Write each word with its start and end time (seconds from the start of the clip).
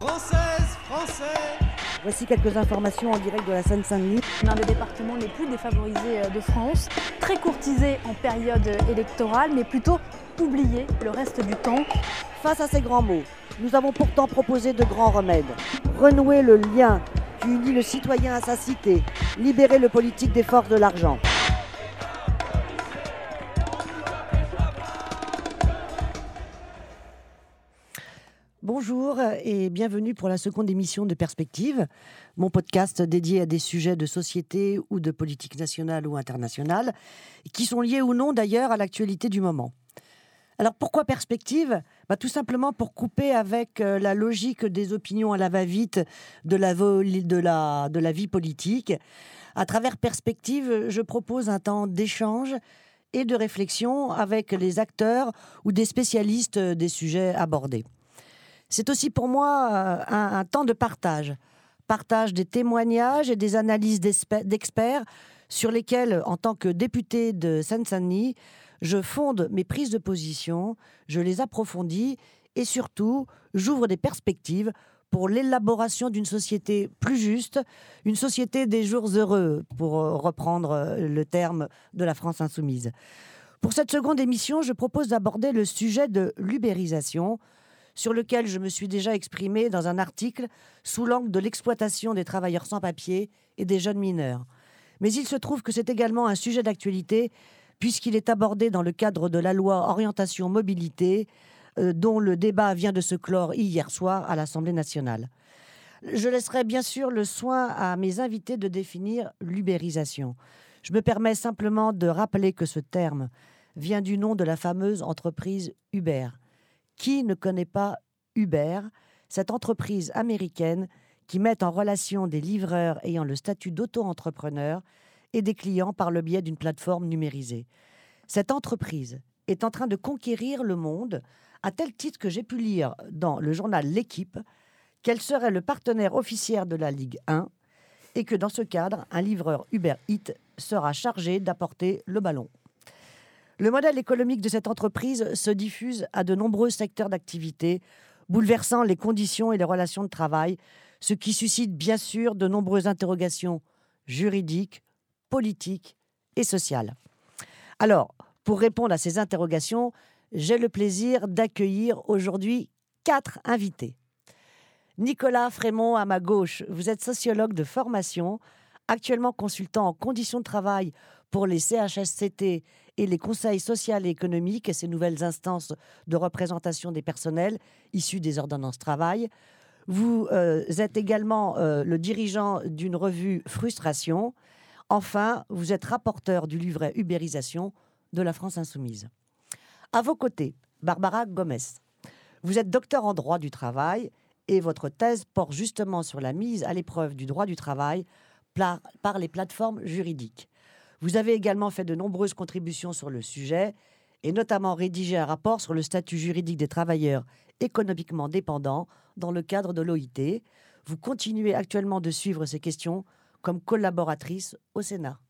Française, 0.00 0.78
Français 0.88 1.58
Voici 2.04 2.24
quelques 2.24 2.56
informations 2.56 3.10
en 3.10 3.18
direct 3.18 3.44
de 3.48 3.52
la 3.52 3.64
Seine-Saint-Denis. 3.64 4.20
L'un 4.44 4.54
des 4.54 4.64
départements 4.64 5.16
les 5.16 5.26
plus 5.26 5.48
défavorisés 5.48 6.20
euh, 6.22 6.28
de 6.28 6.40
France, 6.40 6.88
très 7.18 7.36
courtisé 7.36 7.98
en 8.08 8.14
période 8.14 8.70
électorale, 8.88 9.50
mais 9.52 9.64
plutôt 9.64 9.98
oublié 10.40 10.86
le 11.02 11.10
reste 11.10 11.44
du 11.44 11.56
temps. 11.56 11.84
Face 12.44 12.60
à 12.60 12.68
ces 12.68 12.80
grands 12.80 13.02
mots, 13.02 13.24
nous 13.60 13.74
avons 13.74 13.92
pourtant 13.92 14.28
proposé 14.28 14.72
de 14.72 14.84
grands 14.84 15.10
remèdes. 15.10 15.44
Renouer 15.98 16.42
le 16.42 16.58
lien 16.58 17.00
qui 17.40 17.48
unit 17.48 17.72
le 17.72 17.82
citoyen 17.82 18.34
à 18.34 18.40
sa 18.40 18.56
cité, 18.56 19.02
libérer 19.36 19.80
le 19.80 19.88
politique 19.88 20.32
des 20.32 20.44
forces 20.44 20.68
de 20.68 20.76
l'argent. 20.76 21.18
Bonjour 28.68 29.18
et 29.44 29.70
bienvenue 29.70 30.14
pour 30.14 30.28
la 30.28 30.36
seconde 30.36 30.68
émission 30.68 31.06
de 31.06 31.14
Perspective, 31.14 31.86
mon 32.36 32.50
podcast 32.50 33.00
dédié 33.00 33.40
à 33.40 33.46
des 33.46 33.58
sujets 33.58 33.96
de 33.96 34.04
société 34.04 34.78
ou 34.90 35.00
de 35.00 35.10
politique 35.10 35.58
nationale 35.58 36.06
ou 36.06 36.18
internationale, 36.18 36.92
qui 37.54 37.64
sont 37.64 37.80
liés 37.80 38.02
ou 38.02 38.12
non 38.12 38.34
d'ailleurs 38.34 38.70
à 38.70 38.76
l'actualité 38.76 39.30
du 39.30 39.40
moment. 39.40 39.72
Alors 40.58 40.74
pourquoi 40.74 41.06
Perspective? 41.06 41.80
Bah, 42.10 42.18
Tout 42.18 42.28
simplement 42.28 42.74
pour 42.74 42.92
couper 42.92 43.30
avec 43.30 43.80
euh, 43.80 43.98
la 43.98 44.12
logique 44.12 44.66
des 44.66 44.92
opinions 44.92 45.32
à 45.32 45.38
la 45.38 45.48
va-vite 45.48 46.00
de 46.44 46.56
la, 46.56 46.74
de, 46.74 47.98
la, 47.98 48.12
vie 48.12 48.28
politique. 48.28 48.92
À 49.54 49.64
travers 49.64 49.96
Perspective, 49.96 50.90
je 50.90 51.00
propose 51.00 51.48
un 51.48 51.58
temps 51.58 51.86
d'échange 51.86 52.54
et 53.14 53.24
de 53.24 53.34
réflexion 53.34 54.10
avec 54.10 54.52
les 54.52 54.78
acteurs 54.78 55.32
ou 55.64 55.72
des 55.72 55.86
spécialistes 55.86 56.58
des 56.58 56.88
sujets 56.90 57.34
abordés. 57.34 57.86
C'est 58.68 58.90
aussi 58.90 59.10
pour 59.10 59.28
moi 59.28 59.70
euh, 59.72 60.04
un, 60.08 60.44
temps 60.44 60.64
de 60.64 60.72
partage. 60.72 61.34
Partage 61.86 62.34
des 62.34 62.44
témoignages 62.44 63.30
et 63.30 63.36
des 63.36 63.56
analyses 63.56 64.00
d'experts 64.00 65.04
sur 65.48 65.70
lesquels, 65.70 66.22
en 66.26 66.36
tant 66.36 66.54
que 66.54 66.68
député 66.68 67.32
de 67.32 67.62
Seine-Saint-Denis, 67.62 68.34
je 68.82 69.00
fonde 69.00 69.48
mes 69.50 69.64
prises 69.64 69.90
de 69.90 69.98
position, 69.98 70.76
je 71.06 71.20
les 71.20 71.40
approfondis 71.40 72.18
et 72.56 72.64
surtout, 72.64 73.26
j'ouvre 73.54 73.86
des 73.86 73.96
perspectives 73.96 74.72
pour 75.10 75.28
l'élaboration 75.28 76.10
d'une 76.10 76.26
société 76.26 76.90
plus 77.00 77.16
juste, 77.16 77.60
une 78.04 78.16
société 78.16 78.66
des 78.66 78.84
jours 78.84 79.08
heureux, 79.08 79.64
pour 79.78 79.98
euh, 79.98 80.16
reprendre 80.16 80.72
euh, 80.72 81.08
le 81.08 81.24
terme 81.24 81.68
de 81.94 82.04
la 82.04 82.14
France 82.14 82.42
insoumise. 82.42 82.92
Pour 83.60 83.72
cette 83.72 83.90
seconde 83.90 84.20
émission, 84.20 84.60
je 84.60 84.72
propose 84.72 85.08
d'aborder 85.08 85.52
le 85.52 85.64
sujet 85.64 86.08
de 86.08 86.34
l'ubérisation, 86.36 87.38
sur 87.98 88.12
lequel 88.12 88.46
je 88.46 88.60
me 88.60 88.68
suis 88.68 88.86
déjà 88.86 89.12
exprimé 89.12 89.70
dans 89.70 89.88
un 89.88 89.98
article 89.98 90.46
sous 90.84 91.04
l'angle 91.04 91.32
de 91.32 91.40
l'exploitation 91.40 92.14
des 92.14 92.24
travailleurs 92.24 92.64
sans 92.64 92.78
papier 92.78 93.28
et 93.56 93.64
des 93.64 93.80
jeunes 93.80 93.98
mineurs. 93.98 94.46
Mais 95.00 95.12
il 95.12 95.26
se 95.26 95.34
trouve 95.34 95.62
que 95.62 95.72
c'est 95.72 95.90
également 95.90 96.28
un 96.28 96.36
sujet 96.36 96.62
d'actualité 96.62 97.32
puisqu'il 97.80 98.14
est 98.14 98.28
abordé 98.28 98.70
dans 98.70 98.82
le 98.82 98.92
cadre 98.92 99.28
de 99.28 99.40
la 99.40 99.52
loi 99.52 99.90
orientation 99.90 100.48
mobilité 100.48 101.26
euh, 101.76 101.92
dont 101.92 102.20
le 102.20 102.36
débat 102.36 102.72
vient 102.72 102.92
de 102.92 103.00
se 103.00 103.16
clore 103.16 103.52
hier 103.56 103.90
soir 103.90 104.30
à 104.30 104.36
l'Assemblée 104.36 104.72
nationale. 104.72 105.28
Je 106.04 106.28
laisserai 106.28 106.62
bien 106.62 106.82
sûr 106.82 107.10
le 107.10 107.24
soin 107.24 107.66
à 107.66 107.96
mes 107.96 108.20
invités 108.20 108.56
de 108.56 108.68
définir 108.68 109.32
l'ubérisation. 109.40 110.36
Je 110.84 110.92
me 110.92 111.02
permets 111.02 111.34
simplement 111.34 111.92
de 111.92 112.06
rappeler 112.06 112.52
que 112.52 112.64
ce 112.64 112.78
terme 112.78 113.28
vient 113.74 114.02
du 114.02 114.18
nom 114.18 114.36
de 114.36 114.44
la 114.44 114.54
fameuse 114.54 115.02
entreprise 115.02 115.74
Uber. 115.92 116.28
Qui 116.98 117.22
ne 117.22 117.34
connaît 117.34 117.64
pas 117.64 117.98
Uber, 118.34 118.80
cette 119.28 119.50
entreprise 119.50 120.10
américaine 120.14 120.88
qui 121.28 121.38
met 121.38 121.62
en 121.62 121.70
relation 121.70 122.26
des 122.26 122.40
livreurs 122.40 122.98
ayant 123.04 123.24
le 123.24 123.36
statut 123.36 123.70
d'auto-entrepreneur 123.70 124.82
et 125.32 125.42
des 125.42 125.54
clients 125.54 125.92
par 125.92 126.10
le 126.10 126.22
biais 126.22 126.42
d'une 126.42 126.56
plateforme 126.56 127.06
numérisée. 127.06 127.66
Cette 128.26 128.50
entreprise 128.50 129.20
est 129.46 129.62
en 129.64 129.70
train 129.70 129.86
de 129.86 129.96
conquérir 129.96 130.64
le 130.64 130.74
monde 130.74 131.22
à 131.62 131.70
tel 131.70 131.92
titre 131.94 132.18
que 132.18 132.28
j'ai 132.28 132.42
pu 132.42 132.58
lire 132.58 132.94
dans 133.10 133.38
le 133.38 133.52
journal 133.52 133.86
L'équipe 133.86 134.38
qu'elle 135.02 135.20
serait 135.20 135.50
le 135.50 135.60
partenaire 135.60 136.14
officiel 136.14 136.66
de 136.66 136.76
la 136.76 136.90
Ligue 136.90 137.18
1 137.26 137.48
et 138.14 138.24
que 138.24 138.34
dans 138.34 138.48
ce 138.48 138.62
cadre, 138.62 139.06
un 139.10 139.22
livreur 139.22 139.66
Uber 139.70 139.94
Eats 140.08 140.32
sera 140.56 140.92
chargé 140.92 141.40
d'apporter 141.40 142.02
le 142.06 142.20
ballon. 142.20 142.48
Le 143.60 143.72
modèle 143.72 143.98
économique 143.98 144.40
de 144.40 144.48
cette 144.48 144.68
entreprise 144.68 145.34
se 145.34 145.50
diffuse 145.50 146.06
à 146.12 146.22
de 146.22 146.36
nombreux 146.36 146.70
secteurs 146.70 147.08
d'activité, 147.08 147.82
bouleversant 148.28 148.84
les 148.84 148.94
conditions 148.94 149.52
et 149.52 149.58
les 149.58 149.64
relations 149.64 150.04
de 150.04 150.08
travail, 150.08 150.56
ce 151.00 151.12
qui 151.12 151.32
suscite 151.32 151.76
bien 151.76 151.96
sûr 151.96 152.36
de 152.36 152.46
nombreuses 152.46 152.86
interrogations 152.86 153.60
juridiques, 154.06 154.82
politiques 155.28 155.96
et 156.36 156.44
sociales. 156.44 156.94
Alors, 157.80 158.14
pour 158.44 158.60
répondre 158.60 158.94
à 158.94 158.98
ces 158.98 159.18
interrogations, 159.18 159.92
j'ai 160.32 160.56
le 160.56 160.68
plaisir 160.68 161.26
d'accueillir 161.26 162.08
aujourd'hui 162.08 162.70
quatre 163.02 163.40
invités. 163.44 163.96
Nicolas 164.98 165.50
Frémont 165.50 165.96
à 165.96 166.04
ma 166.04 166.20
gauche, 166.20 166.62
vous 166.68 166.90
êtes 166.90 167.02
sociologue 167.02 167.54
de 167.54 167.64
formation, 167.64 168.38
actuellement 168.88 169.32
consultant 169.32 169.86
en 169.86 169.92
conditions 169.92 170.38
de 170.38 170.44
travail 170.44 170.92
pour 171.30 171.46
les 171.46 171.58
CHSCT 171.58 172.64
et 172.96 173.06
les 173.06 173.18
conseils 173.18 173.60
sociaux 173.60 173.98
et 174.02 174.08
économiques 174.08 174.68
et 174.68 174.72
ces 174.72 174.88
nouvelles 174.88 175.22
instances 175.22 175.72
de 176.06 176.16
représentation 176.16 176.90
des 176.90 177.02
personnels 177.02 177.58
issus 177.92 178.20
des 178.20 178.38
ordonnances 178.38 178.78
travail. 178.78 179.28
Vous 179.86 180.26
euh, 180.32 180.64
êtes 180.78 180.96
également 180.96 181.56
euh, 181.58 181.84
le 181.84 181.98
dirigeant 181.98 182.60
d'une 182.64 182.96
revue 182.96 183.42
Frustration. 183.46 184.34
Enfin, 184.88 185.44
vous 185.48 185.72
êtes 185.72 185.84
rapporteur 185.84 186.46
du 186.46 186.58
livret 186.58 186.92
Ubérisation 186.96 187.72
de 188.12 188.22
la 188.22 188.32
France 188.32 188.58
Insoumise. 188.58 189.08
À 189.92 190.02
vos 190.02 190.16
côtés, 190.16 190.54
Barbara 190.82 191.24
Gomez. 191.26 191.58
Vous 192.42 192.58
êtes 192.58 192.70
docteur 192.70 193.04
en 193.04 193.14
droit 193.14 193.38
du 193.38 193.50
travail 193.50 194.10
et 194.46 194.60
votre 194.60 194.88
thèse 194.88 195.24
porte 195.24 195.52
justement 195.52 196.02
sur 196.02 196.20
la 196.20 196.32
mise 196.32 196.64
à 196.64 196.72
l'épreuve 196.72 197.14
du 197.14 197.26
droit 197.26 197.46
du 197.46 197.56
travail 197.56 198.04
par 199.02 199.18
les 199.18 199.28
plateformes 199.28 199.84
juridiques. 199.84 200.48
Vous 201.00 201.16
avez 201.16 201.32
également 201.32 201.70
fait 201.70 201.84
de 201.84 201.94
nombreuses 201.94 202.34
contributions 202.34 202.92
sur 202.92 203.10
le 203.10 203.22
sujet 203.22 203.74
et 204.22 204.32
notamment 204.32 204.74
rédigé 204.74 205.16
un 205.16 205.26
rapport 205.26 205.60
sur 205.60 205.74
le 205.74 205.82
statut 205.82 206.18
juridique 206.18 206.56
des 206.56 206.68
travailleurs 206.68 207.24
économiquement 207.60 208.28
dépendants 208.28 208.88
dans 209.16 209.30
le 209.30 209.42
cadre 209.42 209.72
de 209.72 209.82
l'OIT. 209.82 210.42
Vous 210.86 210.96
continuez 210.96 211.54
actuellement 211.54 212.00
de 212.00 212.10
suivre 212.10 212.46
ces 212.46 212.60
questions 212.60 213.04
comme 213.42 213.60
collaboratrice 213.60 214.56
au 214.74 214.82
Sénat. 214.82 215.20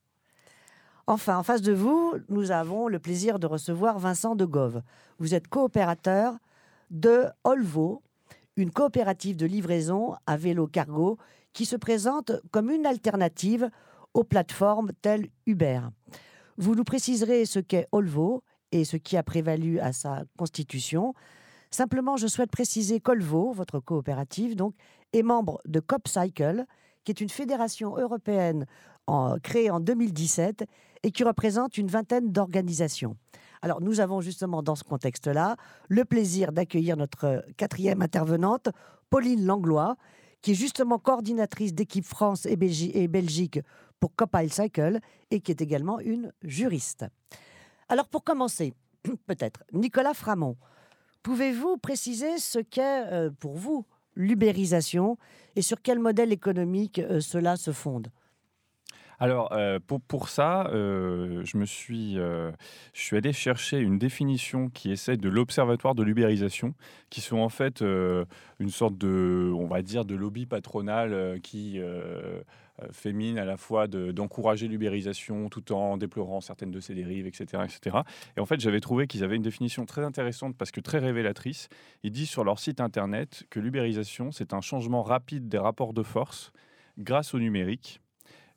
Enfin, 1.06 1.38
en 1.38 1.42
face 1.42 1.62
de 1.62 1.72
vous, 1.72 2.14
nous 2.28 2.50
avons 2.50 2.88
le 2.88 2.98
plaisir 2.98 3.38
de 3.38 3.46
recevoir 3.46 3.98
Vincent 3.98 4.36
de 4.36 4.44
Gove. 4.44 4.82
Vous 5.18 5.34
êtes 5.34 5.48
coopérateur 5.48 6.36
de 6.90 7.26
Olvo, 7.44 8.02
une 8.58 8.72
coopérative 8.72 9.36
de 9.36 9.46
livraison 9.46 10.14
à 10.26 10.36
vélo 10.36 10.66
cargo 10.66 11.16
qui 11.52 11.64
se 11.64 11.76
présente 11.76 12.32
comme 12.50 12.70
une 12.70 12.86
alternative 12.86 13.70
aux 14.14 14.24
plateformes 14.24 14.90
telles 15.00 15.28
Uber. 15.46 15.80
Vous 16.56 16.74
nous 16.74 16.84
préciserez 16.84 17.46
ce 17.46 17.60
qu'est 17.60 17.86
Olvo 17.92 18.42
et 18.72 18.84
ce 18.84 18.96
qui 18.96 19.16
a 19.16 19.22
prévalu 19.22 19.78
à 19.78 19.92
sa 19.92 20.24
constitution. 20.36 21.14
Simplement, 21.70 22.16
je 22.16 22.26
souhaite 22.26 22.50
préciser 22.50 23.00
qu'Olvo, 23.00 23.52
votre 23.52 23.78
coopérative, 23.78 24.56
donc, 24.56 24.74
est 25.12 25.22
membre 25.22 25.60
de 25.64 25.80
CopCycle, 25.80 26.64
qui 27.04 27.12
est 27.12 27.20
une 27.20 27.28
fédération 27.28 27.96
européenne 27.96 28.66
créée 29.42 29.70
en 29.70 29.80
2017 29.80 30.64
et 31.02 31.12
qui 31.12 31.24
représente 31.24 31.78
une 31.78 31.86
vingtaine 31.86 32.32
d'organisations. 32.32 33.16
Alors, 33.62 33.80
nous 33.80 34.00
avons 34.00 34.20
justement 34.20 34.62
dans 34.62 34.76
ce 34.76 34.84
contexte-là 34.84 35.56
le 35.88 36.04
plaisir 36.04 36.52
d'accueillir 36.52 36.96
notre 36.96 37.44
quatrième 37.56 38.02
intervenante, 38.02 38.68
Pauline 39.10 39.44
Langlois, 39.44 39.96
qui 40.42 40.52
est 40.52 40.54
justement 40.54 40.98
coordinatrice 40.98 41.74
d'équipe 41.74 42.04
France 42.04 42.46
et 42.46 42.56
Belgique 42.56 43.60
pour 43.98 44.14
Copile 44.14 44.52
Cycle 44.52 45.00
et 45.30 45.40
qui 45.40 45.50
est 45.50 45.60
également 45.60 45.98
une 46.00 46.32
juriste. 46.42 47.04
Alors 47.88 48.08
pour 48.08 48.24
commencer, 48.24 48.74
peut-être, 49.26 49.64
Nicolas 49.72 50.14
Framont, 50.14 50.56
pouvez-vous 51.22 51.76
préciser 51.78 52.38
ce 52.38 52.58
qu'est 52.58 53.06
euh, 53.12 53.30
pour 53.40 53.56
vous 53.56 53.84
l'ubérisation 54.14 55.16
et 55.56 55.62
sur 55.62 55.80
quel 55.82 55.98
modèle 55.98 56.32
économique 56.32 56.98
euh, 56.98 57.20
cela 57.20 57.56
se 57.56 57.72
fonde? 57.72 58.08
Alors, 59.20 59.52
euh, 59.52 59.80
pour, 59.80 60.28
ça, 60.28 60.68
euh, 60.68 61.42
je 61.44 61.56
me 61.56 61.64
suis, 61.66 62.18
euh, 62.18 62.52
je 62.92 63.02
suis 63.02 63.16
allé 63.16 63.32
chercher 63.32 63.78
une 63.78 63.98
définition 63.98 64.68
qui 64.68 64.92
essaie 64.92 65.16
de 65.16 65.28
l'observatoire 65.28 65.96
de 65.96 66.04
l'ubérisation, 66.04 66.74
qui 67.10 67.20
sont 67.20 67.38
en 67.38 67.48
fait 67.48 67.80
une 67.80 68.70
sorte 68.70 68.96
de, 68.96 69.52
on 69.56 69.66
va 69.66 69.82
dire, 69.82 70.04
de 70.04 70.14
lobby 70.14 70.46
patronal 70.46 71.40
qui 71.42 71.80
fait 72.92 73.12
mine 73.12 73.38
à 73.38 73.44
la 73.44 73.56
fois 73.56 73.88
d'encourager 73.88 74.68
l'ubérisation 74.68 75.48
tout 75.48 75.72
en 75.72 75.96
déplorant 75.96 76.40
certaines 76.40 76.70
de 76.70 76.78
ses 76.78 76.94
dérives, 76.94 77.26
etc. 77.26 77.64
etc. 77.64 77.98
Et 78.36 78.40
en 78.40 78.46
fait, 78.46 78.60
j'avais 78.60 78.80
trouvé 78.80 79.08
qu'ils 79.08 79.24
avaient 79.24 79.36
une 79.36 79.42
définition 79.42 79.84
très 79.84 80.04
intéressante 80.04 80.56
parce 80.56 80.70
que 80.70 80.80
très 80.80 80.98
révélatrice. 80.98 81.68
Ils 82.04 82.12
disent 82.12 82.30
sur 82.30 82.44
leur 82.44 82.60
site 82.60 82.80
internet 82.80 83.44
que 83.50 83.58
l'ubérisation, 83.58 84.30
c'est 84.30 84.54
un 84.54 84.60
changement 84.60 85.02
rapide 85.02 85.48
des 85.48 85.58
rapports 85.58 85.92
de 85.92 86.04
force 86.04 86.52
grâce 86.98 87.34
au 87.34 87.40
numérique 87.40 88.00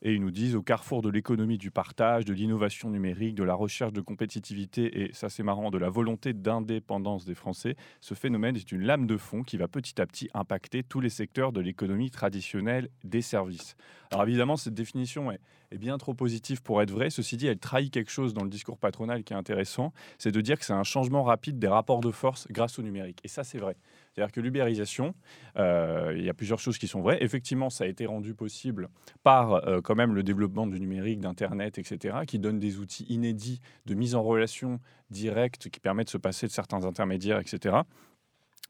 et 0.01 0.13
ils 0.13 0.21
nous 0.21 0.31
disent 0.31 0.55
au 0.55 0.61
carrefour 0.61 1.01
de 1.01 1.09
l'économie 1.09 1.57
du 1.57 1.71
partage, 1.71 2.25
de 2.25 2.33
l'innovation 2.33 2.89
numérique, 2.89 3.35
de 3.35 3.43
la 3.43 3.53
recherche 3.53 3.93
de 3.93 4.01
compétitivité 4.01 5.03
et, 5.03 5.13
ça 5.13 5.29
c'est 5.29 5.43
marrant, 5.43 5.71
de 5.71 5.77
la 5.77 5.89
volonté 5.89 6.33
d'indépendance 6.33 7.25
des 7.25 7.35
Français, 7.35 7.75
ce 7.99 8.13
phénomène 8.13 8.55
est 8.55 8.71
une 8.71 8.83
lame 8.83 9.07
de 9.07 9.17
fond 9.17 9.43
qui 9.43 9.57
va 9.57 9.67
petit 9.67 10.01
à 10.01 10.05
petit 10.05 10.29
impacter 10.33 10.83
tous 10.83 10.99
les 10.99 11.09
secteurs 11.09 11.51
de 11.51 11.61
l'économie 11.61 12.09
traditionnelle 12.09 12.89
des 13.03 13.21
services. 13.21 13.75
Alors 14.11 14.25
évidemment, 14.27 14.57
cette 14.57 14.73
définition 14.73 15.31
est, 15.31 15.39
est 15.71 15.77
bien 15.77 15.97
trop 15.97 16.13
positive 16.13 16.61
pour 16.61 16.81
être 16.81 16.91
vraie. 16.91 17.09
Ceci 17.09 17.37
dit, 17.37 17.47
elle 17.47 17.59
trahit 17.59 17.91
quelque 17.91 18.11
chose 18.11 18.33
dans 18.33 18.43
le 18.43 18.49
discours 18.49 18.77
patronal 18.77 19.23
qui 19.23 19.33
est 19.33 19.37
intéressant, 19.37 19.93
c'est 20.17 20.31
de 20.31 20.41
dire 20.41 20.59
que 20.59 20.65
c'est 20.65 20.73
un 20.73 20.83
changement 20.83 21.23
rapide 21.23 21.59
des 21.59 21.67
rapports 21.67 22.01
de 22.01 22.11
force 22.11 22.47
grâce 22.49 22.77
au 22.79 22.81
numérique. 22.81 23.19
Et 23.23 23.27
ça, 23.27 23.43
c'est 23.43 23.57
vrai. 23.57 23.77
C'est-à-dire 24.13 24.31
que 24.31 24.41
l'ubérisation, 24.41 25.15
euh, 25.57 26.13
il 26.17 26.23
y 26.23 26.29
a 26.29 26.33
plusieurs 26.33 26.59
choses 26.59 26.77
qui 26.77 26.87
sont 26.87 27.01
vraies. 27.01 27.17
Effectivement, 27.21 27.69
ça 27.69 27.85
a 27.85 27.87
été 27.87 28.05
rendu 28.05 28.33
possible 28.33 28.89
par 29.23 29.53
euh, 29.53 29.79
quand 29.81 29.95
même 29.95 30.13
le 30.13 30.23
développement 30.23 30.67
du 30.67 30.79
numérique, 30.79 31.21
d'Internet, 31.21 31.77
etc., 31.77 32.17
qui 32.27 32.39
donne 32.39 32.59
des 32.59 32.79
outils 32.79 33.05
inédits 33.09 33.61
de 33.85 33.93
mise 33.93 34.15
en 34.15 34.23
relation 34.23 34.79
directe 35.09 35.69
qui 35.69 35.79
permettent 35.79 36.07
de 36.07 36.11
se 36.11 36.17
passer 36.17 36.47
de 36.47 36.51
certains 36.51 36.83
intermédiaires, 36.83 37.39
etc. 37.39 37.77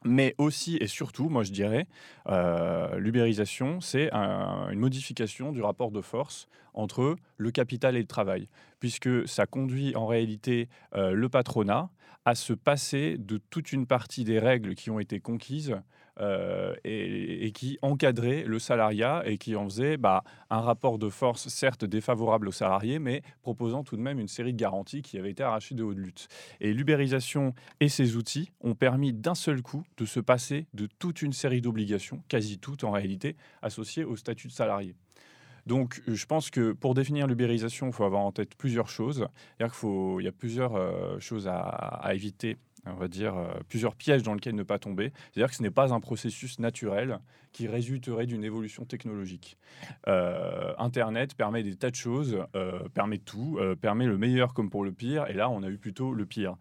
Mais 0.04 0.34
aussi 0.38 0.76
et 0.80 0.86
surtout, 0.86 1.28
moi 1.28 1.42
je 1.42 1.52
dirais, 1.52 1.86
euh, 2.28 2.98
l'ubérisation, 2.98 3.80
c'est 3.80 4.12
une 4.12 4.78
modification 4.78 5.52
du 5.52 5.62
rapport 5.62 5.90
de 5.90 6.00
force 6.00 6.48
entre 6.74 7.16
le 7.36 7.50
capital 7.50 7.96
et 7.96 8.00
le 8.00 8.06
travail, 8.06 8.48
puisque 8.80 9.28
ça 9.28 9.46
conduit 9.46 9.94
en 9.94 10.06
réalité 10.06 10.68
euh, 10.94 11.12
le 11.12 11.28
patronat 11.28 11.90
à 12.24 12.34
se 12.34 12.52
passer 12.52 13.16
de 13.18 13.38
toute 13.50 13.72
une 13.72 13.86
partie 13.86 14.24
des 14.24 14.38
règles 14.38 14.74
qui 14.74 14.90
ont 14.90 15.00
été 15.00 15.20
conquises 15.20 15.76
euh, 16.20 16.74
et, 16.84 17.52
qui 17.52 17.78
encadraient 17.82 18.44
le 18.44 18.58
salariat 18.58 19.22
et 19.24 19.38
qui 19.38 19.56
en 19.56 19.64
faisaient 19.64 19.96
bah, 19.96 20.24
un 20.50 20.60
rapport 20.60 20.98
de 20.98 21.08
force 21.08 21.48
certes 21.48 21.84
défavorable 21.84 22.48
aux 22.48 22.52
salariés, 22.52 22.98
mais 22.98 23.22
proposant 23.42 23.82
tout 23.82 23.96
de 23.96 24.02
même 24.02 24.20
une 24.20 24.28
série 24.28 24.52
de 24.52 24.58
garanties 24.58 25.02
qui 25.02 25.18
avaient 25.18 25.30
été 25.30 25.42
arrachées 25.42 25.74
de 25.74 25.82
haute 25.82 25.96
lutte. 25.96 26.28
Et 26.60 26.74
l'ubérisation 26.74 27.54
et 27.80 27.88
ses 27.88 28.16
outils 28.16 28.50
ont 28.60 28.74
permis 28.74 29.12
d'un 29.12 29.34
seul 29.34 29.62
coup 29.62 29.84
de 29.96 30.04
se 30.04 30.20
passer 30.20 30.66
de 30.74 30.86
toute 30.98 31.22
une 31.22 31.32
série 31.32 31.60
d'obligations, 31.60 32.22
quasi 32.28 32.58
toutes 32.58 32.84
en 32.84 32.90
réalité, 32.90 33.36
associées 33.62 34.04
au 34.04 34.16
statut 34.16 34.48
de 34.48 34.52
salarié. 34.52 34.94
Donc, 35.66 36.02
je 36.06 36.26
pense 36.26 36.50
que 36.50 36.72
pour 36.72 36.94
définir 36.94 37.26
l'ubérisation, 37.26 37.86
il 37.86 37.92
faut 37.92 38.04
avoir 38.04 38.22
en 38.22 38.32
tête 38.32 38.54
plusieurs 38.56 38.88
choses. 38.88 39.28
Il 39.60 40.22
y 40.22 40.28
a 40.28 40.32
plusieurs 40.32 40.74
euh, 40.74 41.18
choses 41.20 41.48
à, 41.48 42.10
éviter 42.12 42.56
on 42.86 42.94
va 42.94 43.08
dire, 43.08 43.36
euh, 43.36 43.54
plusieurs 43.68 43.94
pièges 43.94 44.22
dans 44.22 44.34
lesquels 44.34 44.54
ne 44.54 44.62
pas 44.62 44.78
tomber. 44.78 45.12
C'est-à-dire 45.32 45.50
que 45.50 45.56
ce 45.56 45.62
n'est 45.62 45.70
pas 45.70 45.92
un 45.92 46.00
processus 46.00 46.58
naturel 46.58 47.18
qui 47.52 47.68
résulterait 47.68 48.26
d'une 48.26 48.44
évolution 48.44 48.84
technologique. 48.84 49.58
Euh, 50.08 50.72
Internet 50.78 51.34
permet 51.34 51.62
des 51.62 51.76
tas 51.76 51.90
de 51.90 51.96
choses, 51.96 52.38
permet 52.94 53.18
tout, 53.18 53.58
permet 53.80 54.06
le 54.06 54.16
meilleur 54.16 54.54
comme 54.54 54.70
pour 54.70 54.84
le 54.84 54.92
pire, 54.92 55.26
et 55.28 55.34
là, 55.34 55.50
on 55.50 55.62
a 55.62 55.68
eu 55.68 55.76
plutôt 55.76 56.14
le 56.14 56.24
pire. 56.24 56.56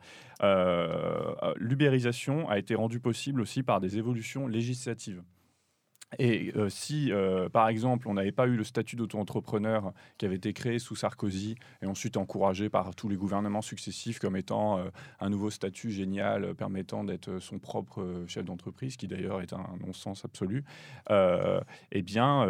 L'ubérisation 1.56 2.50
a 2.50 2.58
été 2.60 2.76
rendue 2.76 3.00
possible 3.00 3.40
aussi 3.40 3.64
par 3.64 3.80
des 3.80 3.98
évolutions 3.98 4.48
législatives. 4.48 5.24
Et 6.20 6.52
euh, 6.56 6.70
si, 6.70 7.12
euh, 7.12 7.48
par 7.48 7.70
exemple, 7.70 8.08
on 8.10 8.16
n'avait 8.16 8.34
pas 8.34 8.48
eu 8.48 8.56
le 8.56 8.64
statut 8.64 8.96
d'auto-entrepreneur 8.96 9.94
qui 10.18 10.26
avait 10.26 10.36
été 10.36 10.52
créé 10.52 10.78
sous 10.78 10.96
Sarkozy 10.96 11.56
et 11.82 11.86
ensuite 11.86 12.18
encouragé 12.18 12.70
par 12.70 12.94
tous 12.96 13.08
les 13.08 13.16
gouvernements 13.16 13.62
successifs 13.62 14.20
comme 14.20 14.36
étant 14.36 14.78
euh, 14.78 14.90
un 15.22 15.30
nouveau 15.30 15.50
statut 15.50 15.92
génial 15.92 16.54
permettant 16.56 17.04
d'être 17.06 17.40
son 17.40 17.60
propre 17.60 18.26
chef 18.28 18.44
d'entreprise, 18.44 18.98
qui 18.98 19.08
d'ailleurs 19.08 19.42
est 19.42 19.54
un 19.54 19.66
non-sens 19.86 20.26
absolu, 20.26 20.64
eh 21.10 22.02
bien, 22.02 22.48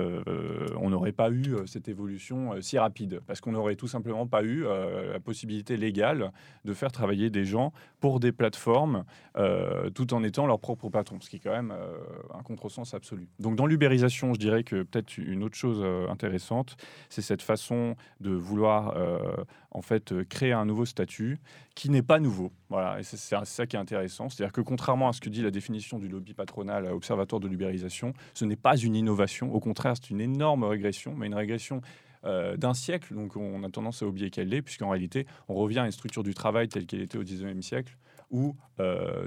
on 0.78 0.90
n'aurait 0.90 1.12
pas 1.12 1.32
eu 1.32 1.56
cette 1.66 1.88
évolution 1.88 2.62
si 2.62 2.78
rapide 2.78 3.22
parce 3.28 3.42
qu'on 3.42 3.52
n'aurait 3.52 3.76
tout 3.76 3.88
simplement 3.88 4.28
pas 4.28 4.44
eu 4.44 4.64
la 4.64 5.20
possibilité 5.20 5.78
légale 5.78 6.32
de 6.66 6.74
faire 6.74 6.92
travailler 6.92 7.30
des 7.30 7.46
gens 7.46 7.74
pour 8.00 8.20
des 8.20 8.32
plateformes 8.32 9.04
tout 9.94 10.14
en 10.14 10.24
étant 10.24 10.48
leur 10.48 10.60
propre 10.60 10.90
patron, 10.90 11.20
ce 11.22 11.30
qui 11.30 11.38
est 11.38 11.40
quand 11.40 11.52
même 11.52 11.74
un 12.34 12.44
contresens 12.44 12.94
absolu. 12.94 13.28
Donc 13.52 13.58
dans 13.58 13.66
l'ubérisation, 13.66 14.34
je 14.34 14.40
dirais 14.40 14.64
que 14.64 14.84
peut-être 14.84 15.18
une 15.18 15.44
autre 15.44 15.58
chose 15.58 15.82
euh, 15.84 16.08
intéressante, 16.08 16.78
c'est 17.10 17.22
cette 17.22 17.42
façon 17.42 17.98
de 18.22 18.32
vouloir 18.32 18.96
euh, 18.96 19.20
en 19.72 19.82
fait 19.82 20.14
euh, 20.14 20.24
créer 20.24 20.54
un 20.54 20.64
nouveau 20.64 20.86
statut 20.86 21.38
qui 21.76 21.90
n'est 21.90 22.02
pas 22.02 22.22
nouveau. 22.22 22.54
Voilà, 22.70 22.98
et 23.02 23.04
c'est 23.04 23.18
ça 23.18 23.66
qui 23.66 23.76
est 23.76 23.80
intéressant. 23.80 24.30
C'est-à-dire 24.30 24.54
que 24.54 24.62
contrairement 24.62 25.10
à 25.10 25.12
ce 25.12 25.20
que 25.20 25.28
dit 25.28 25.42
la 25.42 25.52
définition 25.52 26.00
du 26.00 26.08
lobby 26.08 26.34
patronal 26.34 26.86
observatoire 26.86 27.42
de 27.42 27.50
l'ubérisation, 27.50 28.14
ce 28.34 28.46
n'est 28.46 28.56
pas 28.56 28.78
une 28.78 28.96
innovation. 28.96 29.54
Au 29.54 29.60
contraire, 29.60 29.96
c'est 30.02 30.12
une 30.12 30.22
énorme 30.22 30.64
régression, 30.64 31.14
mais 31.14 31.28
une 31.28 31.36
régression 31.36 31.82
d'un 32.24 32.76
siècle, 32.76 33.16
donc 33.16 33.36
on 33.36 33.64
a 33.64 33.70
tendance 33.72 34.04
à 34.04 34.06
oublier 34.06 34.30
qu'elle 34.30 34.48
l'est, 34.48 34.62
puisqu'en 34.62 34.92
réalité, 34.92 35.26
on 35.48 35.56
revient 35.56 35.80
à 35.80 35.86
une 35.88 35.92
structure 35.92 36.22
du 36.22 36.36
travail 36.36 36.68
telle 36.68 36.86
qu'elle 36.86 37.02
était 37.02 37.18
au 37.18 37.24
19e 37.24 37.64
siècle, 37.64 37.98
où 38.30 38.56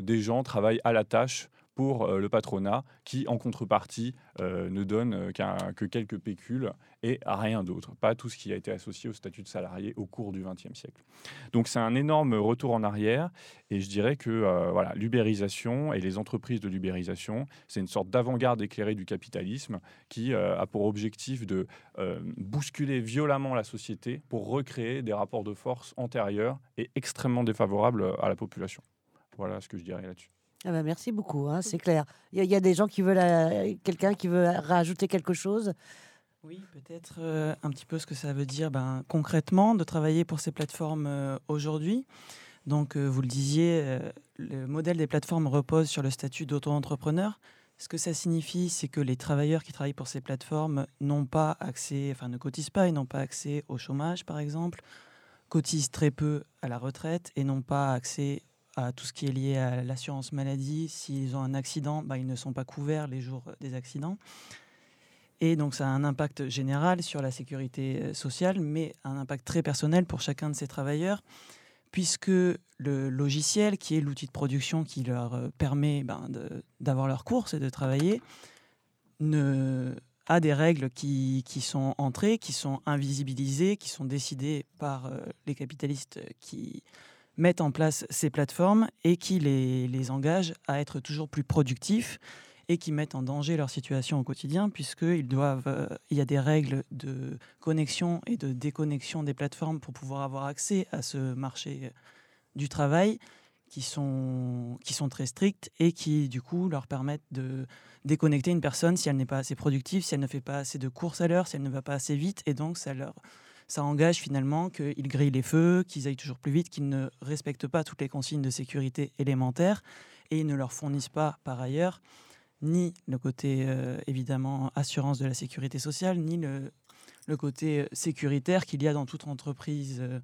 des 0.00 0.20
gens 0.20 0.44
travaillent 0.44 0.80
à 0.84 0.92
la 0.92 1.02
tâche 1.02 1.48
pour 1.74 2.06
euh, 2.06 2.18
le 2.18 2.28
patronat 2.28 2.84
qui, 3.04 3.26
en 3.28 3.38
contrepartie, 3.38 4.14
euh, 4.40 4.68
ne 4.70 4.84
donne 4.84 5.14
euh, 5.14 5.72
que 5.72 5.84
quelques 5.84 6.18
pécules 6.18 6.72
et 7.02 7.20
rien 7.26 7.62
d'autre, 7.62 7.94
pas 7.96 8.14
tout 8.14 8.28
ce 8.28 8.38
qui 8.38 8.52
a 8.52 8.56
été 8.56 8.70
associé 8.70 9.10
au 9.10 9.12
statut 9.12 9.42
de 9.42 9.48
salarié 9.48 9.92
au 9.96 10.06
cours 10.06 10.32
du 10.32 10.42
XXe 10.42 10.72
siècle. 10.78 11.04
Donc 11.52 11.68
c'est 11.68 11.78
un 11.78 11.94
énorme 11.94 12.34
retour 12.34 12.72
en 12.72 12.82
arrière 12.82 13.30
et 13.70 13.80
je 13.80 13.88
dirais 13.90 14.16
que 14.16 14.70
voilà, 14.72 14.94
l'ubérisation 14.94 15.92
et 15.92 16.00
les 16.00 16.16
entreprises 16.16 16.60
de 16.60 16.68
l'ubérisation, 16.68 17.44
c'est 17.68 17.80
une 17.80 17.88
sorte 17.88 18.08
d'avant-garde 18.08 18.62
éclairée 18.62 18.94
du 18.94 19.04
capitalisme 19.04 19.80
qui 20.08 20.32
a 20.34 20.64
pour 20.66 20.86
objectif 20.86 21.46
de 21.46 21.66
bousculer 22.38 23.00
violemment 23.00 23.54
la 23.54 23.64
société 23.64 24.22
pour 24.30 24.48
recréer 24.48 25.02
des 25.02 25.12
rapports 25.12 25.44
de 25.44 25.52
force 25.52 25.92
antérieurs 25.98 26.58
et 26.78 26.90
extrêmement 26.94 27.44
défavorables 27.44 28.14
à 28.22 28.30
la 28.30 28.36
population. 28.36 28.82
Voilà 29.36 29.60
ce 29.60 29.68
que 29.68 29.76
je 29.76 29.84
dirais 29.84 30.00
là-dessus. 30.00 30.30
Ah 30.64 30.72
bah, 30.72 30.82
merci 30.82 31.12
beaucoup, 31.12 31.48
hein, 31.48 31.60
c'est 31.60 31.76
clair. 31.76 32.06
Il 32.32 32.42
y, 32.42 32.54
a 32.54 32.60
des 32.60 32.72
gens 32.72 32.86
qui 32.86 33.02
veulent, 33.02 33.18
euh, 33.18 33.74
quelqu'un 33.84 34.14
qui 34.14 34.28
veut 34.28 34.48
rajouter 34.48 35.08
quelque 35.08 35.34
chose? 35.34 35.74
Oui, 36.42 36.62
peut-être 36.72 37.16
euh, 37.18 37.54
un 37.62 37.70
petit 37.70 37.84
peu 37.84 37.98
ce 37.98 38.06
que 38.06 38.14
ça 38.14 38.32
veut 38.32 38.46
dire 38.46 38.70
ben, 38.70 39.02
concrètement 39.06 39.74
de 39.74 39.84
travailler 39.84 40.24
pour 40.24 40.40
ces 40.40 40.52
plateformes 40.52 41.06
euh, 41.06 41.38
aujourd'hui. 41.48 42.06
Donc, 42.66 42.96
vous 42.96 43.20
le 43.20 43.28
disiez, 43.28 43.98
le 44.38 44.66
modèle 44.66 44.96
des 44.96 45.06
plateformes 45.06 45.46
repose 45.46 45.86
sur 45.86 46.02
le 46.02 46.08
statut 46.08 46.46
d'auto-entrepreneur. 46.46 47.38
Ce 47.76 47.88
que 47.88 47.98
ça 47.98 48.14
signifie, 48.14 48.70
c'est 48.70 48.88
que 48.88 49.02
les 49.02 49.16
travailleurs 49.16 49.62
qui 49.62 49.72
travaillent 49.72 49.92
pour 49.92 50.08
ces 50.08 50.22
plateformes 50.22 50.86
n'ont 50.98 51.26
pas 51.26 51.58
accès, 51.60 52.08
enfin 52.10 52.28
ne 52.28 52.38
cotisent 52.38 52.70
pas 52.70 52.88
et 52.88 52.92
n'ont 52.92 53.04
pas 53.04 53.18
accès 53.18 53.64
au 53.68 53.76
chômage, 53.76 54.24
par 54.24 54.38
exemple, 54.38 54.80
cotisent 55.50 55.90
très 55.90 56.10
peu 56.10 56.44
à 56.62 56.68
la 56.68 56.78
retraite 56.78 57.32
et 57.36 57.44
n'ont 57.44 57.60
pas 57.60 57.92
accès 57.92 58.40
à 58.76 58.92
tout 58.92 59.04
ce 59.04 59.12
qui 59.12 59.26
est 59.26 59.32
lié 59.32 59.56
à 59.56 59.82
l'assurance 59.82 60.32
maladie. 60.32 60.88
S'ils 60.88 61.36
ont 61.36 61.40
un 61.42 61.54
accident, 61.54 62.02
bah, 62.02 62.18
ils 62.18 62.26
ne 62.26 62.36
sont 62.36 62.52
pas 62.52 62.64
couverts 62.64 63.06
les 63.06 63.20
jours 63.20 63.44
des 63.60 63.74
accidents. 63.74 64.18
Et 65.40 65.56
donc 65.56 65.74
ça 65.74 65.86
a 65.86 65.90
un 65.90 66.04
impact 66.04 66.48
général 66.48 67.02
sur 67.02 67.20
la 67.20 67.30
sécurité 67.30 68.00
euh, 68.02 68.14
sociale, 68.14 68.60
mais 68.60 68.94
un 69.04 69.16
impact 69.16 69.44
très 69.44 69.62
personnel 69.62 70.06
pour 70.06 70.20
chacun 70.20 70.48
de 70.48 70.54
ces 70.54 70.66
travailleurs, 70.66 71.22
puisque 71.90 72.28
le 72.28 73.08
logiciel, 73.10 73.78
qui 73.78 73.96
est 73.96 74.00
l'outil 74.00 74.26
de 74.26 74.30
production 74.30 74.84
qui 74.84 75.02
leur 75.02 75.34
euh, 75.34 75.48
permet 75.58 76.04
ben, 76.04 76.28
d'avoir 76.80 77.08
leurs 77.08 77.24
courses 77.24 77.54
et 77.54 77.60
de 77.60 77.68
travailler, 77.68 78.22
ne, 79.20 79.94
a 80.26 80.40
des 80.40 80.54
règles 80.54 80.90
qui, 80.90 81.42
qui, 81.44 81.60
sont 81.60 81.94
entrées, 81.98 82.38
qui 82.38 82.52
sont 82.52 82.80
invisibilisées, 82.86 83.76
qui 83.76 83.90
sont 83.90 84.04
décidées 84.04 84.66
par 84.78 85.06
euh, 85.06 85.18
les 85.46 85.54
capitalistes 85.54 86.20
qui 86.40 86.82
mettent 87.36 87.60
en 87.60 87.70
place 87.70 88.06
ces 88.10 88.30
plateformes 88.30 88.88
et 89.02 89.16
qui 89.16 89.38
les, 89.38 89.88
les 89.88 90.10
engagent 90.10 90.54
à 90.66 90.80
être 90.80 91.00
toujours 91.00 91.28
plus 91.28 91.44
productifs 91.44 92.18
et 92.68 92.78
qui 92.78 92.92
mettent 92.92 93.14
en 93.14 93.22
danger 93.22 93.56
leur 93.56 93.70
situation 93.70 94.18
au 94.18 94.24
quotidien 94.24 94.70
puisqu'ils 94.70 95.28
euh, 95.32 95.88
y 96.10 96.20
a 96.20 96.24
des 96.24 96.40
règles 96.40 96.84
de 96.90 97.38
connexion 97.60 98.20
et 98.26 98.36
de 98.36 98.52
déconnexion 98.52 99.22
des 99.22 99.34
plateformes 99.34 99.80
pour 99.80 99.92
pouvoir 99.92 100.22
avoir 100.22 100.44
accès 100.44 100.86
à 100.92 101.02
ce 101.02 101.34
marché 101.34 101.92
du 102.56 102.68
travail 102.68 103.18
qui 103.68 103.82
sont, 103.82 104.78
qui 104.84 104.94
sont 104.94 105.08
très 105.08 105.26
strictes 105.26 105.70
et 105.78 105.92
qui, 105.92 106.28
du 106.28 106.40
coup, 106.40 106.68
leur 106.68 106.86
permettent 106.86 107.26
de 107.32 107.66
déconnecter 108.04 108.50
une 108.50 108.60
personne 108.60 108.96
si 108.96 109.08
elle 109.08 109.16
n'est 109.16 109.26
pas 109.26 109.38
assez 109.38 109.56
productive, 109.56 110.04
si 110.04 110.14
elle 110.14 110.20
ne 110.20 110.26
fait 110.26 110.40
pas 110.40 110.58
assez 110.58 110.78
de 110.78 110.88
courses 110.88 111.20
à 111.20 111.28
l'heure, 111.28 111.48
si 111.48 111.56
elle 111.56 111.62
ne 111.62 111.70
va 111.70 111.82
pas 111.82 111.94
assez 111.94 112.14
vite. 112.14 112.42
Et 112.46 112.54
donc, 112.54 112.78
ça, 112.78 112.94
leur, 112.94 113.14
ça 113.68 113.82
engage 113.82 114.18
finalement 114.18 114.70
qu'ils 114.70 115.08
grillent 115.08 115.30
les 115.30 115.42
feux, 115.42 115.84
qu'ils 115.86 116.06
aillent 116.06 116.16
toujours 116.16 116.38
plus 116.38 116.52
vite, 116.52 116.68
qu'ils 116.68 116.88
ne 116.88 117.08
respectent 117.22 117.66
pas 117.66 117.84
toutes 117.84 118.00
les 118.00 118.08
consignes 118.08 118.42
de 118.42 118.50
sécurité 118.50 119.12
élémentaires 119.18 119.82
et 120.30 120.40
ils 120.40 120.46
ne 120.46 120.54
leur 120.54 120.72
fournissent 120.72 121.08
pas, 121.08 121.38
par 121.44 121.60
ailleurs, 121.60 122.00
ni 122.62 122.94
le 123.06 123.18
côté, 123.18 123.64
euh, 123.66 123.98
évidemment, 124.06 124.70
assurance 124.74 125.18
de 125.18 125.26
la 125.26 125.34
sécurité 125.34 125.78
sociale, 125.78 126.18
ni 126.18 126.36
le, 126.36 126.72
côté 127.36 127.80
euh, 127.80 127.86
sécuritaire 127.92 128.64
qu'il 128.66 128.82
y 128.82 128.88
a 128.88 128.92
dans 128.92 129.06
toute 129.06 129.26
entreprise 129.26 129.98
euh, 130.00 130.20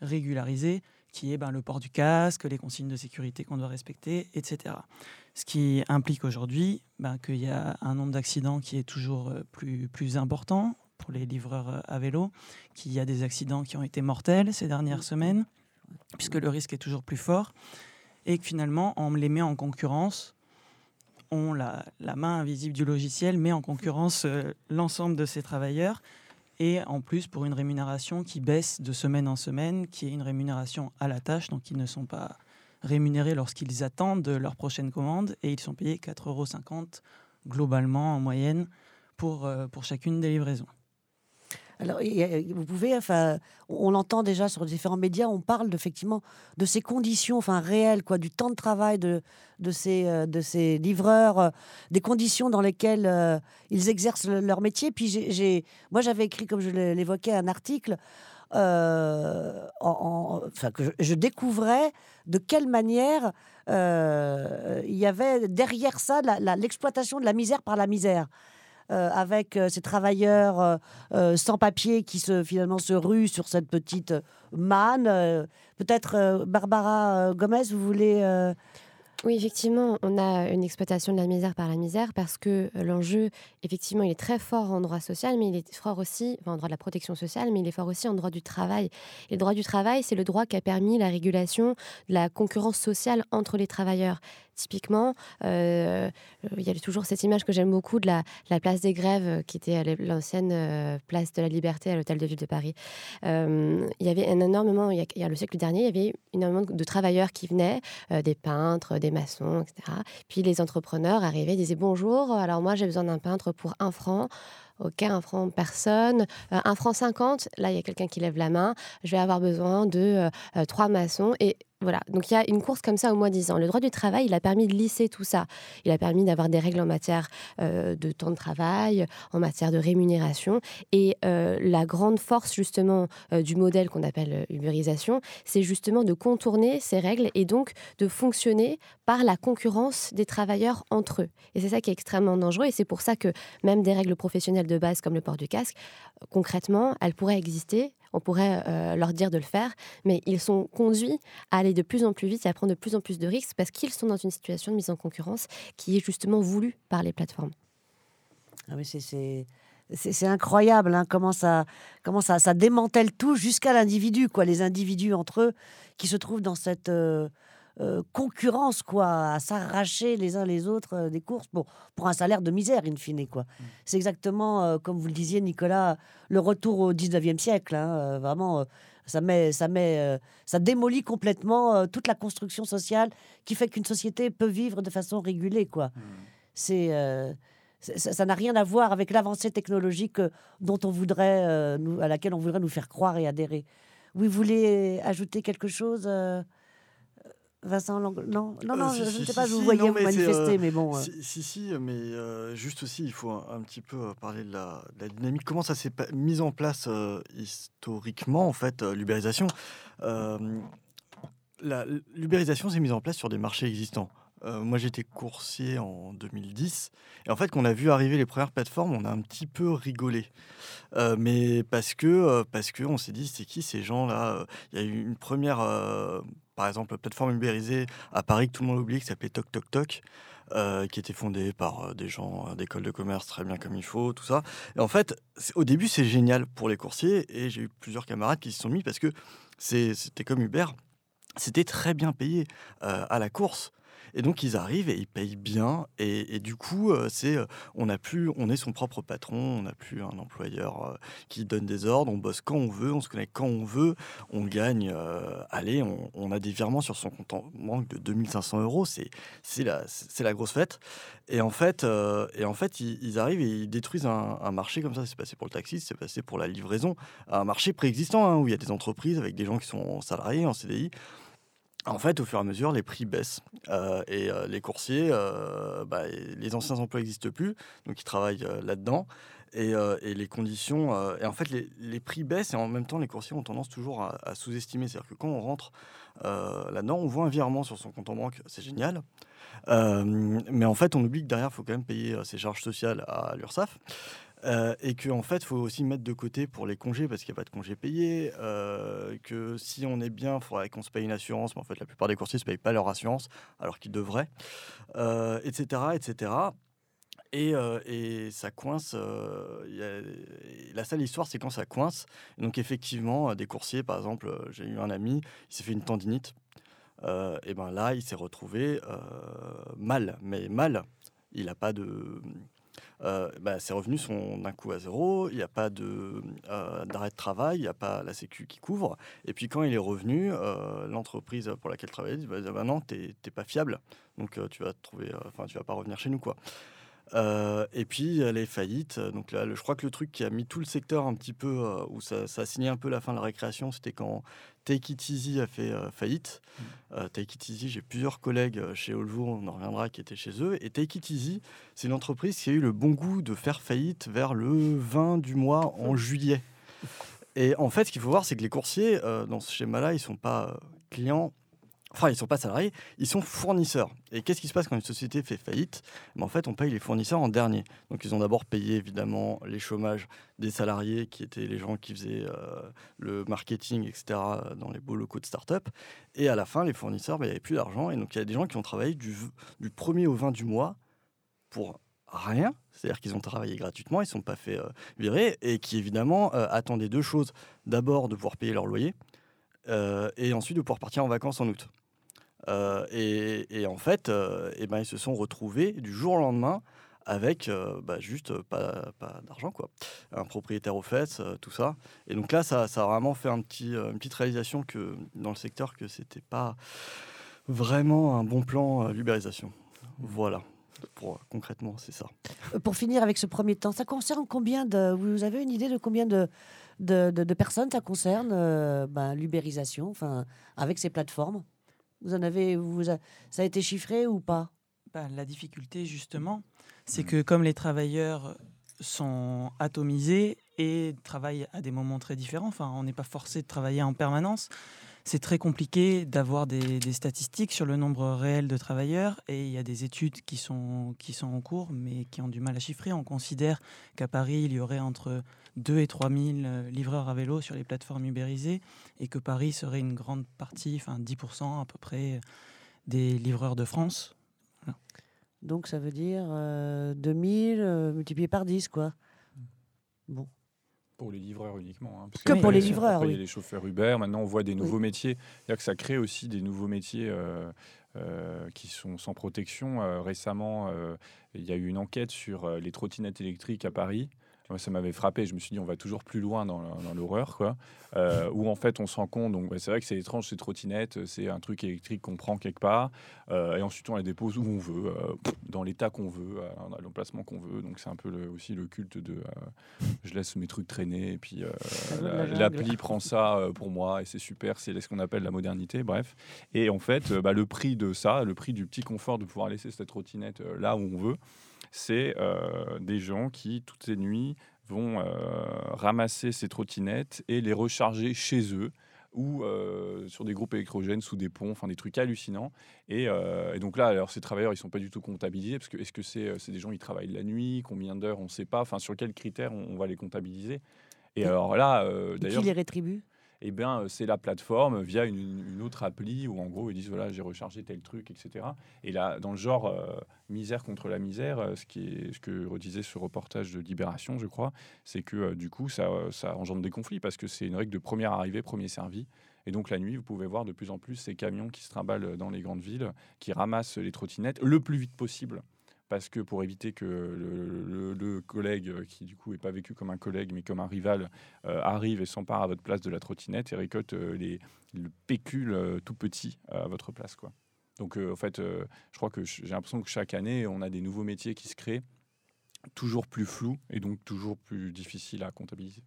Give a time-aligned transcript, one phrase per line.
[0.00, 4.28] régularisée, qui est ben, le port du casque, les consignes de sécurité qu'on doit respecter,
[4.34, 4.74] etc.
[5.34, 10.16] Ce qui implique aujourd'hui ben, qu'il y a un nombre d'accidents qui est toujours plus
[10.18, 12.30] important pour les livreurs à vélo,
[12.74, 15.46] qu'il y a des accidents qui ont été mortels ces dernières semaines,
[16.16, 17.54] puisque le risque est toujours plus fort,
[18.26, 20.34] et que finalement, on les met en concurrence
[21.30, 24.26] on la, la, main invisible du logiciel met en concurrence
[24.70, 26.02] l'ensemble de ces travailleurs
[26.58, 30.22] et en plus pour une rémunération qui baisse de semaine en semaine, qui est une
[30.22, 32.38] rémunération à la tâche, donc ils ne sont pas
[32.82, 36.46] rémunérés lorsqu'ils attendent leur prochaine commande et ils sont payés 4,50 euros
[37.46, 38.68] globalement en moyenne
[39.16, 40.66] pour, euh, pour chacune des livraisons.
[41.80, 46.22] Alors, vous pouvez, enfin, on l'entend déjà sur différents médias, on parle effectivement
[46.56, 49.22] de ces conditions, enfin réelles, quoi, du temps de travail de,
[49.60, 51.50] de ces, euh, de ces livreurs, euh,
[51.92, 53.38] des conditions dans lesquelles euh,
[53.70, 54.90] ils exercent leur métier.
[54.90, 57.96] Puis j'ai, moi, j'avais écrit, comme je l'évoquais, un article.
[58.50, 60.40] en,
[60.74, 61.92] que je, découvrais
[62.26, 63.32] de quelle manière
[63.68, 66.22] il y avait derrière ça
[66.56, 68.26] l'exploitation de la misère par la misère.
[68.90, 70.78] Euh, avec euh, ces travailleurs
[71.12, 74.14] euh, sans papier qui se, finalement se ruent sur cette petite
[74.50, 75.46] manne.
[75.76, 78.54] Peut-être Barbara Gomez, vous voulez
[79.24, 83.30] oui, effectivement, on a une exploitation de la misère par la misère parce que l'enjeu,
[83.64, 86.68] effectivement, il est très fort en droit social, mais il est fort aussi, en droit
[86.68, 88.90] de la protection sociale, mais il est fort aussi en droit du travail.
[89.28, 91.74] Et le droit du travail, c'est le droit qui a permis la régulation
[92.08, 94.20] de la concurrence sociale entre les travailleurs.
[94.58, 96.10] Typiquement, euh,
[96.56, 98.24] il y a toujours cette image que j'aime beaucoup de la,
[98.60, 102.26] place des grèves, euh, qui était l'ancienne euh, place de la Liberté à l'Hôtel de
[102.26, 102.74] Ville de Paris.
[103.22, 106.66] il y avait un énormément, il y, a, le siècle dernier, il y avait énormément
[106.68, 109.98] de travailleurs qui venaient, des peintres, des maçons, etc.
[110.26, 114.28] Puis les entrepreneurs arrivaient, disaient bonjour, alors moi j'ai besoin d'un peintre pour un franc.
[114.80, 117.48] Ok, un franc personne, un franc cinquante.
[117.58, 118.76] Là, il y a quelqu'un qui lève la main.
[119.02, 120.30] Je vais avoir besoin de
[120.68, 121.34] trois maçons.
[121.40, 123.58] Et voilà, donc il y a une course comme ça au moins 10 ans.
[123.58, 125.46] Le droit du travail, il a permis de lisser tout ça.
[125.84, 127.28] Il a permis d'avoir des règles en matière
[127.60, 130.60] euh, de temps de travail, en matière de rémunération.
[130.90, 136.14] Et euh, la grande force justement euh, du modèle qu'on appelle uberisation, c'est justement de
[136.14, 141.28] contourner ces règles et donc de fonctionner par la concurrence des travailleurs entre eux.
[141.54, 142.66] Et c'est ça qui est extrêmement dangereux.
[142.66, 143.32] Et c'est pour ça que
[143.62, 145.76] même des règles professionnelles de base comme le port du casque,
[146.28, 149.72] concrètement, elles pourraient exister on pourrait euh, leur dire de le faire,
[150.04, 151.18] mais ils sont conduits
[151.50, 153.26] à aller de plus en plus vite et à prendre de plus en plus de
[153.26, 155.46] risques parce qu'ils sont dans une situation de mise en concurrence
[155.76, 157.50] qui est justement voulue par les plateformes.
[158.70, 158.74] Ah
[159.94, 165.52] c'est incroyable hein, comment, ça démantèle tout jusqu'à l'individu, quoi, les individus entre eux
[165.96, 166.88] qui se trouvent dans cette...
[166.88, 167.28] Euh,
[167.80, 172.12] euh, concurrence, quoi, à s'arracher les uns les autres euh, des courses pour, pour un
[172.12, 173.42] salaire de misère, in fine, quoi.
[173.42, 173.64] Mm.
[173.84, 175.96] C'est exactement, euh, comme vous le disiez, Nicolas,
[176.28, 177.76] le retour au 19e siècle.
[177.76, 178.64] Hein, vraiment,
[179.06, 183.10] ça, met, ça, met, ça démolit complètement toute la construction sociale
[183.44, 185.86] qui fait qu'une société peut vivre de façon régulée, quoi.
[185.86, 186.00] Mm.
[186.54, 187.36] C'est
[187.80, 190.20] ça n'a rien à voir avec l'avancée technologique
[190.60, 193.64] dont on voudrait, nous, à laquelle on voudrait nous faire croire et adhérer.
[194.16, 196.08] Oui, vous voulez ajouter quelque chose
[197.62, 200.70] Vincent Non, non, non, euh, je ne sais pas, vous voyais vous manifester, euh, mais
[200.70, 200.96] bon.
[200.96, 201.00] Euh.
[201.20, 204.84] Si, si, mais juste aussi, il faut un, petit peu parler de la,
[205.16, 205.44] dynamique.
[205.44, 206.88] Comment ça s'est mis en place
[207.36, 209.48] historiquement, en fait, l'ubérisation?
[212.14, 214.08] L'ubérisation s'est mise en place sur des marchés existants.
[214.44, 216.92] moi, j'étais coursier en 2010.
[217.26, 219.48] Et en fait, quand on a vu arriver les premières plateformes, on a un petit
[219.48, 220.26] peu rigolé.
[221.18, 224.46] mais parce que, parce que on s'est dit, c'est qui ces gens-là?
[224.72, 225.58] Il y a eu une première
[226.58, 229.50] par exemple, la plateforme ubérisée à Paris que tout le monde oublie, qui s'appelait Toc
[229.52, 230.02] Toc Toc.
[230.52, 233.76] Euh, qui était fondée par euh, des gens euh, d'école de commerce très bien comme
[233.76, 234.42] il faut, tout ça.
[234.76, 235.14] Et en fait,
[235.56, 238.70] au début, c'est génial pour les coursiers et j'ai eu plusieurs camarades qui s'y sont
[238.70, 239.12] mis parce que
[239.58, 240.64] c'était comme Uber,
[241.36, 242.46] c'était très bien payé
[242.80, 243.72] à la course.
[244.14, 245.86] Et donc ils arrivent et ils payent bien.
[245.98, 249.36] Et, du coup, euh, c'est euh, on a plus, on est son propre patron.
[249.36, 250.94] On n'a plus un employeur euh,
[251.28, 252.12] qui donne des ordres.
[252.12, 253.94] On bosse quand on veut, on se connecte quand on veut.
[254.30, 254.94] On gagne.
[255.50, 255.82] allez,
[256.14, 258.84] on, a des virements sur son compte en banque de 2500 euros.
[258.84, 259.10] C'est
[259.42, 260.80] c'est la c'est la grosse fête.
[261.28, 261.84] Et en fait,
[262.34, 265.04] et en fait, ils, arrivent et ils détruisent un, marché comme ça.
[265.06, 266.96] C'est passé pour le taxi, c'est passé pour la livraison,
[267.28, 270.00] un marché préexistant hein, où il y a des entreprises avec des gens qui sont
[270.00, 270.90] salariés en CDI.
[271.88, 273.40] En fait, au fur et à mesure, les prix baissent.
[273.68, 277.54] Euh, et euh, les coursiers, euh, bah, les anciens emplois n'existent plus,
[277.86, 279.06] donc ils travaillent là-dedans.
[279.54, 281.16] Et, les conditions.
[281.16, 284.02] et en fait, les, prix baissent et en même temps, les coursiers ont tendance toujours
[284.02, 284.88] à, sous-estimer.
[284.88, 285.72] C'est-à-dire que quand on rentre
[286.22, 289.02] là-dedans, on voit un virement sur son compte en banque, c'est génial.
[289.66, 293.04] mais en fait, on oublie que derrière, il faut quand même payer ses charges sociales
[293.08, 293.78] à l'URSSAF.
[294.44, 297.32] Euh, et qu'en en fait, faut aussi mettre de côté pour les congés parce qu'il
[297.32, 298.32] n'y a pas de congés payés.
[298.38, 301.56] Euh, que si on est bien, il faudrait qu'on se paye une assurance.
[301.56, 303.28] Mais en fait, la plupart des coursiers ne payent pas leur assurance
[303.58, 304.28] alors qu'ils devraient,
[305.44, 306.32] etc., euh, etc.
[307.32, 307.52] Et,
[307.84, 308.94] et, ça coince.
[308.94, 312.06] la seule histoire, c'est quand ça coince.
[312.38, 316.32] donc, effectivement, des coursiers, par exemple, j'ai eu un ami, il s'est fait une tendinite.
[317.02, 318.80] et ben là, il s'est retrouvé
[319.76, 320.84] mal, mais mal.
[321.32, 322.22] Il n'a pas de
[323.02, 327.10] euh, bah, ses revenus sont d'un coup à zéro, il n'y a pas euh, d'arrêt
[327.10, 328.96] de, travail, il n'y a pas la Sécu qui couvre.
[329.24, 332.64] Et puis quand il est revenu, euh, l'entreprise pour laquelle il travaillait dit bah, bah
[332.64, 333.80] non, tu n'es pas fiable,
[334.16, 336.36] donc tu vas tu vas pas revenir chez nous quoi.
[337.14, 338.98] Euh, et puis les faillites.
[338.98, 341.32] Donc là, je crois que le truc qui a mis tout le secteur un petit
[341.32, 344.22] peu, euh, où ça, a signé un peu la fin de la récréation, c'était quand
[344.64, 346.42] Take It Easy a fait euh, faillite.
[346.58, 347.08] Mmh.
[347.12, 350.62] Take It Easy, j'ai plusieurs collègues chez Olvo, on en reviendra, qui étaient chez eux.
[350.64, 351.40] Et Take It Easy,
[351.74, 355.18] c'est une entreprise qui a eu le bon goût de faire faillite vers le 20
[355.18, 356.42] du mois en juillet.
[357.36, 358.98] Et en fait, ce qu'il faut voir, c'est que les coursiers,
[359.28, 360.58] dans ce schéma-là, ils sont pas
[360.90, 361.32] clients
[361.90, 363.90] Enfin, ils ne sont pas salariés, ils sont fournisseurs.
[364.12, 365.82] Et qu'est-ce qui se passe quand une société fait faillite?
[366.16, 367.64] Ben, En fait, on paye les fournisseurs en dernier.
[367.90, 370.06] Donc, ils ont d'abord payé évidemment les chômages
[370.38, 372.62] des salariés, qui étaient les gens qui faisaient euh,
[372.98, 374.20] le marketing, etc.,
[374.56, 375.68] dans les beaux locaux de start-up.
[376.14, 377.90] Et à la fin, les fournisseurs, ben, il n'y avait plus d'argent.
[377.90, 379.16] Et donc, il y a des gens qui ont travaillé du,
[379.60, 380.76] du 1er au 20 du mois
[381.48, 382.54] pour rien.
[382.72, 384.68] C'est-à-dire qu'ils ont travaillé gratuitement, ils ne sont pas fait euh,
[384.98, 385.38] virer.
[385.40, 387.32] Et qui, évidemment, euh, attendaient deux choses.
[387.66, 388.94] D'abord, de pouvoir payer leur loyer.
[389.66, 391.68] Et ensuite de pouvoir partir en vacances en août.
[392.48, 396.62] Euh, et, en fait, euh, eh ben, ils se sont retrouvés du jour au lendemain
[397.04, 399.70] avec euh, bah, juste pas, pas d'argent, quoi.
[400.12, 401.76] Un propriétaire aux fesses, tout ça.
[402.06, 405.30] Et donc là, ça, ça, a vraiment fait un petit, une petite réalisation que, dans
[405.30, 406.56] le secteur que c'était pas
[407.48, 409.52] vraiment un bon plan l'ubérisation.
[409.98, 410.42] Voilà.
[411.28, 412.06] Concrètement, c'est ça.
[412.62, 414.92] Pour finir avec ce premier temps, ça concerne combien de.
[414.92, 416.28] Vous avez une idée de combien de,
[416.80, 418.30] de, de, personnes ça concerne
[418.86, 420.24] ben, l'ubérisation enfin,
[420.56, 421.42] avec ces plateformes.
[422.02, 422.98] Vous en avez, vous, ça
[423.38, 424.50] a été chiffré ou pas?
[424.92, 426.42] Bah, La difficulté, justement,
[426.86, 428.36] c'est que comme les travailleurs
[428.80, 433.46] sont atomisés et travaillent à des moments très différents, enfin, on n'est pas forcé de
[433.46, 434.48] travailler en permanence,
[435.08, 439.56] c'est très compliqué d'avoir des, statistiques sur le nombre réel de travailleurs et il y
[439.56, 442.58] a des études qui sont, qui sont en cours mais qui ont du mal à
[442.58, 442.92] chiffrer.
[442.92, 443.60] On considère
[443.96, 445.22] qu'à Paris, il y aurait entre
[445.56, 448.60] 2 et 3 000 euh, livreurs à vélo sur les plateformes ubérisées
[449.00, 452.20] et que Paris serait une grande partie, enfin 10% à peu près,
[452.86, 454.14] des livreurs de France.
[455.40, 458.92] Donc ça veut dire 2000 euh, euh, multiplié par 10, quoi.
[460.08, 460.28] Bon.
[460.98, 462.02] Pour les livreurs uniquement.
[462.02, 463.10] Hein, que pour les livreurs, oui.
[463.10, 463.96] Il y a les chauffeurs Uber.
[464.00, 465.16] Maintenant, on voit des nouveaux métiers.
[465.16, 467.52] C'est-à-dire que ça crée aussi des nouveaux métiers euh,
[467.94, 469.80] euh, qui sont sans protection.
[469.80, 470.72] Euh, récemment,
[471.34, 474.10] il y a eu une enquête sur les trottinettes électriques à Paris.
[474.50, 475.26] Moi, ça m'avait frappé.
[475.26, 476.62] Je me suis dit, on va toujours plus loin dans,
[476.94, 477.56] l'horreur, quoi.
[477.96, 479.32] Euh, où en fait, on se rend compte.
[479.32, 481.04] Donc, c'est vrai que c'est étrange, ces trottinettes.
[481.04, 482.90] C'est un truc électrique qu'on prend quelque part.
[483.30, 485.14] Euh, et ensuite, on la dépose où on veut, euh,
[485.50, 487.60] dans l'état qu'on veut, à l'emplacement qu'on veut.
[487.60, 489.22] Donc, c'est un peu aussi le culte de
[490.04, 491.12] je laisse mes trucs traîner.
[491.12, 491.44] Et puis,
[492.32, 494.00] l'appli prend ça pour moi.
[494.00, 494.58] Et c'est super.
[494.58, 495.82] C'est ce qu'on appelle la modernité.
[495.82, 496.16] Bref.
[496.54, 499.50] Et en fait, bah, le prix de ça, le prix du petit confort de pouvoir
[499.50, 501.16] laisser cette trottinette là où on veut,
[501.70, 505.04] c'est euh, des gens qui, toutes les nuits, vont euh,
[505.72, 508.70] ramasser ces trottinettes et les recharger chez eux
[509.14, 512.52] ou euh, sur des groupes électrogènes sous des ponts, enfin des trucs hallucinants.
[512.88, 513.08] Et,
[513.58, 516.02] donc là, alors ces travailleurs, ils sont pas du tout comptabilisés parce que est-ce que
[516.02, 518.60] c'est des gens qui travaillent la nuit, combien d'heures, on ne sait pas.
[518.60, 520.60] Enfin, sur quels critères on, va les comptabiliser.
[521.16, 523.02] Et, alors là, d'ailleurs, qui les rétribue?
[523.40, 527.10] Eh bien, c'est la plateforme via une, autre appli où en gros ils disent voilà
[527.10, 528.46] j'ai rechargé tel truc, etc.
[528.82, 529.72] Et là, dans le genre
[530.28, 534.18] misère contre la misère, euh, ce, qui est, ce que redisait ce reportage de Libération,
[534.18, 534.52] je crois,
[534.84, 537.56] c'est que euh, du coup, ça, euh, ça engendre des conflits parce que c'est une
[537.56, 539.06] règle de première arrivée, premier servi.
[539.46, 541.70] Et donc la nuit, vous pouvez voir de plus en plus ces camions qui se
[541.70, 545.42] trimballent dans les grandes villes, qui ramassent les trottinettes le plus vite possible.
[545.88, 549.96] Parce que pour éviter que le, collègue, qui du coup n'est pas vécu comme un
[549.96, 551.10] collègue mais comme un rival,
[551.44, 554.38] arrive et s'empare à votre place de la trottinette et récolte les,
[554.74, 557.16] le pécule tout petit à votre place.
[557.16, 557.32] quoi.
[557.78, 560.70] Donc, euh, en fait, euh, je crois que j'ai l'impression que chaque année, on a
[560.70, 561.82] des nouveaux métiers qui se créent,
[562.74, 565.84] toujours plus flous et donc toujours plus difficiles à comptabiliser.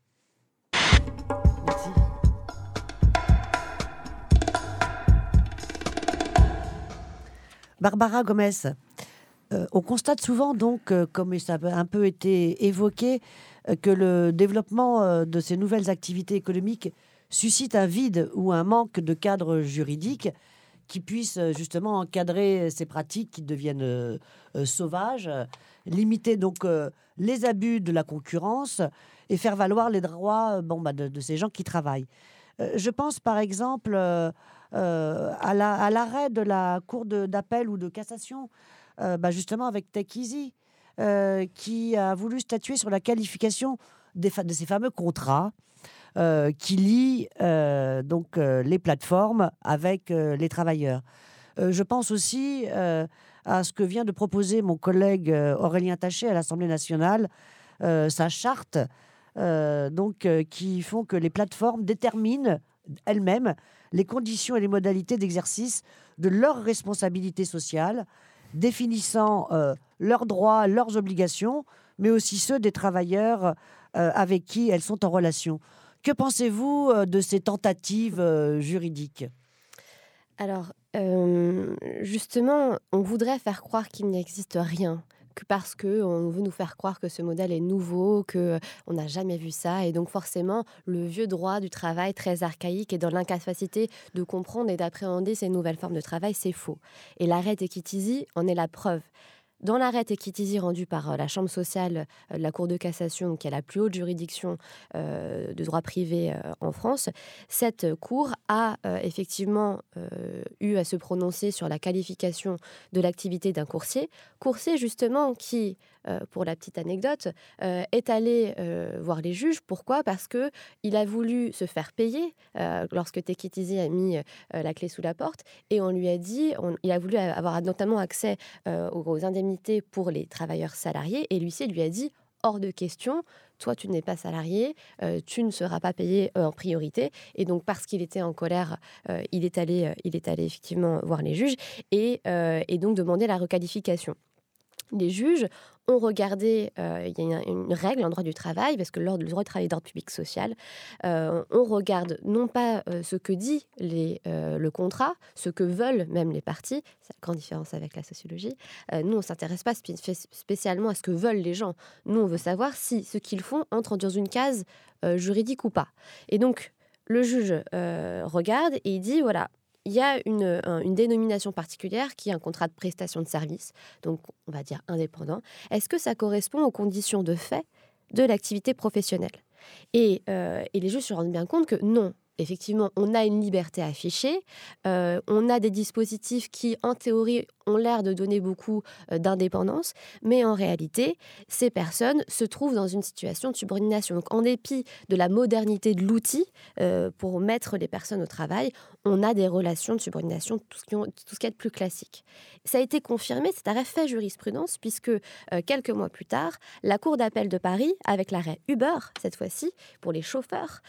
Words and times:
Barbara 7.82 8.24
Gomez, 8.24 8.52
euh, 9.52 9.66
on 9.72 9.82
constate 9.82 10.22
souvent 10.22 10.54
donc, 10.54 10.92
euh, 10.92 11.06
comme 11.12 11.38
ça 11.40 11.58
a 11.62 11.76
un 11.76 11.86
peu 11.86 12.06
été 12.06 12.66
évoqué, 12.66 13.22
euh, 13.70 13.76
que 13.76 13.90
le 13.90 14.32
développement 14.32 15.26
de 15.26 15.40
ces 15.40 15.58
nouvelles 15.58 15.90
activités 15.90 16.36
économiques 16.36 16.94
suscite 17.30 17.76
un 17.76 17.86
vide 17.86 18.30
ou 18.34 18.52
un 18.52 18.64
manque 18.64 19.00
de 19.00 19.14
cadre 19.14 19.62
juridique 19.62 20.30
qui 20.88 21.00
puisse 21.00 21.40
justement 21.56 22.00
encadrer 22.00 22.70
ces 22.70 22.86
pratiques 22.86 23.32
qui 23.32 23.42
deviennent 23.42 24.20
sauvages, 24.66 25.30
limiter 25.86 26.36
donc 26.36 26.58
les 27.18 27.46
abus 27.46 27.80
de 27.80 27.94
la 27.94 28.04
concurrence 28.04 28.82
et 29.30 29.38
faire 29.38 29.56
valoir 29.56 29.90
les 29.90 30.02
droits 30.02 30.62
bon, 30.62 30.82
bah, 30.82 30.92
de, 30.92 31.20
ces 31.22 31.38
gens 31.38 31.48
qui 31.48 31.64
travaillent. 31.64 32.08
je 32.76 32.90
pense 32.90 33.22
par 33.22 33.38
exemple 33.38 33.96
à 33.96 35.54
l'arrêt 35.54 36.30
de 36.30 36.42
la 36.42 36.82
Cour 36.86 37.06
d'appel 37.06 37.70
ou 37.70 37.78
de 37.78 37.88
cassation 37.88 38.50
euh, 39.00 39.18
bah, 39.18 39.32
justement 39.32 39.68
avec 39.68 39.92
Tech 39.92 40.08
Easy, 40.16 40.54
euh, 41.00 41.46
qui 41.54 41.96
a 41.96 42.16
voulu 42.16 42.40
statuer 42.40 42.78
sur 42.78 42.90
la 42.90 43.00
qualification 43.00 43.78
de 44.16 44.30
ces 44.30 44.66
fameux 44.66 44.90
contrats 44.90 45.54
euh, 46.18 46.52
qui 46.52 46.76
lient 46.76 47.30
donc 47.40 48.36
les 48.38 48.80
plateformes 48.80 49.52
avec 49.62 50.10
les 50.10 50.50
travailleurs. 50.50 51.02
je 51.58 51.84
pense 51.84 52.12
aussi 52.12 52.66
à 52.68 53.64
ce 53.64 53.74
que 53.74 53.84
vient 53.84 54.04
de 54.04 54.12
proposer 54.12 54.62
mon 54.62 54.78
collègue 54.78 55.34
Aurélien 55.58 55.96
Taché 55.96 56.28
à 56.28 56.34
l'Assemblée 56.34 56.68
nationale, 56.68 57.30
sa 57.80 58.28
charte, 58.28 58.78
donc 59.38 60.28
qui 60.50 60.82
font 60.82 61.06
que 61.06 61.16
les 61.16 61.30
plateformes 61.30 61.86
déterminent 61.86 62.60
elles-mêmes 63.06 63.56
les 63.94 64.06
conditions 64.06 64.56
et 64.56 64.60
les 64.60 64.68
modalités 64.68 65.18
d'exercice 65.18 65.84
de 66.18 66.30
leurs 66.30 66.64
responsabilités 66.64 67.46
sociales 67.46 68.06
définissant 68.54 69.48
euh, 69.52 69.76
leurs 70.00 70.26
droits, 70.26 70.68
leurs 70.68 70.98
obligations, 70.98 71.66
mais 72.00 72.10
aussi 72.10 72.38
ceux 72.38 72.60
des 72.60 72.72
travailleurs 72.72 73.56
euh, 73.96 74.12
avec 74.14 74.46
qui 74.46 74.70
elles 74.70 74.82
sont 74.82 75.06
en 75.06 75.10
relation. 75.10 75.60
Que 76.04 76.12
pensez-vous 76.12 76.92
euh, 76.94 77.06
de 77.06 77.22
ces 77.22 77.40
tentatives 77.40 78.24
juridiques? 78.60 79.26
Alors, 80.38 80.74
justement, 82.02 82.78
on 82.92 83.02
voudrait 83.02 83.38
faire 83.38 83.62
croire 83.62 83.88
qu'il 83.90 84.10
n'existe 84.10 84.58
rien 84.60 85.04
que 85.42 85.46
parce 85.46 85.76
qu'on 85.76 86.30
veut 86.30 86.42
nous 86.42 86.52
faire 86.52 86.78
croire 86.78 87.00
que 87.00 87.10
ce 87.10 87.22
modèle 87.22 87.52
est 87.52 87.60
nouveau, 87.60 88.24
que 88.24 88.60
on 88.88 88.94
n'a 88.94 89.08
jamais 89.08 89.38
vu 89.38 89.52
ça, 89.52 89.86
et 89.86 89.92
donc 89.92 90.10
forcément 90.10 90.64
le 90.86 91.06
vieux 91.06 91.28
droit 91.28 91.60
du 91.60 91.70
travail 91.70 92.14
très 92.14 92.44
archaïque 92.44 92.94
est 92.94 92.98
dans 92.98 93.10
l'incapacité 93.10 93.90
de 94.14 94.24
comprendre 94.24 94.70
et 94.70 94.78
d'appréhender 94.78 95.36
ces 95.36 95.50
nouvelles 95.50 95.78
formes 95.78 95.96
de 95.96 96.02
travail, 96.02 96.34
c'est 96.34 96.52
faux. 96.52 96.78
Et 97.18 97.28
l'arrêt 97.28 97.56
Equitizy 97.60 98.28
en 98.36 98.48
est 98.48 98.56
la 98.56 98.68
preuve. 98.68 99.02
Dans 99.62 99.78
l'arrêt 99.78 100.06
Equitizy 100.10 100.58
rendu 100.58 100.88
par 100.88 101.12
euh, 101.12 101.18
la 101.18 101.28
Chambre 101.28 101.50
sociale 101.50 102.08
euh, 102.32 102.38
de 102.38 102.42
la 102.42 102.52
Cour 102.52 102.68
de 102.68 102.78
cassation, 102.78 103.38
qui 103.38 103.48
est 103.48 103.52
la 103.52 103.62
plus 103.62 103.80
haute 103.80 103.94
juridiction 103.94 104.58
euh, 104.96 105.54
de 105.54 105.64
droit 105.64 105.84
privé 105.84 106.34
en 106.62 106.72
France, 106.72 107.10
cette 107.48 107.94
Cour 107.96 108.32
a 108.48 108.78
effectivement 109.04 109.80
eu 110.60 110.76
à 110.76 110.84
se 110.84 110.96
prononcer 110.96 111.52
sur 111.52 111.68
la 111.68 111.80
qualification 111.80 112.58
de 112.94 113.02
l'activité 113.02 113.54
d'un 113.54 113.66
coursier. 113.66 114.10
Coursier, 114.40 114.78
justement, 114.78 115.34
qui 115.34 115.78
pour 116.32 116.46
la 116.46 116.56
petite 116.56 116.78
anecdote, 116.78 117.28
euh, 117.62 117.84
est 117.92 118.10
allé 118.10 118.54
euh, 118.60 118.98
voir 119.02 119.22
les 119.22 119.34
juges. 119.34 119.62
Pourquoi? 119.62 120.04
Parce 120.04 120.28
que 120.28 120.50
il 120.84 120.96
a 120.96 121.06
voulu 121.06 121.52
se 121.54 121.66
faire 121.66 121.92
payer 121.94 122.36
lorsque 122.92 123.24
Tekitizi 123.24 123.80
a 123.80 123.90
mis 123.90 124.18
la 124.52 124.74
clé 124.74 124.88
sous 124.88 125.02
la 125.02 125.14
porte 125.14 125.42
et 125.70 125.82
on 125.82 125.90
lui 125.90 126.08
a 126.10 126.18
dit, 126.18 126.54
il 126.84 126.92
a 126.92 127.00
voulu 127.00 127.18
avoir 127.18 127.62
notamment 127.62 127.98
accès 127.98 128.38
aux, 128.66 129.26
indemnités 129.26 129.82
pour 129.82 130.12
les 130.12 130.26
travailleurs 130.26 130.76
salariés 130.76 131.28
et 131.30 131.40
l'huissier 131.40 131.68
lui 131.68 131.82
a 131.82 131.90
dit 131.90 132.12
hors 132.44 132.60
de 132.60 132.72
question, 132.72 133.24
toi 133.60 133.76
tu 133.76 133.88
n'es 133.88 134.02
pas 134.02 134.18
salarié, 134.18 134.76
tu 135.26 135.44
ne 135.44 135.52
seras 135.52 135.80
pas 135.80 135.94
payé 135.94 136.32
en 136.36 136.52
priorité. 136.52 137.12
Et 137.36 137.46
donc 137.46 137.64
parce 137.64 137.86
qu'il 137.86 138.02
était 138.02 138.22
en 138.22 138.34
colère, 138.34 138.78
il, 139.32 139.46
est 139.46 139.58
allé, 139.58 139.94
il 140.04 140.16
est 140.16 140.28
allé 140.28 140.46
effectivement 140.46 141.00
voir 141.04 141.22
les 141.22 141.36
juges 141.36 141.56
et 141.92 142.22
donc 142.80 142.96
demander 142.96 143.28
la 143.28 143.38
requalification 143.38 144.16
les 144.92 145.10
juges 145.10 145.48
ont 145.88 145.98
regardé, 145.98 146.72
euh, 146.80 147.06
il 147.06 147.30
y 147.30 147.34
a 147.34 147.42
une, 147.48 147.74
règle 147.74 148.06
en 148.06 148.10
droit 148.10 148.24
du 148.24 148.34
travail, 148.34 148.78
parce 148.78 148.92
que 148.92 149.00
le 149.00 149.06
droit 149.06 149.44
du 149.44 149.50
travail 149.50 149.68
d'ordre 149.68 149.86
public 149.86 150.10
social, 150.10 150.54
euh, 151.06 151.44
on 151.50 151.64
regarde 151.64 152.20
non 152.24 152.48
pas 152.48 152.84
euh, 152.88 153.04
ce 153.04 153.16
que 153.16 153.34
dit 153.34 153.66
le 153.80 154.70
contrat, 154.70 155.14
ce 155.36 155.50
que 155.50 155.64
veulent 155.64 156.06
même 156.08 156.32
les 156.32 156.42
parties, 156.42 156.84
c'est 157.02 157.14
la 157.14 157.20
grande 157.22 157.38
différence 157.38 157.74
avec 157.74 157.96
la 157.96 158.04
sociologie. 158.04 158.56
nous, 159.04 159.18
on 159.18 159.22
s'intéresse 159.22 159.64
pas 159.64 159.74
spécialement 159.74 160.90
à 160.90 160.96
ce 160.96 161.02
que 161.02 161.12
veulent 161.12 161.38
les 161.38 161.54
gens. 161.54 161.76
Nous, 162.06 162.20
on 162.20 162.28
veut 162.28 162.38
savoir 162.38 162.74
si 162.76 163.04
ce 163.04 163.18
qu'ils 163.18 163.42
font 163.42 163.66
entre 163.72 163.98
dans 163.98 164.10
une 164.10 164.30
case 164.30 164.66
juridique 165.16 165.66
ou 165.66 165.70
pas. 165.70 165.88
Et 166.30 166.38
donc, 166.38 166.74
le 167.06 167.24
juge 167.24 167.54
regarde 167.74 168.76
et 168.76 168.82
il 168.86 169.00
dit, 169.00 169.22
voilà, 169.22 169.50
il 169.86 169.94
y 169.94 170.00
a 170.00 170.20
une, 170.26 170.62
dénomination 170.94 171.52
particulière 171.52 172.16
qui 172.16 172.30
est 172.30 172.34
un 172.34 172.40
contrat 172.40 172.68
de 172.68 172.74
prestation 172.74 173.22
de 173.22 173.28
service, 173.28 173.74
donc 174.04 174.20
on 174.48 174.52
va 174.52 174.64
dire 174.64 174.82
indépendant. 174.88 175.42
Est-ce 175.72 175.90
que 175.90 175.98
ça 175.98 176.16
correspond 176.16 176.64
aux 176.64 176.72
conditions 176.72 177.24
de 177.24 177.36
fait 177.36 177.66
de 178.14 178.24
l'activité 178.24 178.74
professionnelle? 178.74 179.32
Et, 179.94 180.22
euh, 180.30 180.64
et, 180.74 180.80
les 180.80 180.90
juges 180.90 181.04
se 181.04 181.14
rendent 181.14 181.32
bien 181.32 181.46
compte 181.46 181.68
que 181.68 181.84
non, 181.84 182.14
effectivement, 182.38 182.90
on 182.96 183.14
a 183.14 183.26
une 183.26 183.42
liberté 183.42 183.82
affichée, 183.82 184.42
euh, 184.88 185.22
on 185.28 185.50
a 185.50 185.60
des 185.60 185.70
dispositifs 185.70 186.50
qui, 186.50 186.78
en 186.84 186.96
théorie, 186.96 187.48
ont 187.72 187.78
l'air 187.78 188.04
de 188.04 188.14
donner 188.14 188.40
beaucoup 188.40 188.84
euh, 189.12 189.18
d'indépendance, 189.18 189.94
mais 190.22 190.46
en 190.46 190.54
réalité, 190.54 191.18
ces 191.48 191.70
personnes 191.70 192.24
se 192.28 192.46
trouvent 192.46 192.76
dans 192.76 192.88
une 192.88 193.02
situation 193.02 193.52
de 193.52 193.58
subordination. 193.58 194.16
Donc, 194.16 194.34
en 194.34 194.42
dépit 194.42 194.86
de 195.10 195.16
la 195.16 195.30
modernité 195.30 195.94
de 195.94 196.04
l'outil 196.04 196.46
euh, 196.80 197.12
pour 197.18 197.40
mettre 197.40 197.78
les 197.78 197.88
personnes 197.88 198.22
au 198.22 198.28
travail, 198.28 198.72
on 199.06 199.24
a 199.24 199.34
des 199.34 199.48
relations 199.48 199.96
de 199.96 200.02
subordination, 200.02 200.60
tout 200.60 200.78
ce 200.78 201.40
qui, 201.40 201.50
de 201.50 201.56
plus 201.56 201.72
classique. 201.72 202.24
Ça 202.66 202.78
a 202.78 202.82
été 202.82 203.02
confirmé, 203.02 203.52
cet 203.56 203.68
arrêt 203.68 203.84
fait 203.84 204.08
jurisprudence, 204.08 204.78
puisque 204.78 205.12
quelques 205.66 205.90
mois 205.90 206.10
plus 206.10 206.26
tard, 206.26 206.52
la 206.84 207.00
Cour 207.00 207.18
d'appel 207.18 207.50
de 207.50 207.58
Paris, 207.58 207.92
avec 208.06 208.30
l'arrêt 208.30 208.60
Uber, 208.68 209.00
cette 209.20 209.36
fois-ci, 209.36 209.72
pour 210.02 210.12
les 210.12 210.22
chauffeurs, 210.22 210.82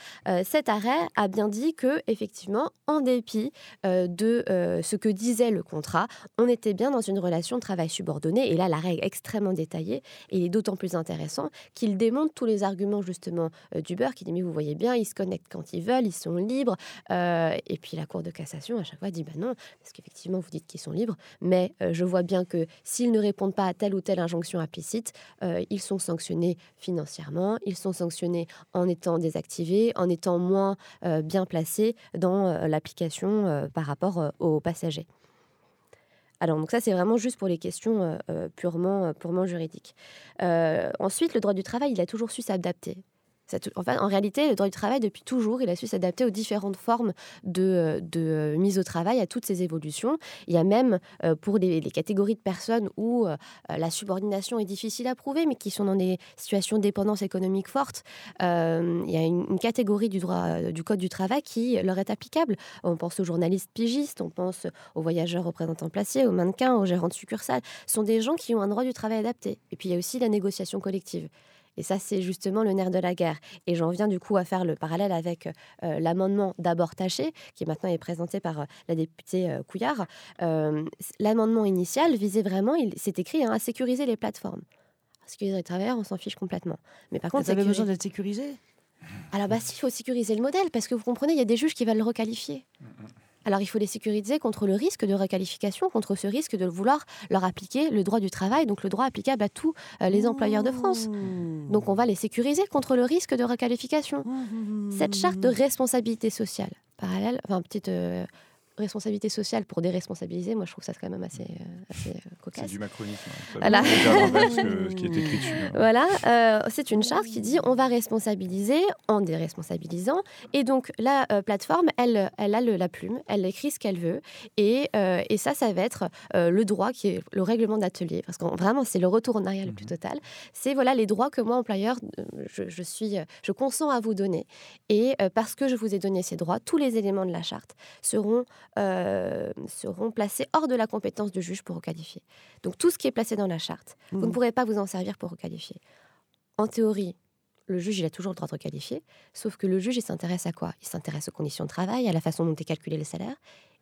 cet 0.45 0.69
arrêt 0.69 1.09
a 1.17 1.29
bien 1.29 1.49
dit 1.49 1.75
que, 1.75 2.03
effectivement, 2.07 2.71
en 2.87 3.01
dépit 3.01 3.53
euh, 3.87 4.07
de 4.07 4.45
euh, 4.49 4.83
ce 4.83 4.97
que 4.97 5.09
disait 5.09 5.51
le 5.51 5.63
contrat, 5.63 6.07
on 6.39 6.49
était 6.49 6.72
bien 6.75 6.91
dans 6.91 7.01
une 7.01 7.19
relation 7.19 7.57
de 7.57 7.61
travail 7.61 7.89
subordonné. 7.89 8.51
Et 8.51 8.57
là, 8.57 8.69
la 8.69 8.77
règle 8.77 9.03
est 9.03 9.07
extrêmement 9.07 9.53
détaillée 9.53 10.03
et 10.31 10.49
d'autant 10.49 10.77
plus 10.77 10.95
intéressant 10.95 11.51
qu'il 11.75 11.97
démontre 11.97 12.35
tous 12.35 12.45
les 12.45 12.63
arguments 12.63 13.03
justement 13.03 13.51
euh, 13.75 13.81
d'Uber 13.81 14.11
qui 14.15 14.25
dit 14.25 14.33
mais 14.33 14.43
vous 14.43 14.53
voyez 14.53 14.75
bien, 14.75 14.95
ils 14.95 15.05
se 15.05 15.15
connectent 15.15 15.51
quand 15.51 15.73
ils 15.73 15.83
veulent, 15.83 16.07
ils 16.07 16.13
sont 16.13 16.37
libres. 16.37 16.77
et 17.11 17.79
puis 17.81 17.97
la 17.97 18.07
Cour 18.07 18.23
de 18.23 18.31
cassation 18.31 18.79
à 18.79 18.85
chaque 18.85 18.99
fois 18.99 19.11
dit 19.11 19.25
bah 19.25 19.33
non, 19.37 19.55
parce 19.81 19.93
qu'effectivement 19.93 20.39
vous 20.39 20.51
dites 20.51 20.67
qu'ils 20.67 20.81
sont 20.81 20.93
libres, 20.93 21.17
mais 21.41 21.75
je 21.81 22.05
vois 22.05 22.23
bien 22.23 22.45
que 22.45 22.67
s'ils 22.85 23.11
ne 23.11 23.19
répondent 23.19 23.55
pas 23.55 23.67
à 23.67 23.75
telle 23.75 23.95
ou 23.95 24.01
telle 24.01 24.19
injonction 24.19 24.61
implicite, 24.61 25.13
ils 25.43 25.81
sont 25.81 25.99
sanctionnés 25.99 26.57
financièrement, 26.77 27.59
ils 27.65 27.77
sont 27.77 27.93
sanctionnés 27.93 28.47
en 28.73 28.89
étant 28.89 29.19
désactivés, 29.19 29.93
en 29.97 30.09
étant 30.09 30.39
moins 30.39 30.77
bien 31.23 31.47
placé 31.47 31.97
dans 32.15 32.49
euh, 32.49 32.69
l'application 32.69 33.47
euh, 33.47 33.69
par 33.69 33.87
rapport 33.87 34.19
euh, 34.19 34.31
aux 34.39 34.61
passagers. 34.61 35.07
Alors, 36.43 36.59
donc 36.59 36.73
ça, 36.73 36.81
c'est 36.81 36.93
vraiment 36.93 37.17
juste 37.17 37.37
pour 37.37 37.47
les 37.47 37.57
questions 37.57 38.19
purement, 38.57 39.15
purement 39.15 39.47
juridiques. 39.47 39.95
ensuite, 40.41 41.35
le 41.35 41.41
droit 41.41 41.55
du 41.55 41.63
travail, 41.63 41.93
il 41.93 42.01
a 42.01 42.07
toujours 42.07 42.33
su 42.33 42.43
s'adapter 42.43 42.97
en 43.77 44.07
réalité, 44.07 44.49
le 44.49 44.55
droit 44.55 44.67
du 44.67 44.73
travail, 44.73 45.01
depuis 45.01 45.23
toujours, 45.23 45.63
il 45.63 45.69
a 45.69 45.77
su 45.77 45.87
s'adapter 45.87 46.25
aux 46.25 46.31
différentes 46.31 46.77
formes 46.77 47.13
de, 47.45 48.01
de, 48.03 48.55
mise 48.59 48.79
au 48.79 48.83
travail, 48.83 49.21
à 49.21 49.27
toutes 49.27 49.47
ces 49.47 49.63
évolutions. 49.63 50.19
Il 50.47 50.55
y 50.55 50.57
a 50.57 50.65
même, 50.65 50.99
euh, 51.25 51.35
pour 51.35 51.59
les, 51.59 51.81
catégories 51.93 52.35
de 52.35 52.41
personnes 52.41 52.89
où 52.97 53.27
euh, 53.27 53.37
la 53.69 53.91
subordination 53.91 54.59
est 54.59 54.65
difficile 54.65 55.07
à 55.07 55.15
prouver, 55.15 55.45
mais 55.47 55.57
qui 55.57 55.71
sont 55.71 55.85
dans 55.85 55.97
des 55.97 56.19
situations 56.37 56.79
de 56.79 56.83
dépendance 56.83 57.23
économique 57.23 57.69
forte, 57.69 58.05
euh, 58.41 59.03
il 59.07 59.13
y 59.13 59.17
a 59.17 59.23
une, 59.23 59.59
catégorie 59.59 60.09
du 60.09 60.19
droit 60.19 60.61
du 60.73 60.83
Code 60.83 60.99
du 60.99 61.09
travail 61.09 61.43
qui 61.43 61.81
leur 61.83 61.99
est 61.99 62.11
applicable. 62.11 62.57
On 62.83 62.97
pense 62.97 63.21
aux 63.21 63.25
journalistes 63.25 63.71
pigistes, 63.75 64.21
on 64.21 64.31
pense 64.31 64.67
aux 64.95 65.03
voyageurs 65.03 65.45
représentants 65.45 65.89
placés, 65.89 66.27
aux 66.27 66.33
mannequins, 66.33 66.75
aux 66.75 66.87
gérants 66.87 67.09
de 67.09 67.13
succursales. 67.13 67.61
Ce 67.87 67.95
sont 67.95 68.03
des 68.03 68.21
gens 68.21 68.35
qui 68.35 68.55
ont 68.55 68.61
un 68.61 68.69
droit 68.69 68.83
du 68.83 68.93
travail 68.93 69.19
adapté. 69.19 69.59
Et 69.71 69.77
puis, 69.77 69.89
il 69.89 69.93
y 69.93 69.95
a 69.95 69.99
aussi 69.99 70.19
la 70.19 70.29
négociation 70.29 70.81
collective. 70.81 71.29
Et 71.77 71.83
ça, 71.83 71.99
c'est 71.99 72.23
justement 72.23 72.63
le 72.63 72.73
nerf 72.73 72.91
de 72.91 72.99
la 72.99 73.15
guerre. 73.15 73.39
Et 73.67 73.75
j'en 73.75 73.91
viens 73.91 74.09
du 74.09 74.19
coup 74.19 74.37
à 74.37 74.45
faire 74.45 74.65
le 74.65 74.75
parallèle 74.75 75.13
avec 75.13 75.49
euh, 75.83 76.01
l'amendement 76.01 76.55
d'abord 76.59 76.95
taché, 76.95 77.33
qui 77.55 77.65
maintenant 77.67 77.91
est 77.91 77.99
présenté 77.99 78.41
par 78.41 78.61
euh, 78.61 78.65
la 78.89 78.95
députée 78.95 79.51
euh, 79.51 79.63
Couillard. 79.63 80.07
l'amendement 81.19 81.65
initial 81.65 82.15
visait 82.17 82.43
vraiment, 82.43 82.75
il 82.75 82.99
s'est 82.99 83.15
écrit, 83.17 83.45
hein, 83.45 83.53
à 83.53 83.59
sécuriser 83.59 84.07
les 84.07 84.17
plateformes. 84.17 84.63
Sécuriser 85.27 85.57
les 85.57 85.63
travailleurs, 85.63 85.99
on 85.99 86.05
s'en 86.05 86.17
fiche 86.17 86.35
complètement. 86.35 86.79
Mais 87.11 87.19
par 87.19 87.31
contre, 87.31 87.47
ça 87.47 87.53
avait 87.53 87.65
besoin 87.65 87.87
d'être 87.87 88.03
sécurisé? 88.03 88.57
Alors, 89.33 89.49
bah, 89.49 89.57
il 89.57 89.79
faut 89.79 89.91
sécuriser 89.91 90.35
le 90.35 90.43
modèle, 90.43 90.71
parce 90.71 90.87
que 90.87 90.95
vous 90.95 91.03
comprenez, 91.03 91.33
il 91.33 91.39
y 91.39 91.43
a 91.43 91.47
des 91.47 91.57
juges 91.57 91.75
qui 91.75 91.85
veulent 91.85 91.97
le 91.97 92.05
requalifier. 92.05 92.67
Alors 93.45 93.61
il 93.61 93.67
faut 93.67 93.79
les 93.79 93.87
sécuriser 93.87 94.39
contre 94.39 94.67
le 94.67 94.75
risque 94.75 95.05
de 95.05 95.15
requalification, 95.15 95.91
contre 95.91 96.15
ce 96.15 96.27
risque 96.27 96.57
de 96.57 96.67
vouloir 96.67 97.05
leur 97.31 97.45
appliquer 97.45 97.91
le 97.91 98.05
droit 98.05 98.21
du 98.21 98.31
travail, 98.31 98.67
donc 98.67 98.83
le 98.83 98.89
droit 98.89 99.05
applicable 99.05 99.43
à 99.43 99.49
tous 99.49 99.75
euh, 100.01 100.09
les 100.09 100.27
employeurs 100.27 100.63
de 100.63 100.71
France. 100.71 101.09
Donc 101.71 101.89
on 101.89 101.95
va 101.95 102.07
les 102.07 102.15
sécuriser 102.15 102.67
contre 102.67 102.97
le 102.97 103.05
risque 103.05 103.35
de 103.35 103.45
requalification. 103.45 104.25
Cette 104.91 105.15
charte 105.15 105.39
de 105.41 105.49
responsabilité 105.49 106.31
sociale, 106.31 106.71
parallèle, 106.97 107.41
enfin 107.45 107.63
petite 107.63 107.89
euh, 107.89 108.25
responsabilité 108.83 109.29
sociale 109.29 109.65
pour 109.65 109.81
déresponsabiliser, 109.83 110.55
moi 110.55 110.65
je 110.67 110.73
trouve 110.73 110.85
ça 110.85 110.93
quand 111.01 111.09
même 111.11 111.23
assez, 111.23 111.43
euh, 111.43 111.65
assez 111.91 112.11
euh, 112.11 112.31
cocasse. 112.43 112.65
C'est 112.67 112.71
du 112.71 112.79
macronisme. 112.79 113.19
hein. 113.29 113.59
Voilà. 113.61 113.81
veut 113.83 113.89
dire 114.03 114.21
l'inverse 114.21 114.57
que 114.57 114.91
ce 114.91 114.95
qui 114.95 115.07
est 115.07 115.17
écrit 115.17 115.39
dessus. 115.39 115.55
hein. 115.65 115.71
Voilà, 115.75 116.07
euh, 116.27 116.61
c'est 116.71 116.91
une 116.91 117.03
charte 117.03 117.25
qui 117.25 117.41
dit 117.41 117.59
on 117.65 117.75
va 117.75 117.87
responsabiliser 117.87 118.81
en 119.09 119.21
déresponsabilisant. 119.21 120.21
Et 120.53 120.65
donc 120.65 120.93
la 120.99 121.27
euh, 121.33 121.43
plateforme, 121.43 121.89
elle, 121.97 122.31
elle 122.39 122.55
a 122.55 122.61
le- 122.61 122.77
la 122.77 122.89
plume, 122.89 123.21
elle 123.29 123.45
écrit 123.47 123.71
ce 123.71 123.79
qu'elle 123.79 123.99
veut. 123.99 124.21
Et, 124.57 124.89
euh, 124.97 125.23
et 125.29 125.37
ça, 125.37 125.55
ça 125.55 125.73
va 125.73 125.83
être 125.83 126.05
euh, 126.35 126.51
le 126.51 126.65
droit 126.65 126.93
qui 126.93 127.09
est 127.09 127.21
le 127.33 127.43
règlement 127.43 127.79
d'atelier. 127.79 128.23
Parce 128.27 128.39
que 128.39 128.45
vraiment, 128.45 128.85
c'est 128.85 128.99
le 128.99 129.09
retour 129.09 129.37
en 129.37 129.47
arrière 129.47 129.67
le 129.67 129.73
plus 129.73 129.87
total. 129.87 130.19
C'est 130.53 130.75
voilà 130.75 130.95
les 130.95 131.07
droits 131.07 131.31
que 131.31 131.41
moi, 131.41 131.57
employeur, 131.57 131.97
euh, 132.19 132.25
je, 132.53 132.69
je 132.69 132.83
suis, 132.83 133.19
euh, 133.19 133.25
je 133.45 133.53
consens 133.53 133.91
à 133.91 134.01
vous 134.01 134.15
donner. 134.15 134.47
Et 134.89 135.15
euh, 135.21 135.29
parce 135.33 135.55
que 135.55 135.69
je 135.69 135.77
vous 135.77 135.95
ai 135.95 135.99
donné 135.99 136.23
ces 136.23 136.37
droits, 136.37 136.59
tous 136.61 136.77
les 136.77 136.97
éléments 136.97 137.27
de 137.27 137.33
la 137.33 137.43
charte 137.43 137.75
seront, 138.03 138.45
euh, 138.79 139.53
seront 139.69 140.11
placés 140.11 140.47
hors 140.53 140.69
de 140.69 140.75
la 140.75 140.87
compétence 140.87 141.31
du 141.33 141.43
juge 141.43 141.63
pour 141.63 141.77
requalifier. 141.77 142.23
Donc 142.63 142.79
tout 142.79 142.91
ce 142.91 142.99
qui 142.99 143.07
est 143.07 143.13
placé 143.13 143.37
dans 143.37 143.47
la 143.47 143.59
charte, 143.59 143.97
vous 144.13 144.21
ne 144.21 144.27
Mhm. 144.27 144.33
pourrez 144.33 144.53
pas 144.53 144.65
vous 144.65 144.79
en 144.79 144.87
servir 144.87 145.19
pour 145.19 145.31
requalifier. 145.31 145.77
En 146.59 146.67
théorie, 146.67 147.17
le 147.67 147.79
juge, 147.79 147.99
il 148.01 148.05
a 148.05 148.11
toujours 148.11 148.33
le 148.33 148.37
droit 148.37 148.49
de 148.49 148.53
requalifier, 148.53 149.03
sauf 149.33 149.57
que 149.57 149.67
le 149.67 149.79
juge, 149.79 149.97
il 149.97 150.03
s'intéresse 150.03 150.47
à 150.47 150.53
quoi? 150.53 150.73
Il 150.83 150.87
s'intéresse 150.89 151.29
aux 151.29 151.33
conditions 151.33 151.65
de 151.65 151.69
travail, 151.71 152.09
à 152.09 152.13
la 152.13 152.21
façon 152.21 152.45
dont 152.45 152.55
est 152.55 152.65
calculé 152.65 152.97
le 152.99 153.05
salaire. 153.05 153.37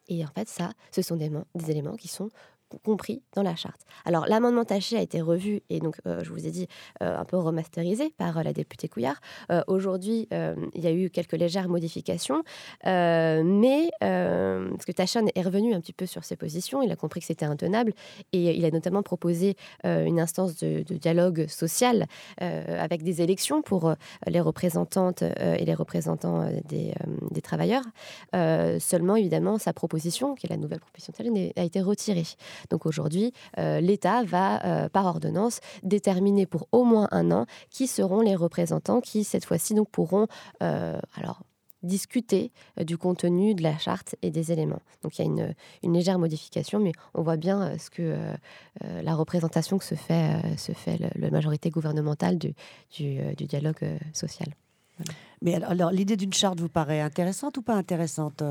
Et 0.08 0.24
en 0.24 0.28
fait, 0.28 0.48
ça, 0.48 0.72
ce 0.92 1.02
sont 1.02 1.16
des 1.16 1.30
éléments 1.70 1.96
qui 1.96 2.08
sont 2.08 2.28
compris 2.78 3.22
dans 3.34 3.42
la 3.42 3.56
charte. 3.56 3.80
Alors, 4.04 4.26
l'amendement 4.26 4.64
taché 4.64 4.96
a 4.96 5.02
été 5.02 5.20
revu 5.20 5.62
et 5.68 5.80
donc, 5.80 5.96
euh, 6.06 6.20
je 6.22 6.30
vous 6.30 6.46
ai 6.46 6.50
dit, 6.50 6.68
euh, 7.02 7.18
un 7.18 7.24
peu 7.24 7.36
remasterisé 7.36 8.10
par 8.16 8.38
euh, 8.38 8.42
la 8.42 8.52
députée 8.52 8.88
Couillard. 8.88 9.20
Aujourd'hui, 9.66 10.28
il 10.30 10.80
y 10.80 10.86
a 10.86 10.92
eu 10.92 11.10
quelques 11.10 11.32
légères 11.32 11.68
modifications, 11.68 12.42
mais 12.84 13.90
parce 14.00 14.84
que 14.86 14.92
Tachon 14.92 15.26
est 15.34 15.42
revenu 15.42 15.74
un 15.74 15.80
petit 15.80 15.92
peu 15.92 16.06
sur 16.06 16.24
ses 16.24 16.36
positions, 16.36 16.82
il 16.82 16.90
a 16.90 16.96
compris 16.96 17.20
que 17.20 17.26
c'était 17.26 17.46
intenable 17.46 17.92
et 18.32 18.56
il 18.56 18.64
a 18.64 18.70
notamment 18.70 19.02
proposé 19.02 19.56
une 19.84 20.20
instance 20.20 20.56
de, 20.56 20.82
dialogue 20.82 21.46
social 21.48 22.06
avec 22.38 23.02
des 23.02 23.22
élections 23.22 23.62
pour 23.62 23.94
les 24.26 24.40
représentantes 24.40 25.22
et 25.22 25.64
les 25.64 25.74
représentants 25.74 26.48
des, 26.68 27.42
travailleurs. 27.42 27.84
Seulement, 28.32 29.16
évidemment, 29.16 29.58
sa 29.58 29.72
proposition, 29.72 30.34
qui 30.34 30.46
est 30.46 30.50
la 30.50 30.56
nouvelle 30.56 30.80
proposition 30.80 31.12
de 31.18 31.60
a 31.60 31.64
été 31.64 31.80
retirée. 31.80 32.26
Donc 32.68 32.86
aujourd'hui, 32.86 33.32
euh, 33.58 33.80
l'État 33.80 34.22
va, 34.24 34.64
euh, 34.64 34.88
par 34.88 35.06
ordonnance, 35.06 35.60
déterminer 35.82 36.46
pour 36.46 36.68
au 36.72 36.84
moins 36.84 37.08
un 37.10 37.30
an 37.30 37.46
qui 37.70 37.86
seront 37.86 38.20
les 38.20 38.34
représentants 38.34 39.00
qui, 39.00 39.24
cette 39.24 39.44
fois-ci, 39.44 39.74
donc, 39.74 39.88
pourront 39.90 40.26
euh, 40.62 40.98
alors, 41.16 41.42
discuter 41.82 42.52
du 42.78 42.98
contenu 42.98 43.54
de 43.54 43.62
la 43.62 43.78
charte 43.78 44.14
et 44.20 44.30
des 44.30 44.52
éléments. 44.52 44.82
Donc 45.02 45.18
il 45.18 45.24
y 45.24 45.28
a 45.40 45.54
une, 45.82 45.94
légère 45.94 46.18
modification, 46.18 46.78
mais 46.78 46.92
on 47.14 47.22
voit 47.22 47.38
bien 47.38 47.78
ce 47.78 47.88
que 47.88 48.18
la 48.82 49.14
représentation 49.14 49.78
que 49.78 49.84
se 49.86 49.94
fait, 49.94 50.42
se 50.58 50.72
fait 50.72 50.98
la 51.16 51.30
majorité 51.30 51.70
gouvernementale 51.70 52.36
du, 52.36 52.52
du, 52.98 53.46
dialogue 53.46 53.98
social. 54.12 54.48
Mais 55.40 55.54
alors, 55.54 55.90
l'idée 55.90 56.18
d'une 56.18 56.34
charte 56.34 56.60
vous 56.60 56.68
paraît 56.68 57.00
intéressante 57.00 57.56
ou 57.56 57.62
pas 57.62 57.76
intéressante 57.76 58.42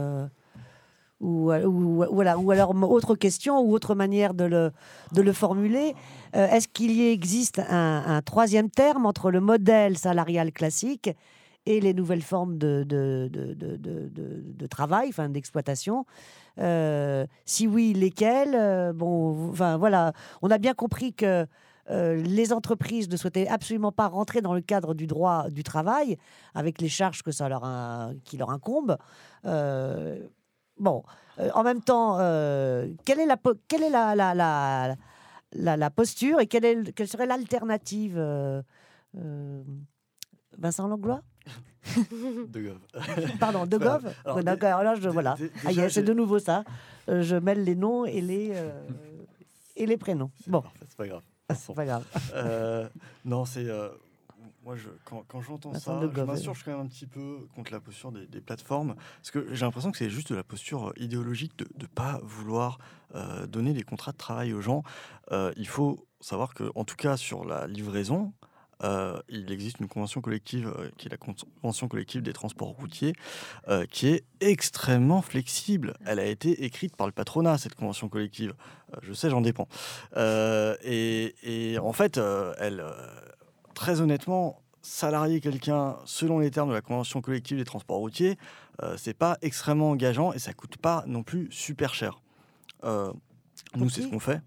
ou, 1.20 1.52
ou, 1.52 2.06
voilà, 2.12 2.38
ou 2.38 2.52
alors 2.52 2.74
autre 2.90 3.16
question 3.16 3.60
ou 3.60 3.74
autre 3.74 3.96
manière 3.96 4.34
de 4.34 4.46
le, 4.46 4.72
de 5.14 5.22
le 5.22 5.34
formuler. 5.34 5.94
euh, 6.36 6.48
Est-ce 6.48 6.68
qu'il 6.68 6.92
y 6.92 7.10
existe 7.10 7.62
un, 7.70 8.22
troisième 8.24 8.70
terme 8.70 9.06
entre 9.06 9.32
le 9.32 9.42
modèle 9.42 9.98
salarial 9.98 10.52
classique 10.52 11.10
et 11.66 11.82
les 11.82 11.94
nouvelles 11.94 12.22
formes 12.22 12.58
de, 12.58 12.84
de, 12.88 13.30
de, 13.30 14.68
travail, 14.68 15.10
enfin 15.10 15.30
d'exploitation? 15.30 16.06
Euh, 16.60 17.26
Si 17.46 17.68
oui, 17.68 17.94
lesquelles? 17.94 18.56
Euh, 18.56 18.94
Bon, 18.94 19.50
enfin 19.50 19.78
voilà, 19.78 20.14
on 20.42 20.50
a 20.52 20.58
bien 20.58 20.74
compris 20.74 21.14
que 21.14 21.46
euh, 21.90 22.16
les 22.16 22.54
entreprises 22.54 23.10
ne 23.10 23.18
souhaitaient 23.18 23.48
absolument 23.48 23.92
pas 23.92 24.08
rentrer 24.08 24.42
dans 24.42 24.54
le 24.54 24.62
cadre 24.62 24.94
du 24.94 25.08
droit 25.08 25.50
du 25.50 25.64
travail 25.64 26.18
avec 26.54 26.82
les 26.82 26.90
charges 26.90 27.24
que 27.24 27.32
ça 27.32 27.50
leur 27.50 27.68
qui 28.24 28.38
leur 28.38 28.52
incombent. 28.52 28.98
Euh, 29.46 30.20
bon, 30.80 31.04
euh, 31.40 31.50
en 31.54 31.64
même 31.64 31.82
temps, 31.82 32.18
euh, 32.20 32.88
quelle 33.06 33.20
est 33.20 33.26
la 33.26 33.38
quelle 33.68 33.84
est 33.84 33.90
la 33.90 34.16
la, 34.16 34.34
la, 34.34 34.96
la- 35.54 35.78
la 35.78 35.90
posture 35.90 36.40
et 36.40 36.48
quelle 36.48 36.66
est 36.66 36.76
le- 36.76 36.92
quelle 36.92 37.08
serait 37.08 37.26
l'alternative 37.26 38.16
euh, 38.18 38.62
Vincent 40.58 40.88
Langlois? 40.88 41.22
De 42.50 42.62
Gov. 42.62 42.80
Pardon, 43.40 43.66
De. 43.66 43.78
Gaulle? 43.78 44.02
Alors, 44.26 44.80
alors 44.80 44.96
je, 44.96 45.02
dé- 45.02 45.08
voilà. 45.10 45.36
Ah, 45.66 45.72
c'est 45.90 46.04
de 46.04 46.14
nouveau 46.14 46.40
ça. 46.40 46.64
Je 47.08 47.36
mêle 47.38 47.64
les 47.64 47.76
noms 47.76 48.06
et 48.06 48.22
les, 48.22 48.54
et 49.76 49.86
les 49.86 49.98
prénoms. 49.98 50.32
Bon, 50.48 50.64
c'est 50.88 50.98
pas 50.98 51.08
grave. 51.08 51.22
c'est 51.56 51.74
pas 51.76 51.86
grave. 51.86 52.04
Euh, 52.36 52.88
non, 53.26 53.46
c'est. 53.46 53.66
Euh, 54.70 54.74
moi, 54.74 54.76
je, 54.76 54.90
quand, 55.06 55.24
quand 55.28 55.42
j'entends 55.42 55.74
ça, 55.74 56.00
je 56.14 56.22
m'insurge 56.22 56.64
quand 56.64 56.72
même 56.72 56.82
un 56.82 56.88
petit 56.88 57.08
peu 57.08 57.48
contre 57.56 57.72
la 57.72 57.80
posture 57.80 58.12
des, 58.12 58.28
des 58.28 58.42
plateformes. 58.42 58.96
Parce 59.18 59.32
que 59.32 59.54
j'ai 59.54 59.66
l'impression 59.66 59.92
que 59.92 59.98
c'est 59.98 60.10
juste 60.10 60.30
de 60.30 60.36
la 60.36 60.44
posture 60.44 60.94
idéologique 60.98 61.58
de 61.58 61.68
ne 61.80 61.88
pas 61.88 62.20
vouloir 62.24 62.80
euh, 63.16 63.48
donner 63.48 63.74
des 63.74 63.84
contrats 63.84 64.12
de 64.12 64.18
travail 64.18 64.54
aux 64.54 64.62
gens. 64.62 64.84
Euh, 65.32 65.52
il 65.58 65.68
faut 65.68 66.06
savoir 66.22 66.54
que, 66.54 66.72
en 66.76 66.84
tout 66.84 66.96
cas, 66.96 67.18
sur 67.18 67.46
la 67.46 67.68
livraison, 67.68 68.34
euh, 68.82 69.20
il 69.28 69.52
existe 69.52 69.82
une 69.82 69.90
convention 69.90 70.22
collective 70.22 70.68
euh, 70.68 70.90
qui 70.98 71.08
est 71.08 71.12
la 71.12 71.18
convention 71.18 71.90
collective 71.90 72.22
des 72.22 72.32
transports 72.32 72.70
routiers, 72.70 73.14
euh, 73.68 73.86
qui 73.86 74.08
est 74.08 74.24
extrêmement 74.40 75.22
flexible. 75.22 75.98
Elle 76.06 76.20
a 76.20 76.26
été 76.26 76.64
écrite 76.64 76.96
par 76.96 77.06
le 77.08 77.12
patronat, 77.12 77.58
cette 77.58 77.76
convention 77.76 78.08
collective. 78.08 78.54
Euh, 78.94 78.98
je 79.02 79.12
sais, 79.14 79.30
j'en 79.30 79.42
dépends. 79.42 79.68
Euh, 80.16 80.78
et, 80.82 81.36
et 81.44 81.78
en 81.80 81.92
fait, 81.92 82.18
euh, 82.18 82.54
elle, 82.58 82.80
euh, 82.80 82.92
très 83.80 84.02
honnêtement, 84.02 84.62
salarier 84.82 85.40
quelqu'un 85.40 85.96
selon 86.04 86.40
les 86.40 86.52
termes 86.52 86.68
de 86.68 86.74
la 86.74 86.82
convention 86.82 87.22
collective 87.22 87.58
des 87.58 87.64
transports 87.64 88.00
routiers, 88.00 88.38
euh, 88.84 88.96
c'est 88.98 89.14
pas 89.14 89.38
extrêmement 89.42 89.92
engageant 89.92 90.34
et 90.34 90.40
ça 90.40 90.52
coûte 90.54 90.76
pas 90.76 91.06
non 91.08 91.24
plus 91.24 91.48
super 91.50 91.94
cher. 91.94 92.22
Euh, 92.84 93.14
nous, 93.78 93.88
c'est 93.90 94.02
ce 94.02 94.08
qu'on 94.10 94.20
fait. 94.20 94.42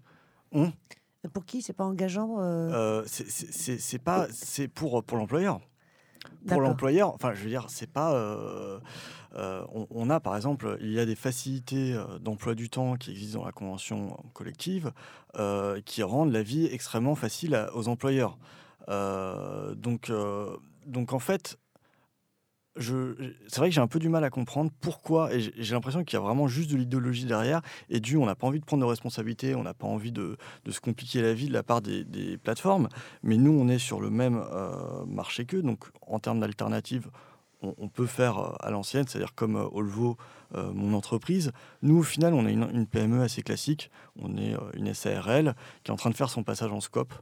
Pour 1.33 1.45
qui? 1.45 1.63
C'est 1.63 1.73
pas 1.73 1.83
engageant 1.83 2.35
euh, 2.41 3.03
c'est- 3.07 3.97
pas, 3.97 4.27
c'est 4.31 4.67
pour 4.67 5.03
pour 5.03 5.17
l'employeur. 5.17 5.61
Pour 6.47 6.61
l'employeur, 6.61 7.11
enfin, 7.15 7.33
je 7.33 7.41
veux 7.43 7.49
dire, 7.49 7.65
c'est 7.69 7.89
pas. 7.91 8.13
on, 9.33 9.87
on 9.89 10.09
a 10.11 10.19
par 10.19 10.35
exemple, 10.35 10.77
il 10.79 10.91
y 10.91 10.99
a 10.99 11.05
des 11.07 11.15
facilités 11.15 11.99
d'emploi 12.21 12.53
du 12.53 12.69
temps 12.69 12.97
qui 12.97 13.09
existent 13.11 13.39
dans 13.39 13.45
la 13.45 13.51
convention 13.51 14.15
collective 14.33 14.91
qui 15.85 16.03
rendent 16.03 16.31
la 16.31 16.43
vie 16.43 16.67
extrêmement 16.67 17.15
facile 17.15 17.55
à- 17.55 17.75
aux 17.75 17.87
employeurs. 17.87 18.37
Euh, 18.89 19.75
donc, 19.75 20.09
euh, 20.09 20.55
donc 20.85 21.13
en 21.13 21.19
fait, 21.19 21.57
c'est 22.79 23.57
vrai 23.57 23.69
que 23.69 23.75
j'ai 23.75 23.81
un 23.81 23.87
peu 23.87 23.99
du 23.99 24.09
mal 24.09 24.23
à 24.23 24.31
comprendre 24.31 24.71
pourquoi, 24.81 25.33
et 25.33 25.39
j'ai 25.39 25.75
l'impression 25.75 26.03
qu'il 26.03 26.17
y 26.17 26.21
a 26.21 26.25
vraiment 26.25 26.47
juste 26.47 26.71
de 26.71 26.75
l'idéologie 26.75 27.25
derrière, 27.25 27.61
et 27.89 27.99
du, 27.99 28.17
on 28.17 28.25
n'a 28.25 28.35
pas 28.35 28.47
envie 28.47 28.59
de 28.59 28.65
prendre 28.65 28.81
de 28.83 28.89
responsabilités, 28.89 29.53
on 29.53 29.63
n'a 29.63 29.75
pas 29.75 29.85
envie 29.85 30.11
de, 30.11 30.37
se 30.67 30.79
compliquer 30.79 31.21
la 31.21 31.33
vie 31.33 31.47
de 31.47 31.53
la 31.53 31.61
part 31.61 31.81
des, 31.81 32.37
plateformes, 32.43 32.89
mais 33.21 33.37
nous, 33.37 33.51
on 33.51 33.67
est 33.67 33.77
sur 33.77 34.01
le 34.01 34.09
même 34.09 34.43
euh, 34.51 35.05
marché 35.05 35.45
qu'eux, 35.45 35.61
donc 35.61 35.85
en 36.01 36.19
termes 36.19 36.39
d'alternatives, 36.39 37.09
on, 37.61 37.87
peut 37.87 38.07
faire 38.07 38.57
à 38.59 38.71
l'ancienne, 38.71 39.07
c'est-à-dire 39.07 39.33
comme 39.35 39.55
Olvo, 39.55 40.17
mon 40.53 40.93
entreprise. 40.93 41.53
Nous, 41.81 41.97
au 41.97 42.03
final, 42.03 42.33
on 42.33 42.45
est 42.45 42.51
une, 42.51 42.69
une 42.73 42.85
PME 42.85 43.21
assez 43.21 43.41
classique, 43.41 43.89
on 44.21 44.35
est 44.35 44.53
une 44.73 44.93
SARL 44.93 45.55
qui 45.81 45.89
est 45.89 45.93
en 45.93 45.95
train 45.95 46.09
de 46.09 46.15
faire 46.15 46.29
son 46.29 46.43
passage 46.43 46.73
en 46.73 46.81
scope. 46.81 47.13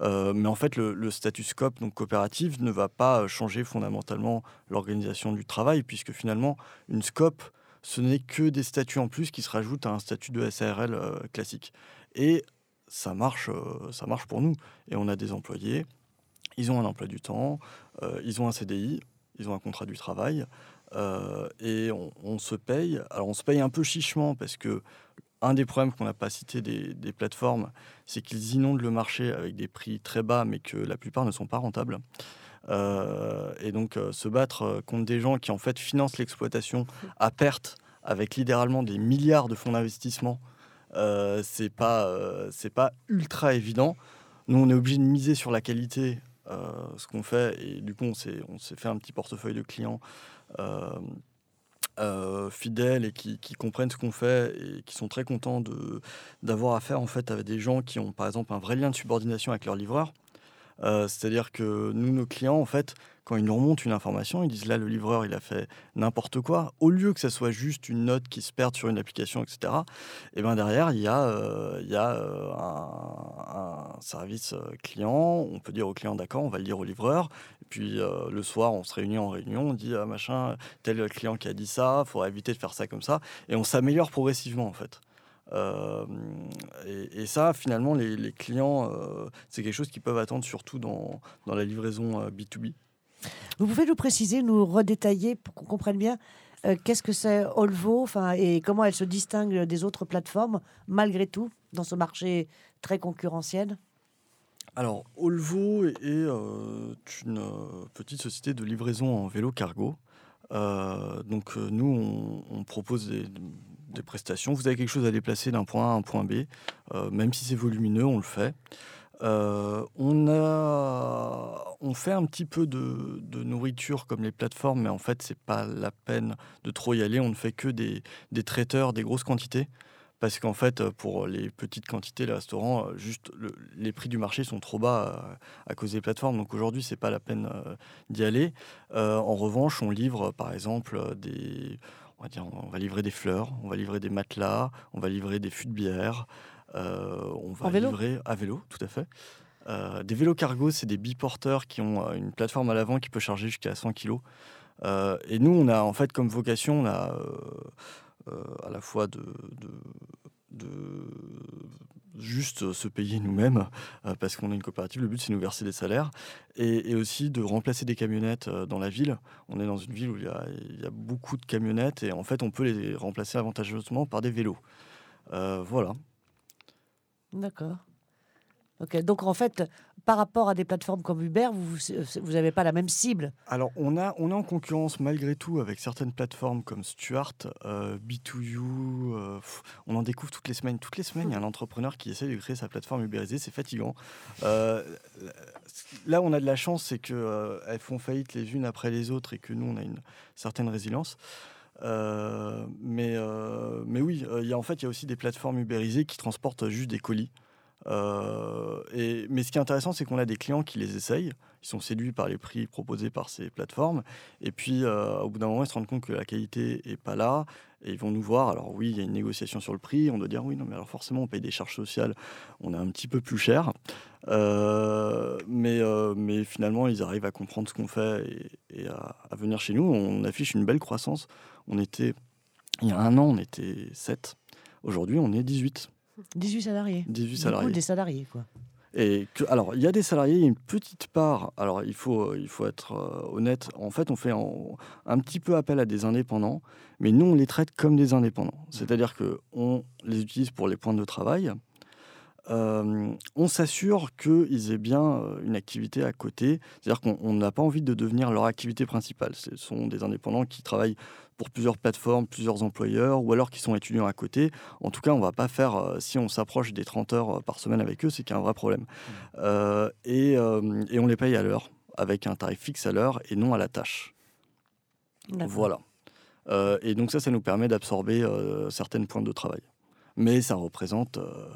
Euh, 0.00 0.32
mais 0.32 0.48
en 0.48 0.54
fait, 0.54 0.76
le, 0.76 0.94
le 0.94 1.10
statut 1.10 1.42
scope, 1.42 1.80
donc 1.80 1.94
coopérative, 1.94 2.62
ne 2.62 2.70
va 2.70 2.88
pas 2.88 3.22
euh, 3.22 3.28
changer 3.28 3.64
fondamentalement 3.64 4.42
l'organisation 4.68 5.32
du 5.32 5.44
travail, 5.44 5.82
puisque 5.82 6.12
finalement, 6.12 6.56
une 6.88 7.02
scope, 7.02 7.42
ce 7.82 8.00
n'est 8.00 8.18
que 8.20 8.48
des 8.48 8.62
statuts 8.62 8.98
en 8.98 9.08
plus 9.08 9.30
qui 9.30 9.42
se 9.42 9.50
rajoutent 9.50 9.86
à 9.86 9.90
un 9.90 9.98
statut 9.98 10.32
de 10.32 10.48
SARL 10.50 10.94
euh, 10.94 11.18
classique. 11.32 11.72
Et 12.14 12.44
ça 12.86 13.14
marche, 13.14 13.50
ça 13.92 14.06
marche 14.06 14.26
pour 14.26 14.40
nous. 14.40 14.54
Et 14.90 14.96
on 14.96 15.08
a 15.08 15.16
des 15.16 15.32
employés, 15.32 15.84
ils 16.56 16.72
ont 16.72 16.80
un 16.80 16.84
emploi 16.84 17.06
du 17.06 17.20
temps, 17.20 17.58
ils 18.24 18.40
ont 18.40 18.48
un 18.48 18.52
CDI, 18.52 19.00
ils 19.38 19.50
ont 19.50 19.54
un 19.54 19.58
contrat 19.58 19.84
du 19.84 19.94
travail, 19.94 20.46
et 21.60 21.90
on 21.92 22.38
se 22.38 22.54
paye. 22.54 22.98
Alors 23.10 23.28
on 23.28 23.34
se 23.34 23.44
paye 23.44 23.60
un 23.60 23.68
peu 23.68 23.82
chichement 23.82 24.34
parce 24.34 24.56
que 24.56 24.82
un 25.42 25.54
des 25.54 25.64
problèmes 25.64 25.92
qu'on 25.92 26.04
n'a 26.04 26.14
pas 26.14 26.30
cité 26.30 26.60
des, 26.60 27.12
plateformes, 27.12 27.70
c'est 28.06 28.22
qu'ils 28.22 28.54
inondent 28.54 28.82
le 28.82 28.90
marché 28.90 29.32
avec 29.32 29.54
des 29.54 29.68
prix 29.68 30.00
très 30.00 30.22
bas, 30.22 30.44
mais 30.44 30.58
que 30.58 30.76
la 30.76 30.96
plupart 30.96 31.24
ne 31.24 31.30
sont 31.30 31.46
pas 31.46 31.58
rentables. 31.58 31.98
Euh, 32.68 33.54
et 33.60 33.72
donc 33.72 33.96
euh, 33.96 34.12
se 34.12 34.28
battre 34.28 34.62
euh, 34.62 34.80
contre 34.82 35.06
des 35.06 35.20
gens 35.20 35.38
qui 35.38 35.50
en 35.52 35.56
fait 35.56 35.78
financent 35.78 36.18
l'exploitation 36.18 36.86
à 37.16 37.30
perte 37.30 37.78
avec 38.02 38.36
littéralement 38.36 38.82
des 38.82 38.98
milliards 38.98 39.48
de 39.48 39.54
fonds 39.54 39.72
d'investissement, 39.72 40.38
euh, 40.94 41.40
c'est 41.44 41.70
pas, 41.70 42.10
c'est 42.50 42.72
pas 42.72 42.92
ultra 43.08 43.54
évident. 43.54 43.96
Nous, 44.48 44.58
on 44.58 44.68
est 44.70 44.74
obligé 44.74 44.98
de 44.98 45.02
miser 45.02 45.34
sur 45.34 45.50
la 45.50 45.60
qualité, 45.60 46.18
ce 46.96 47.06
qu'on 47.06 47.22
fait, 47.22 47.60
et 47.62 47.82
du 47.82 47.94
coup, 47.94 48.04
on 48.06 48.14
s'est 48.14 48.76
fait 48.76 48.88
un 48.88 48.96
petit 48.96 49.12
portefeuille 49.12 49.52
de 49.52 49.60
clients 49.60 50.00
euh, 51.98 52.50
fidèles 52.50 53.04
et 53.04 53.12
qui, 53.12 53.38
comprennent 53.54 53.90
ce 53.90 53.96
qu'on 53.96 54.12
fait 54.12 54.54
et 54.56 54.82
qui 54.82 54.94
sont 54.94 55.08
très 55.08 55.24
contents 55.24 55.62
d'avoir 56.42 56.74
affaire 56.74 57.00
en 57.00 57.06
fait 57.06 57.30
avec 57.30 57.44
des 57.44 57.58
gens 57.58 57.82
qui 57.82 57.98
ont 57.98 58.12
par 58.12 58.26
exemple 58.26 58.52
un 58.52 58.58
vrai 58.58 58.76
lien 58.76 58.90
de 58.90 58.96
subordination 58.96 59.52
avec 59.52 59.64
leur 59.64 59.76
livreur. 59.76 60.12
Euh, 60.84 61.08
c'est-à-dire 61.08 61.50
que 61.50 61.92
nous, 61.92 62.12
nos 62.12 62.26
clients, 62.26 62.56
en 62.56 62.64
fait, 62.64 62.94
quand 63.28 63.36
ils 63.36 63.44
nous 63.44 63.54
remontent 63.54 63.82
une 63.84 63.92
information, 63.92 64.42
ils 64.42 64.48
disent 64.48 64.64
là, 64.64 64.78
le 64.78 64.88
livreur, 64.88 65.26
il 65.26 65.34
a 65.34 65.40
fait 65.40 65.68
n'importe 65.96 66.40
quoi. 66.40 66.72
Au 66.80 66.88
lieu 66.88 67.12
que 67.12 67.20
ça 67.20 67.28
soit 67.28 67.50
juste 67.50 67.90
une 67.90 68.06
note 68.06 68.26
qui 68.26 68.40
se 68.40 68.54
perde 68.54 68.74
sur 68.74 68.88
une 68.88 68.96
application, 68.96 69.42
etc., 69.42 69.70
et 70.34 70.40
ben 70.40 70.56
derrière, 70.56 70.92
il 70.92 71.00
y 71.00 71.06
a, 71.06 71.24
euh, 71.24 71.78
il 71.82 71.90
y 71.90 71.96
a 71.96 72.14
euh, 72.14 72.54
un, 72.54 74.00
service 74.00 74.54
euh, 74.54 74.74
client. 74.82 75.46
On 75.52 75.60
peut 75.60 75.72
dire 75.72 75.86
au 75.86 75.92
client, 75.92 76.14
d'accord, 76.14 76.42
on 76.42 76.48
va 76.48 76.56
le 76.56 76.64
dire 76.64 76.78
au 76.78 76.84
livreur. 76.84 77.28
Et 77.60 77.66
puis 77.68 77.98
le 77.98 78.42
soir, 78.42 78.72
on 78.72 78.82
se 78.82 78.94
réunit 78.94 79.18
en 79.18 79.28
réunion, 79.28 79.70
on 79.70 79.74
dit, 79.74 79.94
ah, 79.94 80.06
machin, 80.06 80.56
tel 80.82 81.06
client 81.10 81.36
qui 81.36 81.48
a 81.48 81.52
dit 81.52 81.66
ça, 81.66 82.04
il 82.06 82.08
faudra 82.08 82.28
éviter 82.28 82.54
de 82.54 82.58
faire 82.58 82.72
ça 82.72 82.86
comme 82.86 83.02
ça. 83.02 83.20
Et 83.50 83.56
on 83.56 83.64
s'améliore 83.64 84.10
progressivement, 84.10 84.66
en 84.66 84.72
fait. 84.72 85.02
Et, 86.86 87.26
ça, 87.26 87.52
finalement, 87.52 87.94
les, 87.94 88.32
clients, 88.32 88.90
c'est 89.50 89.62
quelque 89.62 89.74
chose 89.74 89.90
qu'ils 89.90 90.02
peuvent 90.02 90.18
attendre 90.18 90.44
surtout 90.44 90.78
dans, 90.78 91.20
dans 91.46 91.54
la 91.54 91.66
livraison 91.66 92.22
euh, 92.22 92.30
B2B. 92.30 92.72
Vous 93.58 93.66
pouvez 93.66 93.86
nous 93.86 93.96
préciser, 93.96 94.42
nous 94.42 94.64
redétailler 94.64 95.34
pour 95.34 95.54
qu'on 95.54 95.64
comprenne 95.64 95.98
bien 95.98 96.16
euh, 96.66 96.76
qu'est-ce 96.84 97.02
que 97.02 97.12
c'est 97.12 97.44
Olvo 97.56 98.06
et 98.36 98.60
comment 98.60 98.84
elle 98.84 98.94
se 98.94 99.04
distingue 99.04 99.62
des 99.62 99.84
autres 99.84 100.04
plateformes, 100.04 100.60
malgré 100.86 101.26
tout, 101.26 101.50
dans 101.72 101.84
ce 101.84 101.94
marché 101.94 102.48
très 102.82 102.98
concurrentiel? 102.98 103.76
Alors, 104.76 105.04
Olvo 105.16 105.86
est 105.86 105.96
euh, 106.04 106.94
une 107.26 107.38
euh, 107.38 107.84
petite 107.94 108.22
société 108.22 108.54
de 108.54 108.64
livraison 108.64 109.24
en 109.24 109.28
vélo 109.28 109.52
cargo. 109.52 109.96
Donc, 110.50 111.56
nous, 111.56 112.44
on, 112.50 112.64
propose 112.64 113.10
des, 113.10 113.26
des 113.90 114.02
prestations. 114.02 114.54
Vous 114.54 114.66
avez 114.66 114.76
quelque 114.76 114.88
chose 114.88 115.04
à 115.04 115.10
déplacer 115.10 115.50
d'un 115.50 115.64
point 115.64 115.90
A 115.90 115.92
à 115.92 115.94
un 115.94 116.00
point 116.00 116.24
B, 116.24 116.44
même 117.12 117.34
si 117.34 117.44
c'est 117.44 117.54
volumineux, 117.54 118.06
on 118.06 118.16
le 118.16 118.22
fait. 118.22 118.54
Euh, 119.22 119.84
on, 119.96 121.94
fait 121.94 122.12
un 122.12 122.24
petit 122.26 122.44
peu 122.44 122.66
de, 122.66 123.20
nourriture 123.42 124.06
comme 124.06 124.22
les 124.22 124.32
plateformes, 124.32 124.82
mais 124.82 124.88
en 124.88 124.98
fait, 124.98 125.22
c'est 125.22 125.38
pas 125.38 125.64
la 125.66 125.90
peine 125.90 126.36
de 126.64 126.70
trop 126.70 126.94
y 126.94 127.02
aller. 127.02 127.20
On 127.20 127.28
ne 127.28 127.34
fait 127.34 127.52
que 127.52 127.68
des, 127.68 128.02
traiteurs, 128.44 128.92
des 128.92 129.02
grosses 129.02 129.24
quantités. 129.24 129.68
Parce 130.20 130.40
qu'en 130.40 130.52
fait, 130.52 130.82
pour 130.90 131.28
les 131.28 131.48
petites 131.48 131.86
quantités, 131.86 132.26
les 132.26 132.32
restaurants, 132.32 132.88
juste 132.96 133.30
le- 133.36 133.54
les 133.76 133.92
prix 133.92 134.08
du 134.08 134.18
marché 134.18 134.42
sont 134.42 134.58
trop 134.58 134.80
bas 134.80 135.22
euh, 135.30 135.34
à 135.68 135.74
cause 135.76 135.92
des 135.92 136.00
plateformes. 136.00 136.36
Donc 136.36 136.54
aujourd'hui, 136.54 136.82
c'est 136.82 136.96
pas 136.96 137.10
la 137.10 137.20
peine 137.20 137.48
euh, 137.52 137.76
d'y 138.10 138.24
aller. 138.24 138.52
En 138.92 139.36
revanche, 139.36 139.80
on 139.80 139.90
livre, 139.90 140.32
par 140.32 140.52
exemple, 140.52 141.14
des, 141.16 141.78
on 142.18 142.24
va 142.24 142.28
on 142.64 142.68
va 142.68 142.78
livrer 142.78 143.02
des 143.02 143.10
fleurs, 143.10 143.52
on 143.62 143.68
va 143.68 143.76
livrer 143.76 144.00
des 144.00 144.10
matelas, 144.10 144.70
on 144.92 145.00
va 145.00 145.08
livrer 145.08 145.38
des 145.38 145.50
fûts 145.50 145.68
de 145.68 145.72
bière, 145.72 146.26
on 146.74 147.52
va 147.52 147.66
En 147.66 147.70
vélo 147.70 147.90
livrer 147.90 148.18
à 148.24 148.34
vélo, 148.34 148.62
tout 148.68 148.82
à 148.82 148.88
fait. 148.88 149.06
Euh, 149.68 150.02
des 150.02 150.14
vélos 150.14 150.34
cargo, 150.34 150.70
c'est 150.70 150.86
des 150.86 150.96
biporteurs 150.96 151.66
qui 151.66 151.80
ont 151.80 152.06
euh, 152.06 152.14
une 152.14 152.32
plateforme 152.32 152.70
à 152.70 152.74
l'avant 152.74 152.98
qui 152.98 153.10
peut 153.10 153.20
charger 153.20 153.48
jusqu'à 153.48 153.74
100 153.74 153.92
kg. 153.92 154.18
et 155.28 155.38
nous, 155.38 155.50
on 155.50 155.68
a 155.68 155.82
en 155.82 155.92
fait 155.92 156.12
comme 156.12 156.28
vocation, 156.28 156.80
on 156.80 156.86
a 156.86 157.12
euh, 157.12 157.36
euh, 158.28 158.44
à 158.66 158.70
la 158.70 158.80
fois 158.80 159.06
de, 159.06 159.22
de, 159.60 159.70
de 160.50 161.08
juste 162.18 162.72
se 162.72 162.88
payer 162.88 163.20
nous-mêmes, 163.20 163.68
euh, 164.06 164.14
parce 164.18 164.36
qu'on 164.36 164.50
est 164.52 164.54
une 164.54 164.62
coopérative, 164.62 165.02
le 165.02 165.08
but 165.08 165.20
c'est 165.20 165.28
de 165.28 165.34
nous 165.34 165.40
verser 165.40 165.64
des 165.64 165.72
salaires, 165.72 166.10
et, 166.56 166.90
et 166.90 166.94
aussi 166.94 167.30
de 167.30 167.42
remplacer 167.42 167.84
des 167.84 167.94
camionnettes 167.94 168.48
euh, 168.48 168.66
dans 168.66 168.78
la 168.78 168.88
ville. 168.88 169.18
On 169.48 169.60
est 169.60 169.66
dans 169.66 169.76
une 169.76 169.92
ville 169.92 170.10
où 170.10 170.16
il 170.16 170.24
y, 170.24 170.28
a, 170.28 170.44
il 170.70 170.80
y 170.80 170.86
a 170.86 170.90
beaucoup 170.90 171.36
de 171.36 171.46
camionnettes, 171.46 172.02
et 172.02 172.12
en 172.12 172.22
fait 172.22 172.42
on 172.42 172.50
peut 172.50 172.64
les 172.64 172.94
remplacer 172.94 173.38
avantageusement 173.38 174.06
par 174.06 174.20
des 174.20 174.30
vélos. 174.30 174.58
Euh, 175.32 175.62
voilà. 175.62 175.92
D'accord. 177.32 177.76
Ok, 178.80 178.96
donc 179.02 179.24
en 179.24 179.34
fait, 179.34 179.64
par 180.04 180.16
rapport 180.16 180.48
à 180.48 180.54
des 180.54 180.64
plateformes 180.64 181.02
comme 181.02 181.20
Uber, 181.20 181.48
vous 181.52 182.32
n'avez 182.32 182.52
pas 182.52 182.62
la 182.62 182.70
même 182.70 182.88
cible. 182.88 183.32
Alors, 183.48 183.72
on, 183.74 183.96
a, 183.96 184.14
on 184.18 184.30
est 184.30 184.34
en 184.34 184.44
concurrence 184.44 185.00
malgré 185.00 185.34
tout 185.34 185.58
avec 185.58 185.80
certaines 185.80 186.12
plateformes 186.12 186.62
comme 186.62 186.84
Stuart, 186.84 187.32
euh, 187.64 187.98
B2U. 187.98 188.56
euh, 189.16 189.40
on 189.88 189.96
en 189.96 190.02
découvre 190.02 190.30
toutes 190.30 190.46
les 190.46 190.54
semaines. 190.54 190.78
Toutes 190.78 190.96
les 190.96 191.02
semaines, 191.02 191.28
il 191.30 191.32
y 191.32 191.36
a 191.36 191.40
un 191.40 191.44
entrepreneur 191.44 191.96
qui 191.96 192.10
essaie 192.10 192.28
de 192.28 192.36
créer 192.36 192.54
sa 192.54 192.68
plateforme 192.68 193.02
ubérisée. 193.02 193.38
C'est 193.38 193.50
fatigant. 193.50 193.96
Euh, 194.44 194.84
là, 196.06 196.22
on 196.22 196.32
a 196.32 196.38
de 196.38 196.46
la 196.46 196.56
chance, 196.56 196.84
c'est 196.84 197.00
qu'elles 197.00 197.80
font 197.80 197.98
faillite 197.98 198.34
les 198.34 198.54
unes 198.54 198.64
après 198.64 198.90
les 198.90 199.10
autres 199.10 199.34
et 199.34 199.38
que 199.38 199.52
nous, 199.52 199.66
on 199.66 199.76
a 199.76 199.82
une 199.82 200.00
certaine 200.36 200.68
résilience. 200.68 201.18
Euh, 201.82 202.66
mais, 202.80 203.14
euh, 203.16 203.84
mais 203.86 204.00
oui, 204.00 204.24
euh, 204.28 204.40
il 204.42 204.48
y 204.48 204.52
a, 204.52 204.58
en 204.58 204.62
fait, 204.62 204.82
il 204.82 204.84
y 204.84 204.86
a 204.86 204.88
aussi 204.88 205.06
des 205.06 205.16
plateformes 205.16 205.58
ubérisées 205.58 206.04
qui 206.04 206.16
transportent 206.16 206.68
juste 206.68 206.90
des 206.90 206.98
colis. 206.98 207.30
Euh, 207.88 208.82
mais 209.30 209.42
ce 209.42 209.50
qui 209.50 209.58
est 209.58 209.60
intéressant, 209.60 209.92
c'est 209.92 210.04
qu'on 210.04 210.18
a 210.18 210.24
des 210.24 210.36
clients 210.36 210.62
qui 210.62 210.78
les 210.78 210.96
essayent. 210.96 211.32
Ils 211.62 211.68
sont 211.68 211.80
séduits 211.80 212.12
par 212.12 212.28
les 212.28 212.38
prix 212.38 212.66
proposés 212.66 213.10
par 213.10 213.28
ces 213.30 213.50
plateformes. 213.50 214.02
Et 214.40 214.52
puis, 214.52 214.84
euh, 214.84 215.20
au 215.20 215.30
bout 215.30 215.38
d'un 215.38 215.48
moment, 215.48 215.64
ils 215.64 215.68
se 215.68 215.74
rendent 215.74 215.86
compte 215.86 216.04
que 216.04 216.12
la 216.12 216.24
qualité 216.24 216.82
n'est 216.84 216.96
pas 216.96 217.16
là. 217.16 217.46
Et 217.84 217.92
ils 217.92 217.98
vont 217.98 218.10
nous 218.10 218.22
voir. 218.22 218.48
Alors 218.48 218.74
oui, 218.74 218.90
il 218.90 218.96
y 218.96 219.00
a 219.00 219.04
une 219.04 219.12
négociation 219.12 219.60
sur 219.60 219.72
le 219.72 219.78
prix. 219.78 220.10
On 220.10 220.18
doit 220.18 220.28
dire 220.28 220.44
oui, 220.44 220.56
non, 220.56 220.64
mais 220.66 220.74
alors 220.74 220.88
forcément, 220.88 221.22
on 221.22 221.26
paye 221.26 221.40
des 221.40 221.50
charges 221.50 221.74
sociales. 221.74 222.14
On 222.60 222.74
est 222.74 222.76
un 222.76 222.88
petit 222.90 223.08
peu 223.08 223.20
plus 223.20 223.38
cher. 223.38 223.72
Euh, 224.26 225.38
mais, 225.46 226.44
finalement, 226.44 226.88
ils 226.88 227.02
arrivent 227.02 227.24
à 227.24 227.30
comprendre 227.30 227.68
ce 227.68 227.74
qu'on 227.74 227.86
fait 227.86 228.50
et, 228.70 228.88
à 228.88 229.36
venir 229.36 229.60
chez 229.60 229.74
nous. 229.74 229.84
On 229.84 230.24
affiche 230.24 230.54
une 230.54 230.64
belle 230.64 230.80
croissance. 230.80 231.28
On 231.68 231.78
était, 231.78 232.14
il 232.82 232.88
y 232.88 232.92
a 232.92 232.98
un 232.98 233.16
an, 233.16 233.24
on 233.24 233.38
était 233.38 233.88
7. 233.92 234.36
Aujourd'hui, 234.82 235.18
on 235.18 235.32
est 235.32 235.42
18. 235.42 235.90
18 236.36 236.62
salariés. 236.62 237.04
18 237.08 237.24
Du 237.26 237.30
coup, 237.30 237.36
salariés. 237.42 237.72
des 237.72 237.80
salariés, 237.80 238.26
quoi. 238.30 238.44
Et 238.94 239.28
que, 239.34 239.44
alors, 239.50 239.74
il 239.74 239.82
y 239.82 239.86
a 239.86 239.92
des 239.92 240.02
salariés, 240.02 240.38
une 240.40 240.56
petite 240.56 241.08
part. 241.08 241.52
Alors, 241.56 241.84
il 241.84 241.92
faut, 241.94 242.30
euh, 242.32 242.38
il 242.38 242.48
faut 242.48 242.66
être 242.66 242.92
euh, 242.92 243.36
honnête. 243.36 243.68
En 243.76 243.90
fait, 243.90 244.10
on 244.10 244.16
fait 244.16 244.32
en- 244.32 244.76
un 245.06 245.18
petit 245.18 245.40
peu 245.40 245.56
appel 245.56 245.78
à 245.78 245.84
des 245.84 246.04
indépendants, 246.06 246.62
mais 246.98 247.12
nous, 247.12 247.26
on 247.26 247.34
les 247.34 247.46
traite 247.46 247.70
comme 247.76 247.96
des 247.96 248.14
indépendants. 248.14 248.66
C'est-à-dire 248.70 249.14
que 249.14 249.40
on 249.52 249.84
les 250.04 250.22
utilise 250.22 250.50
pour 250.50 250.68
les 250.68 250.76
points 250.76 250.94
de 250.94 251.04
travail. 251.04 251.52
Euh, 252.50 253.12
on 253.36 253.46
s'assure 253.46 254.08
qu'ils 254.16 254.72
aient 254.72 254.78
bien 254.78 255.22
une 255.44 255.54
activité 255.54 256.02
à 256.02 256.14
côté. 256.14 256.60
C'est-à-dire 256.80 257.02
qu'on 257.02 257.18
on 257.20 257.34
n'a 257.34 257.52
pas 257.52 257.62
envie 257.62 257.82
de 257.82 257.92
devenir 257.92 258.30
leur 258.30 258.44
activité 258.44 258.86
principale. 258.86 259.34
Ce 259.34 259.54
sont 259.56 259.86
des 259.86 260.02
indépendants 260.02 260.46
qui 260.46 260.62
travaillent 260.62 260.96
pour 261.38 261.48
plusieurs 261.50 261.78
plateformes, 261.78 262.26
plusieurs 262.26 262.62
employeurs, 262.62 263.22
ou 263.22 263.32
alors 263.32 263.50
qui 263.50 263.60
sont 263.60 263.74
étudiants 263.74 264.06
à 264.06 264.12
côté. 264.12 264.50
En 264.80 264.90
tout 264.90 265.00
cas, 265.00 265.12
on 265.12 265.20
va 265.20 265.32
pas 265.32 265.48
faire, 265.48 265.76
euh, 265.76 266.00
si 266.00 266.18
on 266.18 266.28
s'approche 266.28 266.74
des 266.74 266.84
30 266.84 267.12
heures 267.14 267.38
euh, 267.38 267.40
par 267.40 267.58
semaine 267.60 267.80
avec 267.80 268.04
eux, 268.04 268.10
c'est 268.10 268.24
qu'il 268.24 268.34
y 268.34 268.36
a 268.36 268.40
un 268.40 268.42
vrai 268.42 268.54
problème. 268.54 268.84
Euh, 269.38 269.88
et, 270.04 270.36
euh, 270.36 270.84
et 270.90 270.98
on 270.98 271.06
les 271.06 271.16
paye 271.16 271.36
à 271.36 271.42
l'heure, 271.42 271.70
avec 271.96 272.26
un 272.26 272.34
tarif 272.34 272.60
fixe 272.60 272.84
à 272.86 272.92
l'heure 272.92 273.20
et 273.30 273.36
non 273.36 273.54
à 273.54 273.58
la 273.58 273.68
tâche. 273.68 274.14
Voilà. 275.46 275.78
Euh, 276.48 276.78
et 276.82 276.94
donc 276.94 277.12
ça, 277.12 277.20
ça 277.20 277.30
nous 277.30 277.40
permet 277.40 277.68
d'absorber 277.68 278.22
euh, 278.22 278.68
certaines 278.70 279.06
pointes 279.06 279.24
de 279.24 279.32
travail. 279.32 279.60
Mais 280.16 280.42
ça 280.42 280.56
représente, 280.56 281.18
euh, 281.18 281.48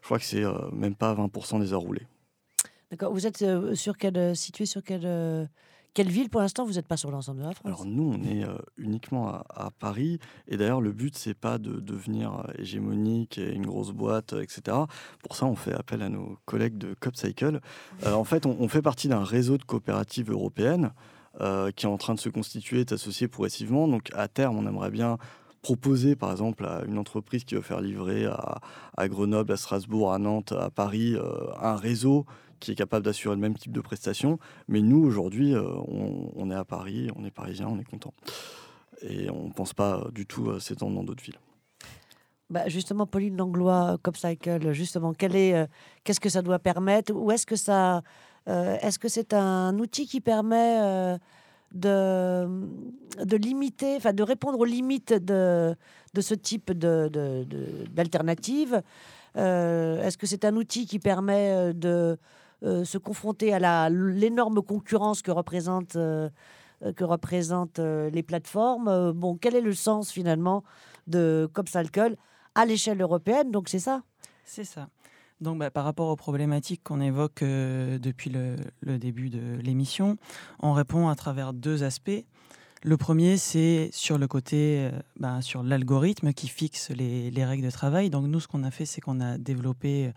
je 0.00 0.06
crois 0.06 0.18
que 0.18 0.24
c'est 0.24 0.44
euh, 0.44 0.52
même 0.72 0.96
pas 0.96 1.14
20% 1.14 1.60
des 1.60 1.72
heures 1.72 1.82
roulées. 1.82 2.06
D'accord. 2.90 3.12
Vous 3.12 3.26
êtes 3.26 3.42
euh, 3.42 3.74
sur 3.74 3.96
quel, 3.96 4.16
euh, 4.18 4.34
situé 4.34 4.66
sur 4.66 4.82
quelle, 4.82 5.06
euh, 5.06 5.46
quelle 5.94 6.08
ville 6.08 6.30
pour 6.30 6.40
l'instant 6.40 6.64
Vous 6.64 6.74
n'êtes 6.74 6.86
pas 6.86 6.96
sur 6.96 7.10
l'ensemble 7.10 7.40
de 7.40 7.44
la 7.44 7.52
France? 7.52 7.66
Alors 7.66 7.84
nous, 7.84 8.14
on 8.14 8.22
est 8.22 8.44
euh, 8.44 8.56
uniquement 8.78 9.28
à, 9.28 9.70
Paris. 9.78 10.18
Et 10.48 10.56
d'ailleurs, 10.56 10.80
le 10.80 10.92
but, 10.92 11.16
c'est 11.16 11.34
pas 11.34 11.58
de 11.58 11.80
devenir 11.80 12.32
euh, 12.32 12.52
hégémonique 12.58 13.36
et 13.36 13.52
une 13.52 13.66
grosse 13.66 13.90
boîte, 13.90 14.32
euh, 14.32 14.42
etc. 14.42 14.76
Pour 15.22 15.36
ça, 15.36 15.44
on 15.46 15.54
fait 15.54 15.74
appel 15.74 16.00
à 16.02 16.08
nos 16.08 16.38
collègues 16.46 16.78
de 16.78 16.94
CopCycle. 16.94 17.60
En 18.06 18.24
fait, 18.24 18.46
on, 18.46 18.68
fait 18.68 18.82
partie 18.82 19.08
d'un 19.08 19.22
réseau 19.22 19.58
de 19.58 19.64
coopératives 19.64 20.30
européennes 20.30 20.92
qui 21.76 21.86
est 21.86 21.88
en 21.88 21.96
train 21.96 22.14
de 22.14 22.20
se 22.20 22.28
constituer, 22.28 22.84
de 22.84 22.90
s'associer 22.90 23.26
progressivement. 23.26 23.88
Donc 23.88 24.10
à 24.14 24.28
terme, 24.28 24.58
on 24.58 24.66
aimerait 24.66 24.90
bien 24.90 25.18
proposer, 25.62 26.14
par 26.14 26.30
exemple, 26.30 26.66
à 26.66 26.82
une 26.86 26.98
entreprise 26.98 27.44
qui 27.44 27.54
veut 27.54 27.62
faire 27.62 27.80
livrer 27.80 28.26
à, 28.26 29.08
Grenoble, 29.08 29.52
à 29.52 29.56
Strasbourg, 29.56 30.12
à 30.12 30.18
Nantes, 30.18 30.52
à 30.52 30.70
Paris, 30.70 31.16
un 31.60 31.76
réseau 31.76 32.26
qui 32.62 32.72
est 32.72 32.76
capable 32.76 33.04
d'assurer 33.04 33.34
le 33.34 33.40
même 33.40 33.54
type 33.54 33.72
de 33.72 33.80
prestations. 33.80 34.38
Mais 34.68 34.80
nous, 34.80 35.04
aujourd'hui, 35.04 35.54
euh, 35.54 35.62
on, 36.36 36.50
est 36.50 36.54
à 36.54 36.64
Paris, 36.64 37.10
on 37.16 37.24
est 37.24 37.30
parisien, 37.30 37.68
on 37.68 37.78
est 37.78 37.84
content. 37.84 38.14
Et 39.02 39.28
on 39.30 39.48
ne 39.48 39.52
pense 39.52 39.74
pas 39.74 39.98
euh, 39.98 40.10
du 40.12 40.26
tout 40.26 40.48
euh, 40.48 40.60
s'étendre 40.60 40.94
dans 40.94 41.02
d'autres 41.02 41.24
villes. 41.24 41.38
Bah, 42.52 42.68
justement, 42.68 43.06
Pauline 43.06 43.36
Langlois, 43.36 43.96
CopCycle, 44.02 44.72
justement, 44.72 45.14
quel 45.14 45.34
est, 45.34 45.54
euh, 45.54 45.66
qu'est-ce 46.04 46.20
que 46.20 46.28
ça 46.28 46.42
doit 46.42 46.58
permettre? 46.58 47.14
Ou 47.14 47.30
est-ce 47.30 47.46
que 47.46 47.56
ça, 47.56 48.02
euh, 48.46 48.76
est-ce 48.82 48.98
que 48.98 49.08
c'est 49.08 49.32
un 49.32 49.78
outil 49.78 50.06
qui 50.06 50.20
permet 50.20 50.78
euh, 50.82 51.18
de, 51.72 52.46
de 53.24 53.36
limiter, 53.38 53.96
enfin 53.96 54.12
de 54.12 54.22
répondre 54.22 54.60
aux 54.60 54.66
limites 54.66 55.14
de, 55.14 55.74
de 56.12 56.20
ce 56.20 56.34
type 56.34 56.72
de, 56.72 57.08
d'alternative? 57.90 58.82
Est-ce 59.34 60.18
que 60.18 60.26
c'est 60.26 60.44
un 60.44 60.54
outil 60.56 60.84
qui 60.84 60.98
permet 60.98 61.72
de 61.72 62.18
se 62.62 62.98
confronter 62.98 63.52
à 63.52 63.90
l'énorme 63.90 64.62
concurrence 64.62 65.20
que 65.22 65.30
représentent, 65.30 65.94
que 65.94 67.04
représentent 67.04 67.80
les 67.80 68.22
plateformes 68.22 69.12
Bon, 69.12 69.36
quel 69.36 69.56
est 69.56 69.60
le 69.60 69.74
sens 69.74 70.10
finalement 70.10 70.62
de 71.06 71.50
Copsalcle 71.52 72.16
à 72.54 72.64
l'échelle 72.64 73.00
européenne? 73.00 73.50
Donc 73.50 73.68
c'est 73.68 73.78
ça 73.78 74.02
C'est 74.44 74.64
ça. 74.64 74.88
Donc, 75.42 75.58
bah, 75.58 75.72
par 75.72 75.84
rapport 75.84 76.08
aux 76.08 76.16
problématiques 76.16 76.82
qu'on 76.84 77.00
évoque 77.00 77.42
euh, 77.42 77.98
depuis 77.98 78.30
le, 78.30 78.56
début 78.98 79.28
de 79.28 79.58
l'émission, 79.60 80.16
on 80.60 80.72
répond 80.72 81.08
à 81.08 81.16
travers 81.16 81.52
deux 81.52 81.82
aspects. 81.82 82.24
Le 82.84 82.96
premier, 82.96 83.36
c'est 83.36 83.90
sur 83.92 84.18
le 84.18 84.28
côté, 84.28 84.88
euh, 84.88 84.90
bah, 85.18 85.42
sur 85.42 85.64
l'algorithme 85.64 86.32
qui 86.32 86.46
fixe 86.46 86.90
les, 86.90 87.44
règles 87.44 87.64
de 87.64 87.70
travail. 87.72 88.08
Donc, 88.08 88.26
nous, 88.26 88.38
ce 88.38 88.46
qu'on 88.46 88.62
a 88.62 88.70
fait, 88.70 88.86
c'est 88.86 89.00
qu'on 89.00 89.20
a 89.20 89.36
développé 89.36 90.12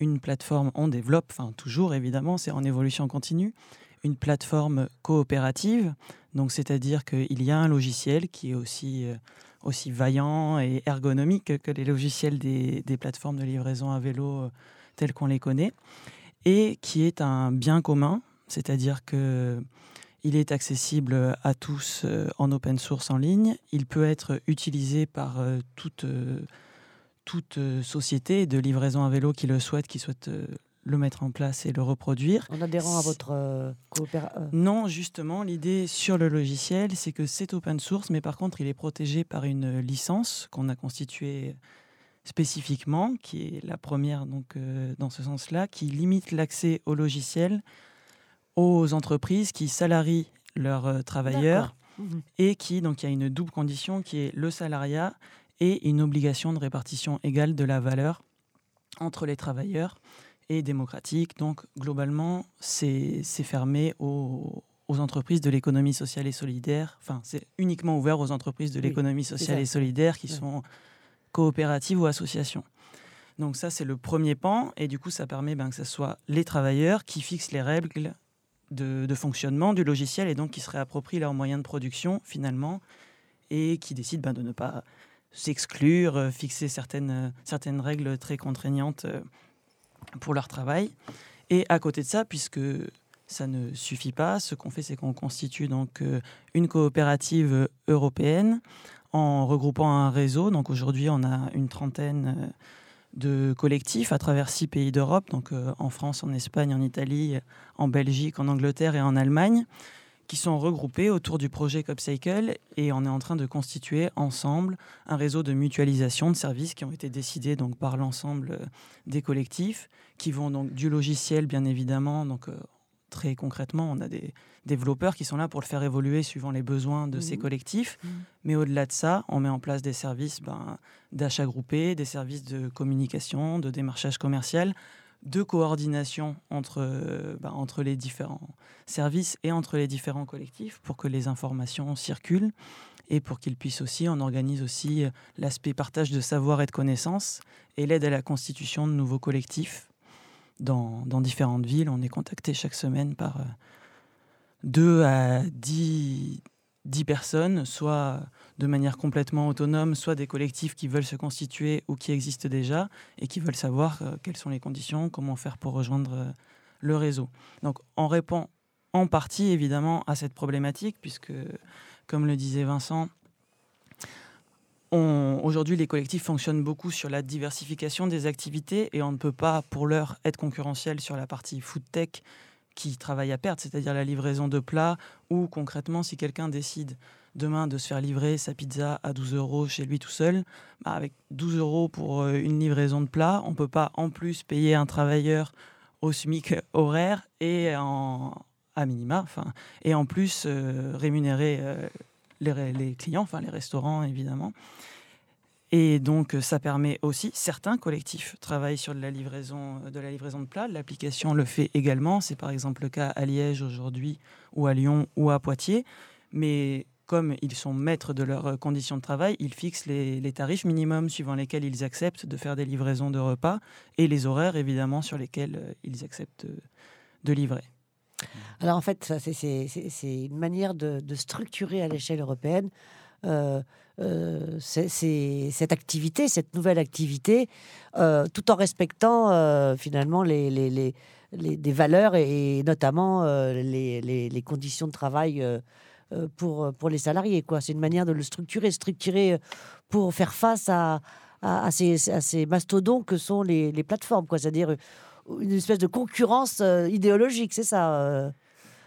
une 0.00 0.18
plateforme, 0.18 0.70
on 0.74 0.88
développe, 0.88 1.26
enfin, 1.30 1.52
toujours 1.56 1.94
évidemment, 1.94 2.38
c'est 2.38 2.50
en 2.50 2.64
évolution 2.64 3.06
continue, 3.08 3.54
une 4.02 4.16
plateforme 4.16 4.88
coopérative. 5.02 5.94
Donc, 6.34 6.52
c'est-à-dire 6.52 7.04
qu'il 7.04 7.42
y 7.42 7.50
a 7.50 7.58
un 7.58 7.68
logiciel 7.68 8.28
qui 8.28 8.50
est 8.50 8.54
aussi. 8.54 9.06
Euh, 9.06 9.14
aussi 9.62 9.90
vaillant 9.90 10.58
et 10.58 10.82
ergonomique 10.86 11.58
que 11.58 11.70
les 11.70 11.84
logiciels 11.84 12.38
des, 12.38 12.96
plateformes 12.98 13.36
de 13.36 13.44
livraison 13.44 13.90
à 13.90 14.00
vélo 14.00 14.44
euh, 14.44 14.50
tels 14.96 15.12
qu'on 15.12 15.26
les 15.26 15.38
connaît, 15.38 15.72
et 16.44 16.78
qui 16.80 17.02
est 17.02 17.20
un 17.20 17.52
bien 17.52 17.82
commun, 17.82 18.22
c'est-à-dire 18.48 19.04
que 19.04 19.62
il 20.22 20.36
est 20.36 20.52
accessible 20.52 21.34
à 21.42 21.54
tous 21.54 22.02
euh, 22.04 22.28
en 22.36 22.52
open 22.52 22.78
source 22.78 23.10
en 23.10 23.16
ligne. 23.16 23.56
Il 23.72 23.86
peut 23.86 24.04
être 24.04 24.42
utilisé 24.46 25.06
par 25.06 25.40
euh, 25.40 25.60
toute, 25.76 26.04
toute 27.24 27.58
société 27.82 28.46
de 28.46 28.58
livraison 28.58 29.04
à 29.04 29.10
vélo 29.10 29.32
qui 29.32 29.46
le 29.46 29.60
souhaite, 29.60 29.86
qui 29.86 29.98
souhaite 29.98 30.30
le 30.82 30.98
mettre 30.98 31.22
en 31.22 31.30
place 31.30 31.66
et 31.66 31.72
le 31.72 31.82
reproduire. 31.82 32.46
En 32.50 32.60
adhérant 32.60 32.98
à 32.98 33.02
votre 33.02 33.30
euh, 33.32 33.72
coopération 33.90 34.40
euh. 34.40 34.48
Non, 34.52 34.88
justement, 34.88 35.42
l'idée 35.42 35.86
sur 35.86 36.18
le 36.18 36.28
logiciel, 36.28 36.94
c'est 36.96 37.12
que 37.12 37.26
c'est 37.26 37.54
open 37.54 37.80
source, 37.80 38.10
mais 38.10 38.20
par 38.20 38.36
contre, 38.36 38.60
il 38.60 38.66
est 38.66 38.74
protégé 38.74 39.24
par 39.24 39.44
une 39.44 39.80
licence 39.80 40.48
qu'on 40.50 40.68
a 40.68 40.76
constituée 40.76 41.56
spécifiquement, 42.24 43.14
qui 43.22 43.42
est 43.42 43.64
la 43.64 43.76
première 43.76 44.26
donc 44.26 44.56
euh, 44.56 44.94
dans 44.98 45.10
ce 45.10 45.22
sens-là, 45.22 45.68
qui 45.68 45.86
limite 45.86 46.32
l'accès 46.32 46.82
au 46.86 46.94
logiciel 46.94 47.62
aux 48.56 48.92
entreprises 48.92 49.52
qui 49.52 49.68
salarient 49.68 50.26
leurs 50.56 51.04
travailleurs 51.04 51.76
mhm. 51.98 52.20
et 52.38 52.56
qui 52.56 52.80
donc 52.80 53.02
il 53.02 53.06
y 53.06 53.08
a 53.08 53.12
une 53.12 53.28
double 53.28 53.52
condition 53.52 54.02
qui 54.02 54.18
est 54.18 54.34
le 54.34 54.50
salariat 54.50 55.14
et 55.60 55.88
une 55.88 56.00
obligation 56.00 56.52
de 56.52 56.58
répartition 56.58 57.20
égale 57.22 57.54
de 57.54 57.64
la 57.64 57.80
valeur 57.80 58.22
entre 58.98 59.26
les 59.26 59.36
travailleurs 59.36 59.96
et 60.48 60.62
démocratique. 60.62 61.36
Donc 61.38 61.64
globalement, 61.78 62.44
c'est 62.58 63.22
fermé 63.44 63.94
aux, 63.98 64.64
entreprises 64.88 65.40
de 65.40 65.50
l'économie 65.50 65.94
sociale 65.94 66.26
et 66.26 66.32
solidaire. 66.32 66.98
Enfin, 67.00 67.20
c'est 67.22 67.46
uniquement 67.58 67.96
ouvert 67.96 68.18
aux 68.18 68.32
entreprises 68.32 68.72
de 68.72 68.80
l'économie 68.80 69.22
sociale 69.22 69.60
et 69.60 69.66
solidaire 69.66 70.18
qui 70.18 70.26
sont 70.26 70.62
coopératives 71.30 72.00
ou 72.00 72.06
associations. 72.06 72.64
Donc 73.38 73.56
ça, 73.56 73.70
c'est 73.70 73.84
le 73.84 73.96
premier 73.96 74.34
pan. 74.34 74.72
Et 74.76 74.88
du 74.88 74.98
coup, 74.98 75.10
ça 75.10 75.28
permet 75.28 75.54
ben, 75.54 75.70
que 75.70 75.76
ce 75.76 75.84
soit 75.84 76.18
les 76.26 76.44
travailleurs 76.44 77.04
qui 77.04 77.20
fixent 77.20 77.52
les 77.52 77.62
règles 77.62 78.14
de, 78.72 79.14
fonctionnement 79.14 79.74
du 79.74 79.84
logiciel 79.84 80.26
et 80.26 80.34
donc 80.34 80.50
qui 80.50 80.60
se 80.60 80.70
réapproprient 80.70 81.20
leurs 81.20 81.34
moyens 81.34 81.60
de 81.60 81.64
production 81.64 82.20
finalement 82.24 82.80
et 83.50 83.78
qui 83.78 83.94
décident 83.94 84.22
ben, 84.22 84.32
de 84.32 84.42
ne 84.42 84.52
pas 84.52 84.84
s'exclure, 85.32 86.16
euh, 86.16 86.30
fixer 86.30 86.68
certaines, 86.68 87.32
certaines 87.44 87.80
règles 87.80 88.18
très 88.18 88.36
contraignantes 88.36 89.04
euh, 89.04 89.20
pour 90.20 90.34
leur 90.34 90.48
travail. 90.48 90.90
Et 91.50 91.66
à 91.68 91.78
côté 91.78 92.02
de 92.02 92.06
ça, 92.06 92.24
puisque 92.24 92.60
ça 93.30 93.46
ne 93.46 93.72
suffit 93.74 94.12
pas, 94.12 94.40
ce 94.40 94.54
qu'on 94.54 94.70
fait, 94.70 94.82
c'est 94.82 94.96
qu'on 94.96 95.12
constitue 95.12 95.68
donc 95.68 96.02
euh, 96.02 96.20
une 96.54 96.66
coopérative 96.66 97.68
européenne 97.86 98.60
en 99.12 99.46
regroupant 99.46 99.88
un 99.88 100.10
réseau. 100.10 100.50
Donc 100.50 100.68
aujourd'hui, 100.68 101.08
on 101.08 101.22
a 101.22 101.48
une 101.54 101.68
trentaine 101.68 102.34
euh, 102.36 102.46
de 103.14 103.54
collectifs 103.56 104.12
à 104.12 104.18
travers 104.18 104.50
six 104.50 104.66
pays 104.66 104.90
d'Europe, 104.90 105.30
donc 105.30 105.52
euh, 105.52 105.72
en 105.78 105.90
France, 105.90 106.24
en 106.24 106.32
Espagne, 106.32 106.74
en 106.74 106.80
Italie, 106.80 107.38
en 107.76 107.86
Belgique, 107.86 108.40
en 108.40 108.48
Angleterre 108.48 108.96
et 108.96 109.00
en 109.00 109.14
Allemagne, 109.14 109.64
qui 110.30 110.36
sont 110.36 110.60
regroupés 110.60 111.10
autour 111.10 111.38
du 111.38 111.48
projet 111.48 111.82
Copcycle 111.82 112.56
et 112.76 112.92
on 112.92 113.04
est 113.04 113.08
en 113.08 113.18
train 113.18 113.34
de 113.34 113.46
constituer 113.46 114.10
ensemble 114.14 114.76
un 115.08 115.16
réseau 115.16 115.42
de 115.42 115.52
mutualisation 115.52 116.30
de 116.30 116.36
services 116.36 116.74
qui 116.74 116.84
ont 116.84 116.92
été 116.92 117.10
décidés 117.10 117.56
donc 117.56 117.76
par 117.76 117.96
l'ensemble 117.96 118.52
euh, 118.52 118.64
des 119.08 119.22
collectifs 119.22 119.90
qui 120.18 120.30
vont 120.30 120.52
donc 120.52 120.72
du 120.72 120.88
logiciel 120.88 121.46
bien 121.46 121.64
évidemment 121.64 122.26
donc 122.26 122.48
euh, 122.48 122.56
très 123.10 123.34
concrètement 123.34 123.90
on 123.90 124.00
a 124.00 124.06
des 124.06 124.32
développeurs 124.66 125.16
qui 125.16 125.24
sont 125.24 125.36
là 125.36 125.48
pour 125.48 125.60
le 125.60 125.66
faire 125.66 125.82
évoluer 125.82 126.22
suivant 126.22 126.52
les 126.52 126.62
besoins 126.62 127.08
de 127.08 127.18
ces 127.18 127.36
mmh. 127.36 127.40
collectifs 127.40 127.98
mmh. 128.04 128.08
mais 128.44 128.54
au-delà 128.54 128.86
de 128.86 128.92
ça 128.92 129.24
on 129.26 129.40
met 129.40 129.48
en 129.48 129.58
place 129.58 129.82
des 129.82 129.92
services 129.92 130.40
ben, 130.40 130.78
d'achat 131.10 131.44
groupé 131.44 131.96
des 131.96 132.04
services 132.04 132.44
de 132.44 132.68
communication 132.68 133.58
de 133.58 133.68
démarchage 133.68 134.16
commercial 134.16 134.76
de 135.22 135.42
coordination 135.42 136.36
entre, 136.50 136.78
euh, 136.78 137.36
bah, 137.40 137.52
entre 137.52 137.82
les 137.82 137.96
différents 137.96 138.48
services 138.86 139.38
et 139.42 139.52
entre 139.52 139.76
les 139.76 139.86
différents 139.86 140.24
collectifs 140.24 140.80
pour 140.82 140.96
que 140.96 141.08
les 141.08 141.28
informations 141.28 141.94
circulent 141.94 142.52
et 143.08 143.20
pour 143.20 143.40
qu'ils 143.40 143.56
puissent 143.56 143.82
aussi, 143.82 144.08
on 144.08 144.20
organise 144.20 144.62
aussi 144.62 145.04
euh, 145.04 145.10
l'aspect 145.36 145.74
partage 145.74 146.10
de 146.10 146.20
savoir 146.20 146.62
et 146.62 146.66
de 146.66 146.70
connaissances 146.70 147.40
et 147.76 147.86
l'aide 147.86 148.04
à 148.04 148.10
la 148.10 148.22
constitution 148.22 148.86
de 148.86 148.92
nouveaux 148.92 149.18
collectifs 149.18 149.88
dans, 150.58 151.02
dans, 151.06 151.20
différentes 151.20 151.66
villes. 151.66 151.88
On 151.88 152.02
est 152.02 152.08
contacté 152.08 152.54
chaque 152.54 152.74
semaine 152.74 153.14
par 153.14 153.44
2 154.64 155.00
euh, 155.00 155.06
à 155.06 155.42
10, 155.42 156.42
10 156.84 157.04
personnes, 157.04 157.64
soit 157.64 158.20
de 158.60 158.66
manière 158.66 158.96
complètement 158.96 159.48
autonome, 159.48 159.94
soit 159.96 160.14
des 160.14 160.26
collectifs 160.26 160.76
qui 160.76 160.86
veulent 160.86 161.02
se 161.02 161.16
constituer 161.16 161.82
ou 161.88 161.96
qui 161.96 162.12
existent 162.12 162.48
déjà 162.48 162.88
et 163.18 163.26
qui 163.26 163.40
veulent 163.40 163.56
savoir 163.56 163.98
euh, 164.02 164.16
quelles 164.22 164.36
sont 164.36 164.50
les 164.50 164.60
conditions, 164.60 165.08
comment 165.08 165.34
faire 165.34 165.58
pour 165.58 165.72
rejoindre 165.72 166.12
euh, 166.12 166.24
le 166.80 166.96
réseau. 166.96 167.28
Donc 167.62 167.78
on 167.96 168.06
répond 168.06 168.48
en 168.92 169.06
partie 169.06 169.48
évidemment 169.48 170.04
à 170.06 170.14
cette 170.14 170.34
problématique 170.34 170.96
puisque, 171.00 171.32
comme 172.06 172.26
le 172.26 172.36
disait 172.36 172.64
Vincent, 172.64 173.08
Aujourd'hui, 174.92 175.76
les 175.76 175.86
collectifs 175.86 176.24
fonctionnent 176.24 176.64
beaucoup 176.64 176.90
sur 176.90 177.08
la 177.08 177.22
diversification 177.22 178.08
des 178.08 178.26
activités 178.26 178.88
et 178.92 179.02
on 179.02 179.12
ne 179.12 179.16
peut 179.16 179.32
pas, 179.32 179.62
pour 179.70 179.86
l'heure, 179.86 180.16
être 180.24 180.36
concurrentiel 180.36 181.00
sur 181.00 181.16
la 181.16 181.28
partie 181.28 181.60
food 181.60 181.84
tech 181.92 182.08
qui 182.74 182.96
travaille 182.96 183.30
à 183.30 183.38
perte, 183.38 183.60
c'est-à-dire 183.60 183.94
la 183.94 184.04
livraison 184.04 184.48
de 184.48 184.58
plats, 184.58 184.96
ou 185.30 185.46
concrètement, 185.46 186.02
si 186.02 186.16
quelqu'un 186.16 186.48
décide 186.48 186.96
demain 187.34 187.66
de 187.66 187.78
se 187.78 187.88
faire 187.88 188.00
livrer 188.00 188.38
sa 188.38 188.54
pizza 188.54 189.00
à 189.02 189.12
12 189.12 189.34
euros 189.34 189.68
chez 189.68 189.84
lui 189.84 189.98
tout 189.98 190.10
seul, 190.10 190.44
bah, 190.84 190.92
avec 190.92 191.12
12 191.30 191.56
euros 191.56 191.88
pour 191.88 192.22
euh, 192.22 192.34
une 192.34 192.60
livraison 192.60 193.00
de 193.00 193.08
plats, 193.08 193.42
on 193.46 193.50
ne 193.50 193.56
peut 193.56 193.68
pas 193.68 193.92
en 193.94 194.10
plus 194.10 194.42
payer 194.42 194.74
un 194.74 194.86
travailleur 194.86 195.52
au 196.02 196.12
SMIC 196.12 196.54
horaire 196.72 197.28
et 197.40 197.74
en, 197.76 198.34
à 198.74 198.86
minima, 198.86 199.26
et 199.82 199.94
en 199.94 200.06
plus 200.06 200.44
euh, 200.46 200.96
rémunérer 200.96 201.58
euh, 201.60 201.88
les, 202.40 202.94
clients, 202.94 203.28
les 203.40 203.50
restaurants 203.50 204.02
évidemment. 204.02 204.52
Et 205.72 206.00
donc, 206.00 206.36
ça 206.40 206.58
permet 206.58 206.98
aussi, 207.02 207.30
certains 207.32 207.78
collectifs 207.78 208.34
travaillent 208.40 208.78
sur 208.78 208.92
de 208.92 209.00
la 209.00 209.10
livraison 209.12 209.78
de, 209.78 210.00
la 210.00 210.10
livraison 210.10 210.40
de 210.40 210.46
plats. 210.46 210.66
L'application 210.66 211.32
le 211.32 211.44
fait 211.44 211.70
également. 211.74 212.20
C'est 212.20 212.34
par 212.34 212.50
exemple 212.50 212.82
le 212.82 212.88
cas 212.88 213.10
à 213.10 213.24
Liège 213.24 213.62
aujourd'hui, 213.62 214.18
ou 214.52 214.66
à 214.66 214.74
Lyon, 214.74 215.06
ou 215.14 215.30
à 215.30 215.38
Poitiers. 215.38 215.84
Mais 216.32 216.86
comme 217.10 217.34
ils 217.42 217.56
sont 217.56 217.74
maîtres 217.74 218.14
de 218.14 218.22
leurs 218.22 218.56
conditions 218.60 218.96
de 218.96 219.02
travail, 219.02 219.34
ils 219.40 219.52
fixent 219.52 219.86
les, 219.86 220.32
tarifs 220.32 220.64
minimums 220.64 221.10
suivant 221.10 221.34
lesquels 221.34 221.64
ils 221.64 221.82
acceptent 221.82 222.24
de 222.24 222.36
faire 222.36 222.54
des 222.54 222.64
livraisons 222.64 223.10
de 223.10 223.18
repas 223.18 223.58
et 223.98 224.06
les 224.06 224.26
horaires 224.26 224.54
évidemment 224.54 225.02
sur 225.02 225.18
lesquels 225.18 225.56
euh, 225.56 225.72
ils 225.82 226.04
acceptent 226.04 226.46
de 227.24 227.32
livrer. 227.32 227.64
Alors 228.60 228.76
en 228.76 228.80
fait, 228.80 229.12
c'est 229.18 229.66
une 230.02 230.38
manière 230.38 230.72
de, 230.74 231.02
structurer 231.16 231.82
à 231.82 231.88
l'échelle 231.88 232.20
européenne 232.20 232.70
euh, 233.26 233.60
euh, 233.98 234.60
cette 234.60 235.72
activité, 235.72 236.28
cette 236.28 236.54
nouvelle 236.54 236.78
activité, 236.78 237.48
tout 237.92 238.50
en 238.52 238.54
respectant 238.54 239.76
finalement 239.76 240.22
les, 240.22 240.94
les, 241.32 241.72
valeurs 241.72 242.14
et, 242.14 242.62
notamment 242.62 243.24
les, 243.24 244.42
conditions 244.46 244.86
de 244.86 244.92
travail 244.92 245.42
euh, 245.42 245.58
pour, 246.36 246.64
euh, 246.64 246.72
pour 246.72 246.88
les 246.88 246.98
salariés. 246.98 247.44
C'est 247.60 247.72
une 247.72 247.80
manière 247.80 248.06
de 248.06 248.12
le 248.12 248.22
structurer, 248.22 248.70
structurer 248.70 249.34
euh, 249.34 249.38
pour 249.88 250.12
faire 250.14 250.32
face 250.32 250.68
à, 250.68 251.00
à, 251.42 251.70
ces, 251.70 251.98
ces, 251.98 252.46
mastodons 252.46 253.02
que 253.02 253.16
sont 253.16 253.42
les, 253.42 253.72
les 253.72 253.82
plateformes. 253.82 254.26
C'est-à-dire 254.30 254.76
une 255.40 255.52
espèce 255.52 255.78
de 255.78 255.86
concurrence 255.86 256.62
idéologique, 256.88 257.52
c'est 257.52 257.64
ça 257.64 258.32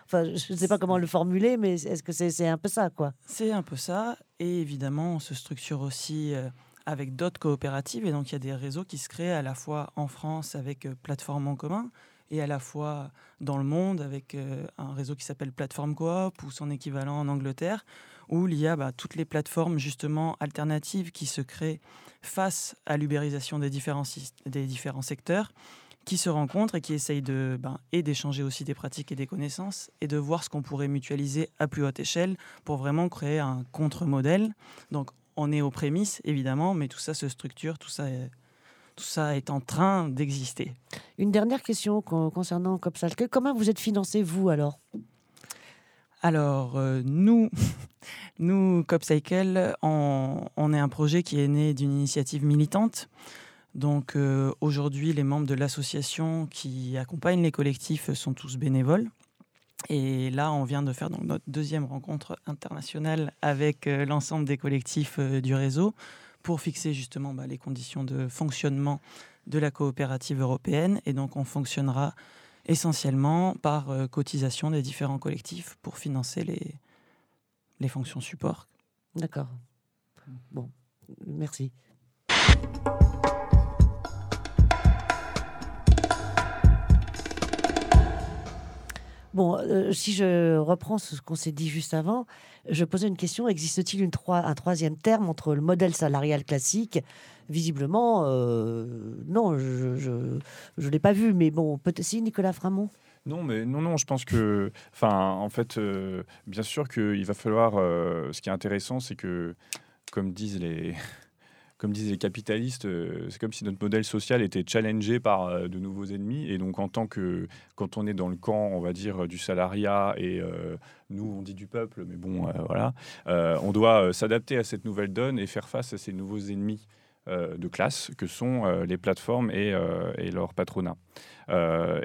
Enfin, 0.05 0.25
je 0.35 0.53
ne 0.53 0.57
sais 0.57 0.67
pas 0.67 0.77
comment 0.77 0.97
le 0.97 1.07
formuler, 1.07 1.57
mais 1.57 1.73
est-ce 1.73 2.03
que 2.03 2.11
c'est 2.11 2.47
un 2.47 2.57
peu 2.57 2.69
ça, 2.69 2.89
C'est 3.25 3.51
un 3.51 3.63
peu 3.63 3.75
ça. 3.75 4.17
Et 4.39 4.61
évidemment, 4.61 5.15
on 5.15 5.19
se 5.19 5.33
structure 5.33 5.81
aussi 5.81 6.33
euh, 6.33 6.49
avec 6.85 7.15
d'autres 7.15 7.39
coopératives. 7.39 8.05
Et 8.05 8.11
donc, 8.11 8.29
il 8.29 8.33
y 8.33 8.35
a 8.35 8.39
des 8.39 8.53
réseaux 8.53 8.83
qui 8.83 8.97
se 8.97 9.09
créent 9.09 9.31
à 9.31 9.41
la 9.41 9.55
fois 9.55 9.91
en 9.95 10.07
France 10.07 10.55
avec 10.55 10.85
euh, 10.85 10.95
Plateforme 11.01 11.47
en 11.47 11.55
commun 11.55 11.89
et 12.31 12.41
à 12.41 12.47
la 12.47 12.59
fois 12.59 13.11
dans 13.41 13.57
le 13.57 13.63
monde 13.63 14.01
avec 14.01 14.35
euh, 14.35 14.65
un 14.77 14.93
réseau 14.93 15.15
qui 15.15 15.25
s'appelle 15.25 15.51
Plateforme 15.51 15.95
Coop 15.95 16.41
ou 16.43 16.51
son 16.51 16.69
équivalent 16.69 17.19
en 17.19 17.27
Angleterre, 17.27 17.85
où 18.29 18.47
il 18.47 18.55
y 18.55 18.67
a 18.67 18.75
bah, 18.75 18.91
toutes 18.91 19.15
les 19.15 19.25
plateformes 19.25 19.77
justement 19.77 20.35
alternatives 20.39 21.11
qui 21.11 21.25
se 21.25 21.41
créent 21.41 21.81
face 22.21 22.75
à 22.85 22.97
l'ubérisation 22.97 23.59
des 23.59 23.69
différents, 23.69 24.03
des 24.45 24.65
différents 24.65 25.01
secteurs 25.01 25.51
qui 26.05 26.17
se 26.17 26.29
rencontrent 26.29 26.75
et 26.75 26.81
qui 26.81 26.93
essayent 26.93 27.21
de 27.21 27.57
ben, 27.59 27.79
et 27.91 28.03
d'échanger 28.03 28.43
aussi 28.43 28.63
des 28.63 28.73
pratiques 28.73 29.11
et 29.11 29.15
des 29.15 29.27
connaissances 29.27 29.89
et 30.01 30.07
de 30.07 30.17
voir 30.17 30.43
ce 30.43 30.49
qu'on 30.49 30.61
pourrait 30.61 30.87
mutualiser 30.87 31.49
à 31.59 31.67
plus 31.67 31.85
haute 31.85 31.99
échelle 31.99 32.35
pour 32.65 32.77
vraiment 32.77 33.07
créer 33.09 33.39
un 33.39 33.63
contre-modèle. 33.71 34.53
Donc 34.91 35.11
on 35.35 35.51
est 35.51 35.61
aux 35.61 35.71
prémices 35.71 36.21
évidemment, 36.23 36.73
mais 36.73 36.87
tout 36.87 36.99
ça 36.99 37.13
se 37.13 37.29
structure, 37.29 37.77
tout 37.77 37.89
ça 37.89 38.09
est, 38.09 38.29
tout 38.95 39.03
ça 39.03 39.35
est 39.35 39.49
en 39.49 39.59
train 39.59 40.09
d'exister. 40.09 40.73
Une 41.17 41.31
dernière 41.31 41.61
question 41.61 42.01
concernant 42.01 42.77
Copsalke. 42.77 43.27
Comment 43.29 43.53
vous 43.53 43.69
êtes 43.69 43.79
financé 43.79 44.23
vous 44.23 44.49
alors? 44.49 44.79
Alors, 46.21 46.77
euh, 46.77 47.01
nous, 47.03 47.49
nous, 48.39 48.83
CopCycle, 48.87 49.75
on, 49.81 50.45
on, 50.55 50.73
est 50.73 50.79
un 50.79 50.89
projet 50.89 51.21
qui 51.21 51.39
est 51.39 51.47
né 51.47 51.73
d'une 51.73 51.91
initiative 51.91 52.45
militante 52.45 53.09
donc 53.75 54.15
euh, 54.15 54.53
aujourd'hui, 54.61 55.13
les 55.13 55.23
membres 55.23 55.47
de 55.47 55.55
l'association 55.55 56.45
qui 56.47 56.97
accompagnent 56.97 57.41
les 57.41 57.51
collectifs 57.51 58.13
sont 58.13 58.33
tous 58.33 58.57
bénévoles. 58.57 59.09
Et 59.89 60.29
là, 60.29 60.51
on 60.51 60.63
vient 60.63 60.83
de 60.83 60.93
faire 60.93 61.09
donc, 61.09 61.23
notre 61.23 61.43
deuxième 61.47 61.85
rencontre 61.85 62.37
internationale 62.45 63.33
avec 63.41 63.87
euh, 63.87 64.05
l'ensemble 64.05 64.45
des 64.45 64.57
collectifs 64.57 65.19
du 65.19 65.55
réseau 65.55 65.93
pour 66.43 66.61
fixer 66.61 66.93
justement 66.93 67.33
bah, 67.33 67.47
les 67.47 67.57
conditions 67.57 68.03
de 68.03 68.27
fonctionnement 68.27 69.01
de 69.47 69.59
la 69.59 69.71
coopérative 69.71 70.41
européenne. 70.41 71.01
Et 71.05 71.13
donc, 71.13 71.35
on 71.35 71.43
fonctionnera 71.43 72.13
essentiellement 72.65 73.55
par 73.55 73.87
cotisation 74.09 74.71
des 74.71 74.81
différents 74.81 75.19
collectifs 75.19 75.77
pour 75.81 75.97
financer 75.97 76.43
les, 76.43 76.75
les 77.79 77.89
fonctions 77.89 78.21
support. 78.21 78.67
D'accord. 79.15 79.49
Bon, 80.51 80.69
merci. 81.25 81.71
Bon, 89.33 89.57
euh, 89.57 89.91
si 89.91 90.13
je 90.13 90.57
reprends 90.57 90.99
ce 90.99 91.19
qu'on 91.19 91.35
s'est 91.35 91.51
dit 91.51 91.67
juste 91.67 91.95
avant, 91.95 92.27
je 92.69 92.85
posais 92.85 93.07
une 93.07 93.17
question 93.17 93.47
existe-t-il 93.47 94.07
un 94.27 94.53
troisième 94.53 94.95
terme 94.95 95.27
entre 95.27 95.55
le 95.55 95.61
modèle 95.61 95.95
salarial 95.95 96.43
classique? 96.43 96.99
Visiblement, 97.49 98.25
euh, 98.25 98.85
non, 99.27 99.57
je 99.57 100.39
ne 100.77 100.89
l'ai 100.89 100.99
pas 100.99 101.13
vu, 101.13 101.33
mais 101.33 101.49
bon, 101.49 101.77
peut-être 101.77 102.03
si, 102.03 102.21
Nicolas 102.21 102.53
Framont? 102.53 102.89
Non, 103.25 103.41
mais 103.41 103.65
non, 103.65 103.81
non, 103.81 103.97
je 103.97 104.05
pense 104.05 104.23
que, 104.23 104.71
en 105.01 105.49
fait, 105.49 105.77
euh, 105.77 106.23
bien 106.45 106.63
sûr 106.63 106.87
qu'il 106.87 107.25
va 107.25 107.33
falloir. 107.33 107.73
ce 107.73 108.39
qui 108.39 108.49
est 108.49 108.53
intéressant, 108.53 108.99
c'est 108.99 109.15
que, 109.15 109.55
comme 110.11 110.31
disent 110.31 110.59
les, 110.59 110.95
comme 111.83 111.91
disent 111.91 112.11
les 112.11 112.17
capitalistes, 112.17 112.85
euh, 112.85 113.27
c'est 113.29 113.41
comme 113.41 113.51
si 113.51 113.65
notre 113.65 113.83
modèle 113.83 114.05
social 114.05 114.41
était 114.41 114.63
challengé 114.65 115.19
par 115.19 115.47
euh, 115.47 115.67
de 115.67 115.79
nouveaux 115.79 116.05
ennemis. 116.05 116.49
Et 116.49 116.57
donc, 116.57 116.79
en 116.79 116.87
tant 116.87 117.07
que, 117.07 117.49
quand 117.75 117.97
on 117.97 118.07
est 118.07 118.13
dans 118.13 118.29
le 118.29 118.37
camp, 118.37 118.69
on 118.71 118.79
va 118.79 118.93
dire, 118.93 119.27
du 119.27 119.37
salariat, 119.37 120.13
et 120.15 120.39
euh, 120.39 120.77
nous, 121.09 121.25
on 121.25 121.41
dit 121.41 121.53
du 121.53 121.67
peuple, 121.67 122.05
mais 122.07 122.15
bon, 122.15 122.49
voilà, 122.67 122.93
on 123.25 123.73
doit 123.73 124.13
s'adapter 124.13 124.57
à 124.57 124.63
cette 124.63 124.85
nouvelle 124.85 125.11
donne 125.11 125.37
et 125.37 125.45
faire 125.45 125.67
face 125.67 125.91
à 125.91 125.97
ces 125.97 126.13
nouveaux 126.13 126.39
ennemis. 126.39 126.87
de 127.27 127.67
classe 127.67 128.11
que 128.17 128.27
sont 128.27 128.65
les 128.83 128.97
plateformes 128.97 129.51
et, 129.51 129.73
et 130.17 130.31
leur 130.31 130.53
patronat. 130.53 130.97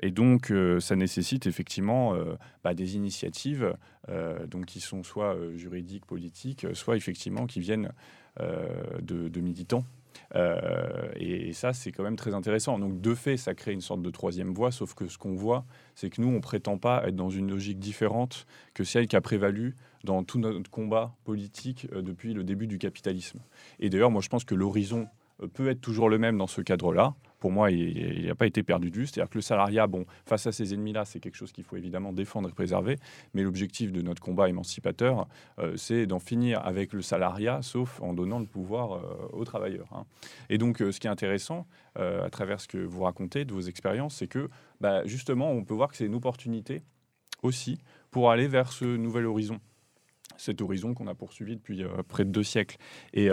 et 0.02 0.10
donc, 0.10 0.52
ça 0.80 0.96
nécessite 0.96 1.46
effectivement 1.46 2.14
bah, 2.62 2.74
des 2.74 2.96
initiatives 2.96 3.74
donc 4.46 4.66
qui 4.66 4.80
sont 4.80 5.02
soit 5.02 5.36
juridiques, 5.54 6.06
politiques, 6.06 6.66
soit 6.74 6.96
effectivement 6.96 7.46
qui 7.46 7.60
viennent 7.60 7.92
euh, 8.40 9.00
de, 9.00 9.40
militants. 9.40 9.84
Euh, 10.34 11.10
et, 11.16 11.52
ça, 11.52 11.72
c'est 11.72 11.92
quand 11.92 12.02
même 12.02 12.16
très 12.16 12.34
intéressant. 12.34 12.78
Donc, 12.78 13.00
de 13.00 13.14
fait, 13.14 13.36
ça 13.36 13.54
crée 13.54 13.72
une 13.72 13.80
sorte 13.80 14.02
de 14.02 14.10
troisième 14.10 14.52
voie, 14.52 14.70
sauf 14.70 14.94
que 14.94 15.08
ce 15.08 15.18
qu'on 15.18 15.34
voit, 15.34 15.64
c'est 15.94 16.10
que 16.10 16.20
nous, 16.20 16.28
on 16.28 16.40
prétend 16.40 16.78
pas 16.78 17.06
être 17.06 17.16
dans 17.16 17.30
une 17.30 17.50
logique 17.50 17.78
différente 17.78 18.46
que 18.74 18.84
celle 18.84 19.06
qui 19.06 19.16
a 19.16 19.20
prévalu 19.20 19.76
dans 20.04 20.22
tout 20.22 20.38
notre 20.38 20.70
combat 20.70 21.14
politique 21.24 21.88
euh, 21.92 22.02
depuis 22.02 22.34
le 22.34 22.44
début 22.44 22.66
du 22.66 22.78
capitalisme. 22.78 23.40
Et 23.80 23.90
d'ailleurs, 23.90 24.10
moi, 24.10 24.22
je 24.22 24.28
pense 24.28 24.44
que 24.44 24.54
l'horizon 24.54 25.08
peut 25.54 25.68
être 25.68 25.80
toujours 25.80 26.08
le 26.08 26.18
même 26.18 26.38
dans 26.38 26.46
ce 26.46 26.60
cadre-là 26.60 27.14
pour 27.38 27.52
moi, 27.52 27.70
il 27.70 28.26
n'a 28.26 28.34
pas 28.34 28.46
été 28.46 28.62
perdu 28.62 28.90
du. 28.90 29.06
C'est-à-dire 29.06 29.30
que 29.30 29.38
le 29.38 29.42
salariat, 29.42 29.86
bon, 29.86 30.04
face 30.26 30.46
à 30.46 30.52
ces 30.52 30.74
ennemis-là, 30.74 31.04
c'est 31.04 31.20
quelque 31.20 31.36
chose 31.36 31.52
qu'il 31.52 31.64
faut 31.64 31.76
évidemment 31.76 32.12
défendre 32.12 32.48
et 32.48 32.52
préserver. 32.52 32.96
Mais 33.34 33.42
l'objectif 33.42 33.92
de 33.92 34.02
notre 34.02 34.20
combat 34.20 34.48
émancipateur, 34.48 35.28
euh, 35.58 35.76
c'est 35.76 36.06
d'en 36.06 36.18
finir 36.18 36.64
avec 36.64 36.92
le 36.92 37.02
salariat, 37.02 37.62
sauf 37.62 38.00
en 38.02 38.12
donnant 38.12 38.40
le 38.40 38.46
pouvoir 38.46 38.94
euh, 38.94 39.28
aux 39.32 39.44
travailleurs. 39.44 39.88
Hein. 39.92 40.04
Et 40.50 40.58
donc, 40.58 40.82
euh, 40.82 40.92
ce 40.92 41.00
qui 41.00 41.06
est 41.06 41.10
intéressant, 41.10 41.66
à 41.96 42.30
travers 42.30 42.60
ce 42.60 42.68
que 42.68 42.78
vous 42.78 43.02
racontez 43.02 43.44
de 43.44 43.52
vos 43.52 43.60
expériences, 43.60 44.14
c'est 44.14 44.28
que 44.28 44.48
bah, 44.80 45.04
justement, 45.04 45.50
on 45.50 45.64
peut 45.64 45.74
voir 45.74 45.88
que 45.88 45.96
c'est 45.96 46.04
une 46.04 46.14
opportunité 46.14 46.82
aussi 47.42 47.80
pour 48.12 48.30
aller 48.30 48.46
vers 48.46 48.70
ce 48.70 48.84
nouvel 48.84 49.26
horizon 49.26 49.58
cet 50.36 50.60
horizon 50.60 50.94
qu'on 50.94 51.06
a 51.06 51.14
poursuivi 51.14 51.56
depuis 51.56 51.82
près 52.06 52.24
de 52.24 52.30
deux 52.30 52.42
siècles. 52.42 52.76
Et, 53.12 53.28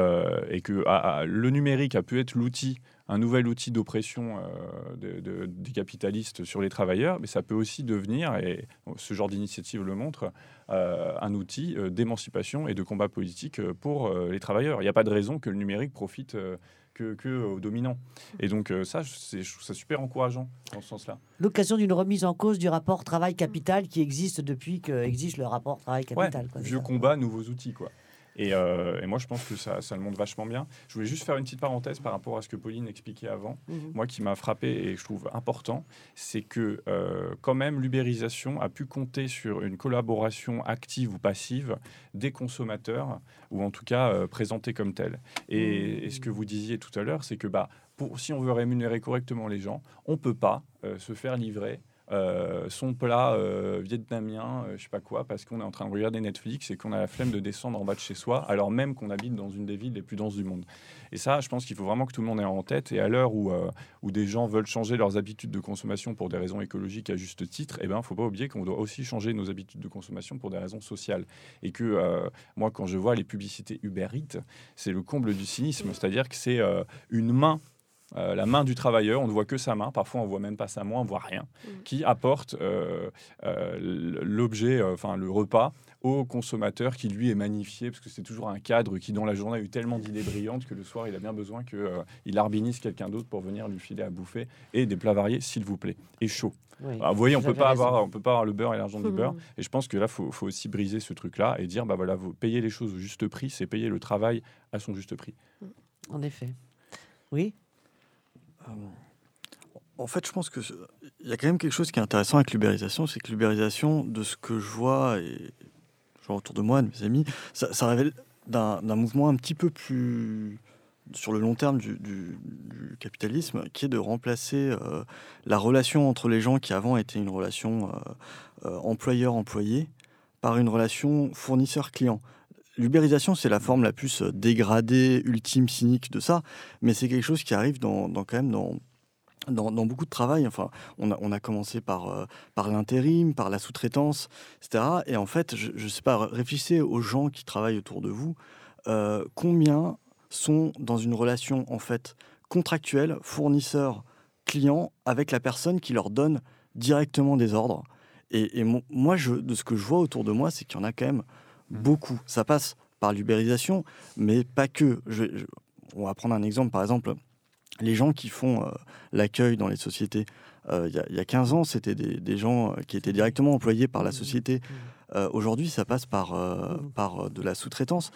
que 0.63 0.83
le 1.25 1.49
numérique 1.49 1.95
a 1.95 2.03
pu 2.03 2.19
être 2.19 2.35
l'outil 2.35 2.79
un 3.07 3.17
nouvel 3.17 3.47
outil 3.47 3.71
d'oppression 3.71 4.39
euh, 4.39 5.45
des 5.47 5.71
capitalistes 5.71 6.43
sur 6.43 6.61
les 6.61 6.69
travailleurs, 6.69 7.19
mais 7.19 7.27
ça 7.27 7.43
peut 7.43 7.53
aussi 7.53 7.83
devenir, 7.83 8.35
et 8.37 8.67
ce 8.97 9.13
genre 9.13 9.29
d'initiative 9.29 9.83
le 9.83 9.95
montre, 9.95 10.31
euh, 10.69 11.13
un 11.21 11.33
outil 11.35 11.75
euh, 11.77 11.89
d'émancipation 11.89 12.67
et 12.67 12.73
de 12.73 12.81
combat 12.81 13.09
politique 13.09 13.61
pour 13.73 14.13
les 14.13 14.39
travailleurs. 14.39 14.81
Il 14.81 14.85
n'y 14.85 14.89
a 14.89 14.93
pas 14.93 15.03
de 15.03 15.11
raison 15.11 15.39
que 15.39 15.49
le 15.49 15.57
numérique 15.57 15.93
profite 15.93 16.35
que, 16.95 17.43
aux 17.43 17.59
dominants. 17.59 17.97
Et 18.39 18.47
donc 18.47 18.73
ça, 18.83 19.01
c'est 19.03 19.43
super 19.43 20.01
encourageant 20.01 20.49
dans 20.73 20.81
ce 20.81 20.87
sens-là. 20.87 21.19
L'occasion 21.39 21.77
d'une 21.77 21.93
remise 21.93 22.25
en 22.25 22.33
cause 22.33 22.57
du 22.57 22.69
rapport 22.69 23.03
travail-capital 23.03 23.87
qui 23.87 24.01
existe 24.01 24.41
depuis 24.41 24.81
qu'existe 24.81 25.37
le 25.37 25.45
rapport 25.45 25.77
travail-capital. 25.77 26.47
vieux 26.55 26.79
combat, 26.79 27.15
nouveaux 27.15 27.43
outils, 27.43 27.73
quoi. 27.73 27.91
Euh, 28.39 29.01
et, 29.01 29.07
moi, 29.07 29.19
je 29.19 29.27
pense 29.27 29.43
que 29.45 29.55
ça, 29.55 29.81
ça, 29.81 29.95
le 29.95 30.01
montre 30.01 30.17
vachement 30.17 30.45
bien. 30.45 30.67
Je 30.87 30.95
voulais 30.95 31.05
juste 31.05 31.23
faire 31.23 31.37
une 31.37 31.43
petite 31.43 31.59
parenthèse 31.59 31.99
par 31.99 32.11
rapport 32.11 32.37
à 32.37 32.41
ce 32.41 32.49
que 32.49 32.55
Pauline 32.55 32.87
expliquait 32.87 33.27
avant. 33.27 33.57
Mhm. 33.67 33.91
Moi, 33.93 34.07
qui 34.07 34.21
m'a 34.21 34.35
frappé 34.35 34.67
et 34.67 34.95
je 34.95 35.03
trouve 35.03 35.29
important, 35.33 35.85
c'est 36.15 36.41
que 36.41 36.81
euh, 36.87 37.35
quand 37.41 37.53
même, 37.53 37.81
l'ubérisation 37.81 38.61
a 38.61 38.69
pu 38.69 38.85
compter 38.85 39.27
sur 39.27 39.61
une 39.61 39.77
collaboration 39.77 40.63
active 40.65 41.13
ou 41.13 41.19
passive 41.19 41.77
des 42.13 42.31
consommateurs, 42.31 43.19
ou 43.51 43.63
en 43.63 43.71
tout 43.71 43.85
cas 43.85 44.11
euh, 44.11 44.27
présentée 44.27 44.73
comme 44.73 44.93
telle. 44.93 45.19
Et, 45.49 46.09
ce 46.09 46.19
que 46.19 46.29
vous 46.29 46.45
disiez 46.45 46.77
tout 46.77 46.97
à 46.97 47.03
l'heure, 47.03 47.23
c'est 47.23 47.37
que 47.37 47.47
bah, 47.47 47.67
pour, 47.97 48.19
si 48.19 48.31
on 48.31 48.39
veut 48.39 48.51
rémunérer 48.51 48.99
correctement 48.99 49.47
les 49.47 49.59
gens, 49.59 49.81
on 50.05 50.13
ne 50.13 50.17
peut 50.17 50.33
pas 50.33 50.63
se 50.97 51.13
faire 51.13 51.35
livrer 51.35 51.81
euh, 52.11 52.69
son 52.69 52.93
plat 52.93 53.33
euh, 53.33 53.81
vietnamien, 53.83 54.65
euh, 54.67 54.77
je 54.77 54.83
sais 54.83 54.89
pas 54.89 54.99
quoi, 54.99 55.23
parce 55.23 55.43
qu'on 55.43 55.59
est 55.59 55.63
en 55.63 55.71
train 55.71 55.85
de 55.85 55.91
regarder 55.91 56.21
Netflix 56.21 56.69
et 56.69 56.77
qu'on 56.77 56.91
a 56.91 56.99
la 56.99 57.07
flemme 57.07 57.31
de 57.31 57.39
descendre 57.39 57.79
en 57.79 57.85
bas 57.85 57.95
de 57.95 57.99
chez 57.99 58.13
soi, 58.13 58.43
alors 58.49 58.69
même 58.69 58.93
qu'on 58.93 59.09
habite 59.09 59.33
dans 59.33 59.49
une 59.49 59.65
des 59.65 59.75
villes 59.75 59.93
les 59.93 60.03
plus 60.03 60.15
denses 60.15 60.35
du 60.35 60.43
monde. 60.43 60.65
Et 61.11 61.17
ça, 61.17 61.39
je 61.41 61.49
pense 61.49 61.65
qu'il 61.65 61.75
faut 61.75 61.85
vraiment 61.85 62.05
que 62.05 62.13
tout 62.13 62.21
le 62.21 62.27
monde 62.27 62.39
ait 62.39 62.45
en 62.45 62.61
tête. 62.61 62.91
Et 62.91 62.99
à 62.99 63.07
l'heure 63.07 63.33
où, 63.33 63.51
où 64.01 64.11
des 64.11 64.27
gens 64.27 64.47
veulent 64.47 64.65
changer 64.65 64.97
leurs 64.97 65.17
habitudes 65.17 65.51
de 65.51 65.59
consommation 65.59 66.13
pour 66.13 66.29
des 66.29 66.37
raisons 66.37 66.59
écologiques 66.61 67.09
à 67.09 67.15
juste 67.15 67.49
titre, 67.49 67.79
eh 67.81 67.87
ben, 67.87 68.01
faut 68.01 68.15
pas 68.15 68.25
oublier 68.25 68.49
qu'on 68.49 68.65
doit 68.65 68.77
aussi 68.77 69.05
changer 69.05 69.33
nos 69.33 69.49
habitudes 69.49 69.79
de 69.79 69.87
consommation 69.87 70.37
pour 70.37 70.49
des 70.49 70.57
raisons 70.57 70.81
sociales. 70.81 71.25
Et 71.63 71.71
que 71.71 72.29
moi, 72.57 72.71
quand 72.71 72.85
je 72.85 72.97
vois 72.97 73.15
les 73.15 73.23
publicités 73.23 73.79
Uber 73.83 74.07
Eats, 74.13 74.39
c'est 74.75 74.91
le 74.91 75.01
comble 75.03 75.33
du 75.33 75.45
cynisme, 75.45 75.93
c'est-à-dire 75.93 76.27
que 76.27 76.35
c'est 76.35 76.59
une 77.09 77.31
main 77.31 77.61
euh, 78.15 78.35
la 78.35 78.45
main 78.45 78.63
du 78.63 78.75
travailleur, 78.75 79.21
on 79.21 79.27
ne 79.27 79.31
voit 79.31 79.45
que 79.45 79.57
sa 79.57 79.75
main, 79.75 79.91
parfois 79.91 80.21
on 80.21 80.25
voit 80.25 80.39
même 80.39 80.57
pas 80.57 80.67
sa 80.67 80.83
main, 80.83 80.97
on 80.97 81.05
voit 81.05 81.19
rien, 81.19 81.47
mm. 81.65 81.83
qui 81.83 82.03
apporte 82.03 82.55
euh, 82.61 83.09
euh, 83.43 83.77
l'objet, 84.21 84.81
enfin 84.81 85.17
le 85.17 85.29
repas 85.29 85.73
au 86.01 86.23
consommateur 86.23 86.95
qui 86.95 87.09
lui 87.09 87.31
est 87.31 87.35
magnifié, 87.35 87.89
parce 87.89 87.99
que 87.99 88.09
c'est 88.09 88.21
toujours 88.21 88.49
un 88.49 88.59
cadre 88.59 88.99
qui 88.99 89.11
dans 89.11 89.25
la 89.25 89.33
journée 89.33 89.57
a 89.57 89.61
eu 89.61 89.69
tellement 89.69 89.97
d'idées 89.97 90.21
brillantes 90.21 90.65
que 90.65 90.75
le 90.75 90.83
soir 90.83 91.07
il 91.07 91.15
a 91.15 91.19
bien 91.19 91.33
besoin 91.33 91.63
qu'il 91.63 92.37
arbinise 92.37 92.79
quelqu'un 92.79 93.09
d'autre 93.09 93.27
pour 93.27 93.41
venir 93.41 93.67
lui 93.67 93.79
filer 93.79 94.03
à 94.03 94.11
bouffer, 94.11 94.47
et 94.73 94.85
des 94.85 94.97
plats 94.97 95.13
variés 95.13 95.41
s'il 95.41 95.65
vous 95.65 95.77
plaît, 95.77 95.97
et 96.21 96.27
chaud. 96.27 96.53
vous 96.79 97.15
voyez, 97.15 97.35
on 97.35 97.41
peut 97.41 97.55
pas 97.55 97.69
avoir, 97.69 98.03
on 98.03 98.09
peut 98.09 98.21
pas 98.21 98.31
avoir 98.31 98.45
le 98.45 98.53
beurre 98.53 98.75
et 98.75 98.77
l'argent 98.77 98.99
du 98.99 99.09
beurre. 99.09 99.33
Et 99.57 99.63
je 99.63 99.69
pense 99.69 99.87
que 99.87 99.97
là, 99.97 100.07
faut, 100.07 100.31
faut 100.31 100.45
aussi 100.45 100.69
briser 100.69 100.99
ce 100.99 101.13
truc-là 101.13 101.55
et 101.57 101.65
dire, 101.65 101.87
bah 101.87 101.95
voilà, 101.95 102.13
vous 102.13 102.33
payez 102.33 102.61
les 102.61 102.69
choses 102.69 102.93
au 102.93 102.99
juste 102.99 103.27
prix, 103.27 103.49
c'est 103.49 103.65
payer 103.65 103.89
le 103.89 103.99
travail 103.99 104.43
à 104.71 104.79
son 104.79 104.93
juste 104.93 105.15
prix. 105.15 105.33
En 106.09 106.21
effet. 106.21 106.53
Oui. 107.31 107.55
En 109.97 110.07
fait, 110.07 110.25
je 110.27 110.31
pense 110.31 110.49
qu'il 110.49 110.63
y 111.21 111.31
a 111.31 111.37
quand 111.37 111.47
même 111.47 111.57
quelque 111.57 111.71
chose 111.71 111.91
qui 111.91 111.99
est 111.99 112.03
intéressant 112.03 112.37
avec 112.37 112.51
l'ubérisation, 112.51 113.07
c'est 113.07 113.19
que 113.19 113.31
l'ubérisation, 113.31 114.03
de 114.03 114.23
ce 114.23 114.35
que 114.35 114.59
je 114.59 114.69
vois, 114.69 115.19
et 115.19 115.53
je 116.21 116.27
vois 116.27 116.35
autour 116.35 116.53
de 116.55 116.61
moi, 116.61 116.81
de 116.81 116.89
mes 116.89 117.03
amis, 117.03 117.25
ça, 117.53 117.87
révèle 117.87 118.13
d'un 118.47 118.81
mouvement 118.81 119.29
un 119.29 119.35
petit 119.35 119.55
peu 119.55 119.69
plus 119.69 120.59
sur 121.13 121.31
le 121.31 121.39
long 121.39 121.55
terme 121.55 121.77
du, 121.77 122.37
capitalisme, 122.99 123.65
qui 123.73 123.85
est 123.85 123.89
de 123.89 123.97
remplacer 123.97 124.71
euh, 124.71 125.03
la 125.45 125.57
relation 125.57 126.09
entre 126.09 126.29
les 126.29 126.41
gens 126.41 126.57
qui 126.57 126.73
avant 126.73 126.97
étaient 126.97 127.19
une 127.19 127.29
relation 127.29 127.89
euh, 127.89 127.99
euh, 128.65 128.77
employeur-employé 128.79 129.87
par 130.41 130.57
une 130.57 130.69
relation 130.69 131.31
fournisseur-client. 131.33 132.21
L'ubérisation, 132.77 133.35
c'est 133.35 133.49
la 133.49 133.59
forme 133.59 133.83
la 133.83 133.93
plus 133.93 134.21
dégradée, 134.21 135.21
ultime, 135.25 135.69
cynique 135.69 136.11
de 136.11 136.19
ça, 136.19 136.41
mais 136.81 136.93
c'est 136.93 137.07
quelque 137.07 137.23
chose 137.23 137.43
qui 137.43 137.53
arrive 137.53 137.79
dans, 137.79 138.09
quand 138.09 138.33
même 138.33 138.51
dans, 138.51 138.79
dans, 139.47 139.85
beaucoup 139.85 140.05
de 140.05 140.09
travail. 140.09 140.45
Enfin, 140.45 140.69
on 140.97 141.11
a, 141.11 141.17
on 141.21 141.31
a 141.31 141.39
commencé 141.39 141.79
par, 141.79 142.27
par 142.53 142.69
l'intérim, 142.69 143.33
par 143.33 143.49
la 143.49 143.59
sous-traitance, 143.59 144.27
etc. 144.57 144.83
Et 145.05 145.15
en 145.15 145.25
fait, 145.25 145.55
je 145.55 145.71
ne 145.71 145.89
sais 145.89 146.01
pas, 146.01 146.17
réfléchissez 146.17 146.81
aux 146.81 146.99
gens 146.99 147.29
qui 147.29 147.45
travaillent 147.45 147.77
autour 147.77 148.01
de 148.01 148.09
vous. 148.09 148.35
combien 149.35 149.97
sont 150.29 150.71
dans 150.79 150.97
une 150.97 151.13
relation 151.13 151.65
en 151.71 151.79
fait 151.79 152.15
contractuelle, 152.49 153.17
fournisseur-client, 153.21 154.91
avec 155.05 155.31
la 155.31 155.39
personne 155.39 155.79
qui 155.79 155.93
leur 155.93 156.09
donne 156.09 156.41
directement 156.75 157.37
des 157.37 157.53
ordres. 157.53 157.83
Et, 158.31 158.63
moi, 158.89 159.15
je, 159.15 159.33
de 159.33 159.55
ce 159.55 159.63
que 159.63 159.75
je 159.75 159.83
vois 159.83 159.99
autour 159.99 160.23
de 160.23 160.31
moi, 160.31 160.51
c'est 160.51 160.65
qu'il 160.65 160.79
y 160.79 160.81
en 160.81 160.83
a 160.83 160.91
quand 160.91 161.05
même. 161.05 161.23
Beaucoup. 161.69 162.19
Ça 162.25 162.43
passe 162.43 162.75
par 162.99 163.13
l'ubérisation, 163.13 163.83
mais 164.17 164.43
pas 164.43 164.67
que. 164.67 165.01
on 165.95 166.05
va 166.05 166.13
prendre 166.13 166.35
un 166.35 166.43
exemple, 166.43 166.71
par 166.71 166.81
exemple, 166.81 167.15
les 167.81 167.95
gens 167.95 168.13
qui 168.13 168.29
font 168.29 168.63
euh, 168.63 168.71
l'accueil 169.11 169.57
dans 169.57 169.67
les 169.67 169.75
sociétés. 169.75 170.25
Euh, 170.69 170.89
il 170.89 171.15
y, 171.15 171.19
a 171.19 171.25
15 171.25 171.53
ans, 171.53 171.63
c'était 171.63 171.93
des, 171.93 172.37
gens 172.37 172.71
euh, 172.71 172.75
qui 172.87 172.97
étaient 172.97 173.13
directement 173.13 173.53
employés 173.53 173.87
par 173.87 174.03
la 174.03 174.09
mmh. 174.09 174.13
société. 174.13 174.55
Mmh. 174.57 175.17
Aujourd'hui, 175.31 175.69
ça 175.69 175.85
passe 175.85 176.05
par, 176.05 176.35
par 176.93 177.29
de 177.29 177.41
la 177.41 177.55
sous-traitance. 177.55 178.11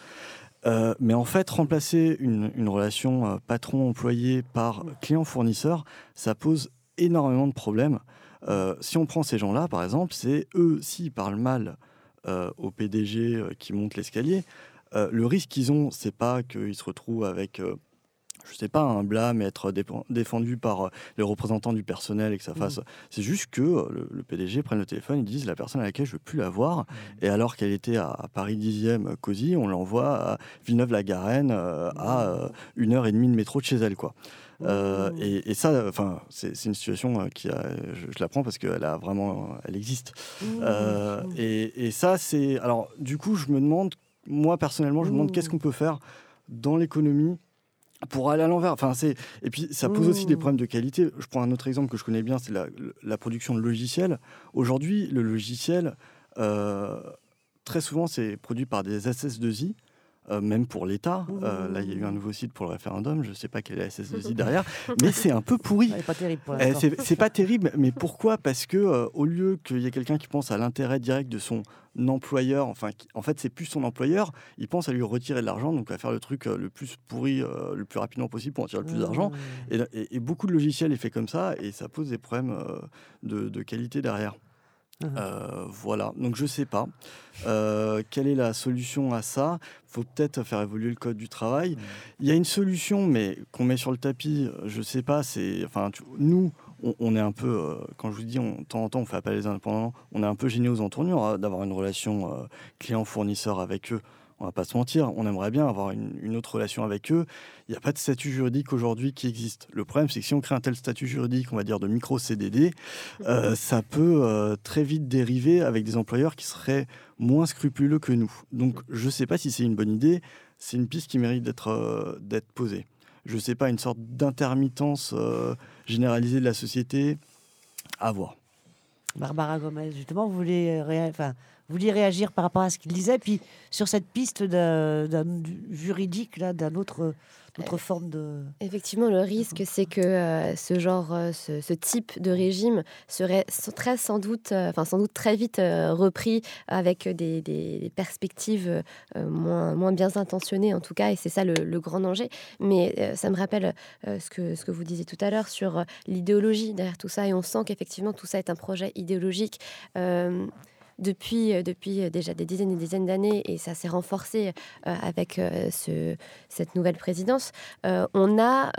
Euh, 0.65 0.93
mais 0.99 1.13
en 1.13 1.23
fait, 1.23 1.49
remplacer 1.49 2.17
une, 2.19 2.67
relation 2.67 3.25
euh, 3.25 3.37
patron-employé 3.47 4.43
par 4.43 4.83
client-fournisseur, 5.01 5.85
ça 6.15 6.35
pose 6.35 6.69
énormément 6.97 7.47
de 7.47 7.53
problèmes. 7.53 7.99
Euh, 8.47 8.75
si 8.81 8.97
on 8.97 9.05
prend 9.05 9.23
ces 9.23 9.37
gens-là, 9.37 9.67
par 9.67 9.83
exemple, 9.83 10.13
c'est 10.13 10.47
eux, 10.55 10.79
s'ils 10.81 11.11
parlent 11.11 11.37
mal 11.37 11.77
au 12.25 12.71
PDG 12.71 13.43
qui 13.57 13.73
monte 13.73 13.95
l'escalier, 13.95 14.43
le 14.93 15.25
risque 15.25 15.49
qu'ils 15.49 15.71
ont, 15.71 15.91
c'est 15.91 16.15
pas 16.15 16.43
qu'ils 16.43 16.75
se 16.75 16.83
retrouvent 16.83 17.25
avec 17.25 17.61
je 18.49 18.55
sais 18.55 18.67
pas, 18.67 18.81
un 18.81 19.03
blâme, 19.03 19.41
être 19.41 19.71
défendu 20.09 20.57
par 20.57 20.87
euh, 20.87 20.89
les 21.17 21.23
représentants 21.23 21.73
du 21.73 21.83
personnel 21.83 22.33
et 22.33 22.37
que 22.37 22.43
ça 22.43 22.53
mmh. 22.53 22.57
fasse. 22.57 22.79
C'est 23.09 23.21
juste 23.21 23.47
que 23.51 23.61
euh, 23.61 24.07
le, 24.11 24.23
PDG 24.23 24.63
prenne 24.63 24.79
le 24.79 24.85
téléphone, 24.85 25.19
ils 25.19 25.25
disent 25.25 25.45
la 25.45 25.55
personne 25.55 25.81
à 25.81 25.85
laquelle 25.85 26.05
je 26.05 26.13
veux 26.13 26.19
plus 26.19 26.39
la 26.39 26.49
voir. 26.49 26.79
Mmh. 26.79 26.85
Et 27.25 27.29
alors 27.29 27.55
qu'elle 27.55 27.71
était 27.71 27.97
à, 27.97 28.27
Paris 28.33 28.57
10e, 28.57 29.15
COSI, 29.17 29.55
on 29.55 29.67
l'envoie 29.67 30.15
à 30.15 30.37
Villeneuve-la-Garenne 30.65 31.51
euh, 31.51 31.91
à 31.91 32.49
mmh. 32.77 32.81
une 32.81 32.93
heure 32.93 33.07
et 33.07 33.11
demie 33.11 33.27
de 33.27 33.35
métro 33.35 33.59
de 33.59 33.65
chez 33.65 33.77
elle, 33.77 33.95
quoi. 33.95 34.13
Et, 34.67 35.53
ça, 35.53 35.87
enfin, 35.87 36.21
c'est 36.29 36.65
une 36.65 36.73
situation 36.73 37.29
qui 37.29 37.49
a, 37.49 37.63
je, 37.93 38.07
je 38.07 38.19
la 38.19 38.27
prends 38.27 38.43
parce 38.43 38.57
qu'elle 38.57 38.83
a 38.83 38.97
vraiment, 38.97 39.55
elle 39.65 39.75
existe. 39.75 40.13
et, 41.37 41.85
et, 41.85 41.91
ça, 41.91 42.17
c'est, 42.17 42.59
alors, 42.59 42.89
du 42.97 43.17
coup, 43.17 43.35
je 43.35 43.51
me 43.51 43.59
demande, 43.59 43.95
moi 44.27 44.57
personnellement, 44.57 45.03
je 45.03 45.09
me 45.09 45.13
demande 45.13 45.31
qu'est-ce 45.31 45.49
qu'on 45.49 45.59
peut 45.59 45.71
faire 45.71 45.99
dans 46.47 46.77
l'économie 46.77 47.37
pour 48.07 48.31
aller 48.31 48.43
à 48.43 48.47
l'envers. 48.47 48.71
Enfin, 48.71 48.93
c'est 48.93 49.15
et 49.41 49.49
puis 49.49 49.67
ça 49.71 49.89
pose 49.89 50.07
aussi 50.07 50.25
des 50.25 50.35
mmh. 50.35 50.39
problèmes 50.39 50.59
de 50.59 50.65
qualité. 50.65 51.09
Je 51.17 51.27
prends 51.27 51.41
un 51.41 51.51
autre 51.51 51.67
exemple 51.67 51.89
que 51.89 51.97
je 51.97 52.03
connais 52.03 52.23
bien, 52.23 52.37
c'est 52.37 52.53
la, 52.53 53.17
production 53.17 53.53
de 53.55 53.59
logiciels. 53.59 54.19
Aujourd'hui, 54.53 55.07
le 55.07 55.21
logiciel, 55.21 55.97
euh, 56.37 57.01
très 57.65 57.81
souvent, 57.81 58.07
c'est 58.07 58.37
produit 58.37 58.65
par 58.65 58.83
des 58.83 59.07
SS2I 59.09 59.75
euh, 60.31 60.41
même 60.41 60.67
pour 60.67 60.85
l'État. 60.85 61.25
Euh, 61.41 61.67
là, 61.69 61.81
il 61.81 61.89
y 61.89 61.93
a 61.93 61.95
eu 61.95 62.05
un 62.05 62.11
nouveau 62.11 62.31
site 62.31 62.53
pour 62.53 62.67
le 62.67 62.73
référendum. 62.73 63.23
Je 63.23 63.29
ne 63.29 63.33
sais 63.33 63.47
pas 63.47 63.61
quelle 63.61 63.79
est 63.79 63.83
la 63.83 63.87
SS2I 63.87 64.33
derrière, 64.35 64.63
mais 65.01 65.11
c'est 65.11 65.31
un 65.31 65.41
peu 65.41 65.57
pourri. 65.57 65.91
C'est 65.95 66.05
pas 66.05 66.13
terrible. 66.13 66.41
Eh, 66.59 66.73
c'est 66.99 67.15
pas 67.15 67.29
terrible, 67.29 67.71
mais 67.77 67.91
pourquoi? 67.91 68.37
Parce 68.37 68.65
que 68.65 68.77
euh, 68.77 69.07
au 69.13 69.25
lieu 69.25 69.57
qu'il 69.63 69.79
y 69.79 69.87
ait 69.87 69.91
quelqu'un 69.91 70.17
qui 70.17 70.27
pense 70.27 70.51
à 70.51 70.57
l'intérêt 70.57 70.99
direct 70.99 71.29
de 71.29 71.39
son 71.39 71.63
employeur, 72.07 72.67
enfin, 72.67 72.91
en 73.15 73.21
fait, 73.21 73.39
c'est 73.39 73.49
plus 73.49 73.65
son 73.65 73.83
employeur. 73.83 74.31
Il 74.57 74.67
pense 74.67 74.87
à 74.87 74.93
lui 74.93 75.01
retirer 75.01 75.41
de 75.41 75.45
l'argent, 75.45 75.73
donc 75.73 75.89
à 75.89 75.97
faire 75.97 76.11
le 76.11 76.19
truc 76.19 76.45
le 76.45 76.69
plus 76.69 76.95
pourri, 77.07 77.39
le 77.39 77.83
plus 77.85 77.99
rapidement 77.99 78.27
possible 78.27 78.53
pour 78.53 78.65
en 78.65 78.67
tirer 78.67 78.83
le 78.83 78.87
plus 78.87 78.99
d'argent. 78.99 79.31
Et, 79.71 80.19
beaucoup 80.19 80.47
de 80.47 80.53
logiciels 80.53 80.91
est 80.91 80.97
fait 80.97 81.09
comme 81.09 81.27
ça, 81.27 81.55
et 81.59 81.71
ça 81.71 81.89
pose 81.89 82.09
des 82.09 82.17
problèmes 82.17 82.55
de 83.23 83.63
qualité 83.63 84.01
derrière. 84.01 84.35
Euh, 85.03 85.65
voilà, 85.69 86.11
donc 86.17 86.35
je 86.35 86.45
sais 86.45 86.65
pas. 86.65 86.87
Euh, 87.47 88.03
quelle 88.09 88.27
est 88.27 88.35
la 88.35 88.53
solution 88.53 89.13
à 89.13 89.21
ça? 89.21 89.59
Il 89.87 89.93
faut 89.93 90.03
peut-être 90.03 90.43
faire 90.43 90.61
évoluer 90.61 90.89
le 90.89 90.95
code 90.95 91.15
du 91.15 91.29
travail. 91.29 91.75
Mmh. 91.75 91.79
Il 92.19 92.27
y 92.27 92.31
a 92.31 92.33
une 92.33 92.45
solution, 92.45 93.05
mais 93.05 93.37
qu'on 93.51 93.63
met 93.63 93.77
sur 93.77 93.91
le 93.91 93.97
tapis, 93.97 94.49
je 94.65 94.81
sais 94.81 95.01
pas. 95.01 95.23
C'est, 95.23 95.63
enfin, 95.63 95.89
nous, 96.17 96.51
on, 96.99 97.15
est 97.15 97.19
un 97.19 97.31
peu, 97.31 97.47
euh, 97.47 97.75
quand 97.95 98.11
je 98.11 98.17
vous 98.17 98.23
dis, 98.23 98.39
on, 98.39 98.59
de 98.59 98.65
temps 98.65 98.83
en 98.83 98.89
temps, 98.89 98.99
on 98.99 99.05
fait 99.05 99.15
appel 99.15 99.33
à 99.33 99.35
les 99.37 99.47
indépendants, 99.47 99.93
on 100.11 100.21
est 100.21 100.27
un 100.27 100.35
peu 100.35 100.49
gêné 100.49 100.67
aux 100.67 100.81
entournures 100.81 101.23
hein, 101.23 101.37
d'avoir 101.37 101.63
une 101.63 101.73
relation 101.73 102.47
client-fournisseur 102.79 103.59
avec 103.61 103.93
eux 103.93 104.01
on 104.39 104.45
va 104.45 104.51
pas 104.51 104.63
se 104.63 104.77
mentir, 104.77 105.11
on 105.17 105.27
aimerait 105.27 105.51
bien 105.51 105.67
avoir 105.67 105.91
une, 105.91 106.35
autre 106.35 106.55
relation 106.55 106.83
avec 106.83 107.11
eux. 107.11 107.25
Il 107.67 107.71
n'y 107.71 107.77
a 107.77 107.81
pas 107.81 107.91
de 107.91 107.97
statut 107.97 108.31
juridique 108.31 108.71
aujourd'hui 108.71 109.11
qui 109.11 109.27
existe. 109.27 109.67
Le 109.71 109.83
problème, 109.83 110.09
c'est 110.09 110.21
que 110.21 110.25
si 110.25 110.33
on 110.33 110.39
crée 110.39 110.55
un 110.55 110.61
tel 110.61 110.75
statut 110.75 111.07
juridique, 111.07 111.51
on 111.51 111.57
va 111.57 111.63
dire 111.63 111.79
de 111.79 111.87
micro-CDD, 111.87 112.71
euh, 113.25 113.55
ça 113.55 113.81
peut 113.81 114.21
euh, 114.23 114.55
très 114.63 114.83
vite 114.83 115.07
dériver 115.09 115.61
avec 115.61 115.83
des 115.83 115.97
employeurs 115.97 116.35
qui 116.37 116.45
seraient 116.45 116.87
moins 117.17 117.45
scrupuleux 117.45 117.99
que 117.99 118.13
nous. 118.13 118.31
Donc, 118.53 118.79
je 118.89 119.07
ne 119.07 119.11
sais 119.11 119.25
pas 119.25 119.37
si 119.37 119.51
c'est 119.51 119.63
une 119.63 119.75
bonne 119.75 119.91
idée. 119.91 120.21
C'est 120.57 120.77
une 120.77 120.87
piste 120.87 121.09
qui 121.09 121.19
mérite 121.19 121.43
d'être 121.43 121.67
euh, 121.67 122.17
d'être 122.21 122.49
posée. 122.53 122.85
Je 123.25 123.35
ne 123.35 123.39
sais 123.39 123.55
pas, 123.55 123.69
une 123.69 123.77
sorte 123.77 123.99
d'intermittence 123.99 125.13
généralisée 125.85 126.39
de 126.39 126.45
la 126.45 126.53
société. 126.53 127.17
À 127.99 128.13
voir. 128.13 128.37
Barbara 129.17 129.59
Gomez, 129.59 129.91
justement, 129.91 130.27
vous 130.27 130.35
voulez, 130.35 130.81
enfin, 131.09 131.33
vouliez 131.69 131.91
réagir 131.91 132.31
par 132.31 132.43
rapport 132.43 132.63
à 132.63 132.69
ce 132.69 132.79
qu'il 132.79 132.91
disait, 132.91 133.19
puis 133.19 133.41
sur 133.71 133.87
cette 133.87 134.05
piste 134.05 134.43
d'un 134.43 135.25
juridique, 135.69 136.37
là, 136.37 136.53
d'un 136.53 136.75
autre, 136.75 137.13
autre 137.59 137.77
forme 137.77 138.09
de... 138.09 138.43
Effectivement, 138.59 139.09
le 139.09 139.19
risque, 139.19 139.61
c'est 139.65 139.85
que 139.85 140.01
euh, 140.01 140.55
ce 140.55 140.79
genre, 140.79 141.13
euh, 141.13 141.31
ce, 141.31 141.73
type 141.73 142.21
de 142.21 142.31
régime 142.31 142.83
serait 143.07 143.45
très 143.75 143.97
sans 143.97 144.19
doute, 144.19 144.51
euh, 144.51 144.69
enfin 144.69 144.85
sans 144.85 144.97
doute 144.97 145.13
très 145.13 145.35
vite 145.35 145.57
repris 145.59 146.41
avec 146.67 147.07
des, 147.07 147.91
perspectives 147.95 148.83
moins, 149.15 149.75
moins 149.75 149.91
bien 149.91 150.09
intentionnées 150.15 150.73
en 150.73 150.79
tout 150.79 150.93
cas, 150.93 151.11
et 151.11 151.15
c'est 151.15 151.29
ça 151.29 151.43
le, 151.43 151.79
grand 151.79 151.99
danger. 151.99 152.29
Mais 152.59 153.15
ça 153.15 153.29
me 153.29 153.35
rappelle 153.35 153.73
ce, 154.05 154.29
que, 154.29 154.55
ce 154.55 154.65
que 154.65 154.71
vous 154.71 154.83
disiez 154.83 155.05
tout 155.05 155.17
à 155.21 155.29
l'heure 155.29 155.47
sur 155.47 155.85
l'idéologie 156.07 156.73
derrière 156.73 156.97
tout 156.97 157.07
ça, 157.07 157.27
et 157.27 157.33
on 157.33 157.41
sent 157.41 157.59
qu'effectivement 157.65 158.13
tout 158.13 158.25
ça 158.25 158.39
est 158.39 158.49
un 158.49 158.55
projet 158.55 158.91
idéologique 158.95 159.59
depuis, 160.99 161.53
euh, 161.53 161.63
depuis 161.63 162.01
euh, 162.01 162.09
déjà 162.09 162.33
des 162.33 162.45
dizaines 162.45 162.71
et 162.71 162.75
des 162.75 162.79
dizaines 162.79 163.05
d'années, 163.05 163.41
et 163.45 163.57
ça 163.57 163.73
s'est 163.73 163.87
renforcé 163.87 164.53
euh, 164.87 164.95
avec 165.01 165.39
ce, 165.71 166.15
cette 166.49 166.75
nouvelle 166.75 166.97
présidence, 166.97 167.51
on 167.83 168.39
a 168.39 168.71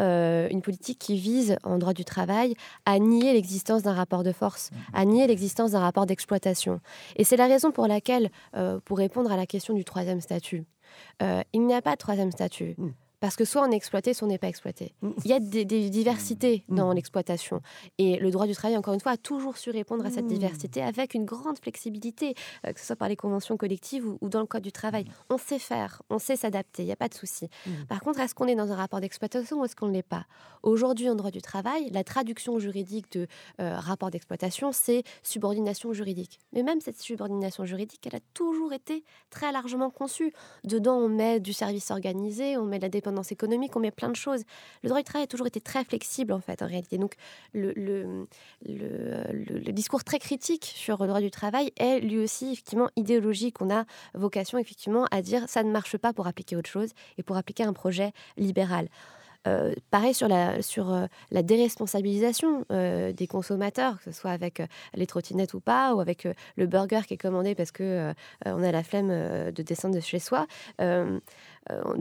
une 0.50 0.62
politique 0.62 0.98
qui 0.98 1.16
vise, 1.16 1.56
en 1.62 1.78
droit 1.78 1.92
du 1.92 2.04
travail, 2.04 2.54
à 2.84 2.98
nier 2.98 3.32
l'existence 3.32 3.82
d'un 3.82 3.92
rapport 3.92 4.22
de 4.22 4.32
force, 4.32 4.70
mmh. 4.70 4.76
à 4.94 5.04
nier 5.04 5.26
l'existence 5.26 5.72
d'un 5.72 5.80
rapport 5.80 6.06
d'exploitation. 6.06 6.80
Et 7.16 7.24
c'est 7.24 7.36
la 7.36 7.46
raison 7.46 7.70
pour 7.70 7.86
laquelle, 7.86 8.30
pour 8.84 8.98
répondre 8.98 9.32
à 9.32 9.36
la 9.36 9.46
question 9.46 9.74
du 9.74 9.84
troisième 9.84 10.20
statut, 10.20 10.64
il 11.20 11.66
n'y 11.66 11.74
a 11.74 11.82
pas 11.82 11.92
de 11.92 11.98
troisième 11.98 12.32
statut. 12.32 12.76
Parce 13.20 13.36
que 13.36 13.44
soit 13.44 13.62
on 13.62 13.70
est 13.70 13.76
exploité, 13.76 14.14
soit 14.14 14.26
on 14.26 14.30
n'est 14.30 14.38
pas 14.38 14.48
exploité. 14.48 14.94
Mm. 15.02 15.10
Il 15.24 15.30
y 15.30 15.34
a 15.34 15.40
des, 15.40 15.64
diversités 15.64 16.64
mm. 16.68 16.74
dans 16.74 16.92
l'exploitation. 16.92 17.60
Et 17.98 18.16
le 18.16 18.30
droit 18.30 18.46
du 18.46 18.54
travail, 18.54 18.76
encore 18.76 18.94
une 18.94 19.00
fois, 19.00 19.12
a 19.12 19.16
toujours 19.18 19.58
su 19.58 19.70
répondre 19.70 20.04
à 20.06 20.10
cette 20.10 20.24
mm. 20.24 20.28
diversité 20.28 20.82
avec 20.82 21.14
une 21.14 21.26
grande 21.26 21.58
flexibilité, 21.58 22.34
euh, 22.66 22.72
que 22.72 22.80
ce 22.80 22.86
soit 22.86 22.96
par 22.96 23.08
les 23.08 23.16
conventions 23.16 23.56
collectives 23.58 24.06
ou, 24.06 24.28
dans 24.28 24.40
le 24.40 24.46
code 24.46 24.62
du 24.62 24.72
travail. 24.72 25.04
On 25.28 25.36
sait 25.36 25.58
faire, 25.58 26.02
on 26.08 26.18
sait 26.18 26.36
s'adapter, 26.36 26.82
il 26.82 26.86
n'y 26.86 26.92
a 26.92 26.96
pas 26.96 27.08
de 27.08 27.14
souci. 27.14 27.48
Par 27.88 28.00
contre, 28.00 28.20
est-ce 28.20 28.34
qu'on 28.34 28.46
est 28.46 28.54
dans 28.54 28.72
un 28.72 28.76
rapport 28.76 29.00
d'exploitation 29.00 29.60
ou 29.60 29.64
est-ce 29.64 29.76
qu'on 29.76 29.88
ne 29.88 29.92
l'est 29.92 30.02
pas? 30.02 30.24
Aujourd'hui, 30.62 31.08
en 31.10 31.14
droit 31.14 31.30
du 31.30 31.42
travail, 31.42 31.90
la 31.90 32.04
traduction 32.04 32.58
juridique 32.58 33.12
de 33.12 33.26
euh, 33.60 33.78
rapport 33.78 34.10
d'exploitation, 34.10 34.72
c'est 34.72 35.02
subordination 35.22 35.92
juridique. 35.92 36.38
Mais 36.52 36.62
même 36.62 36.80
cette 36.80 37.00
subordination 37.00 37.64
juridique, 37.64 38.06
elle 38.06 38.16
a 38.16 38.20
toujours 38.34 38.72
été 38.72 39.04
très 39.28 39.52
largement 39.52 39.90
conçue. 39.90 40.32
Dedans, 40.64 40.96
on 40.96 41.08
met 41.08 41.40
du 41.40 41.52
service 41.52 41.90
organisé, 41.90 42.56
on 42.56 42.64
met 42.64 42.78
de 42.78 42.82
la 42.82 42.88
dépendance 42.88 43.09
économique, 43.30 43.76
on 43.76 43.80
met 43.80 43.90
plein 43.90 44.08
de 44.08 44.16
choses. 44.16 44.42
Le 44.82 44.88
droit 44.88 45.00
du 45.00 45.04
travail 45.04 45.24
a 45.24 45.26
toujours 45.26 45.46
été 45.46 45.60
très 45.60 45.84
flexible, 45.84 46.32
en 46.32 46.40
fait, 46.40 46.62
en 46.62 46.66
réalité. 46.66 46.98
Donc, 46.98 47.14
le, 47.52 47.72
le, 47.76 48.26
le, 48.66 49.72
discours 49.72 50.04
très 50.04 50.18
critique 50.18 50.72
sur 50.74 51.00
le 51.02 51.08
droit 51.08 51.20
du 51.20 51.30
travail 51.30 51.72
est 51.76 52.00
lui 52.00 52.18
aussi, 52.18 52.52
effectivement, 52.52 52.88
idéologique. 52.96 53.60
On 53.60 53.70
a 53.70 53.84
vocation, 54.14 54.58
effectivement, 54.58 55.06
à 55.10 55.22
dire 55.22 55.48
ça 55.48 55.62
ne 55.62 55.70
marche 55.70 55.96
pas 55.96 56.12
pour 56.12 56.26
appliquer 56.26 56.56
autre 56.56 56.70
chose 56.70 56.90
et 57.18 57.22
pour 57.22 57.36
appliquer 57.36 57.64
un 57.64 57.72
projet 57.72 58.12
libéral. 58.36 58.88
Pareil 59.90 60.14
sur 60.14 60.28
la, 60.28 60.58
la 61.30 61.42
déresponsabilisation 61.42 62.64
des 62.70 63.26
consommateurs, 63.28 63.98
que 63.98 64.04
ce 64.04 64.12
soit 64.12 64.30
avec 64.30 64.62
les 64.94 65.06
trottinettes 65.06 65.54
ou 65.54 65.60
pas, 65.60 65.94
ou 65.94 66.00
avec 66.00 66.28
le 66.56 66.66
burger 66.66 67.00
qui 67.06 67.14
est 67.14 67.18
commandé 67.18 67.54
parce 67.54 67.72
que 67.72 68.12
on 68.44 68.62
a 68.62 68.72
la 68.72 68.82
flemme 68.82 69.08
de 69.08 69.62
descendre 69.62 69.94
de 69.94 70.00
chez 70.00 70.18
soi. 70.18 70.46
dans 70.78 71.20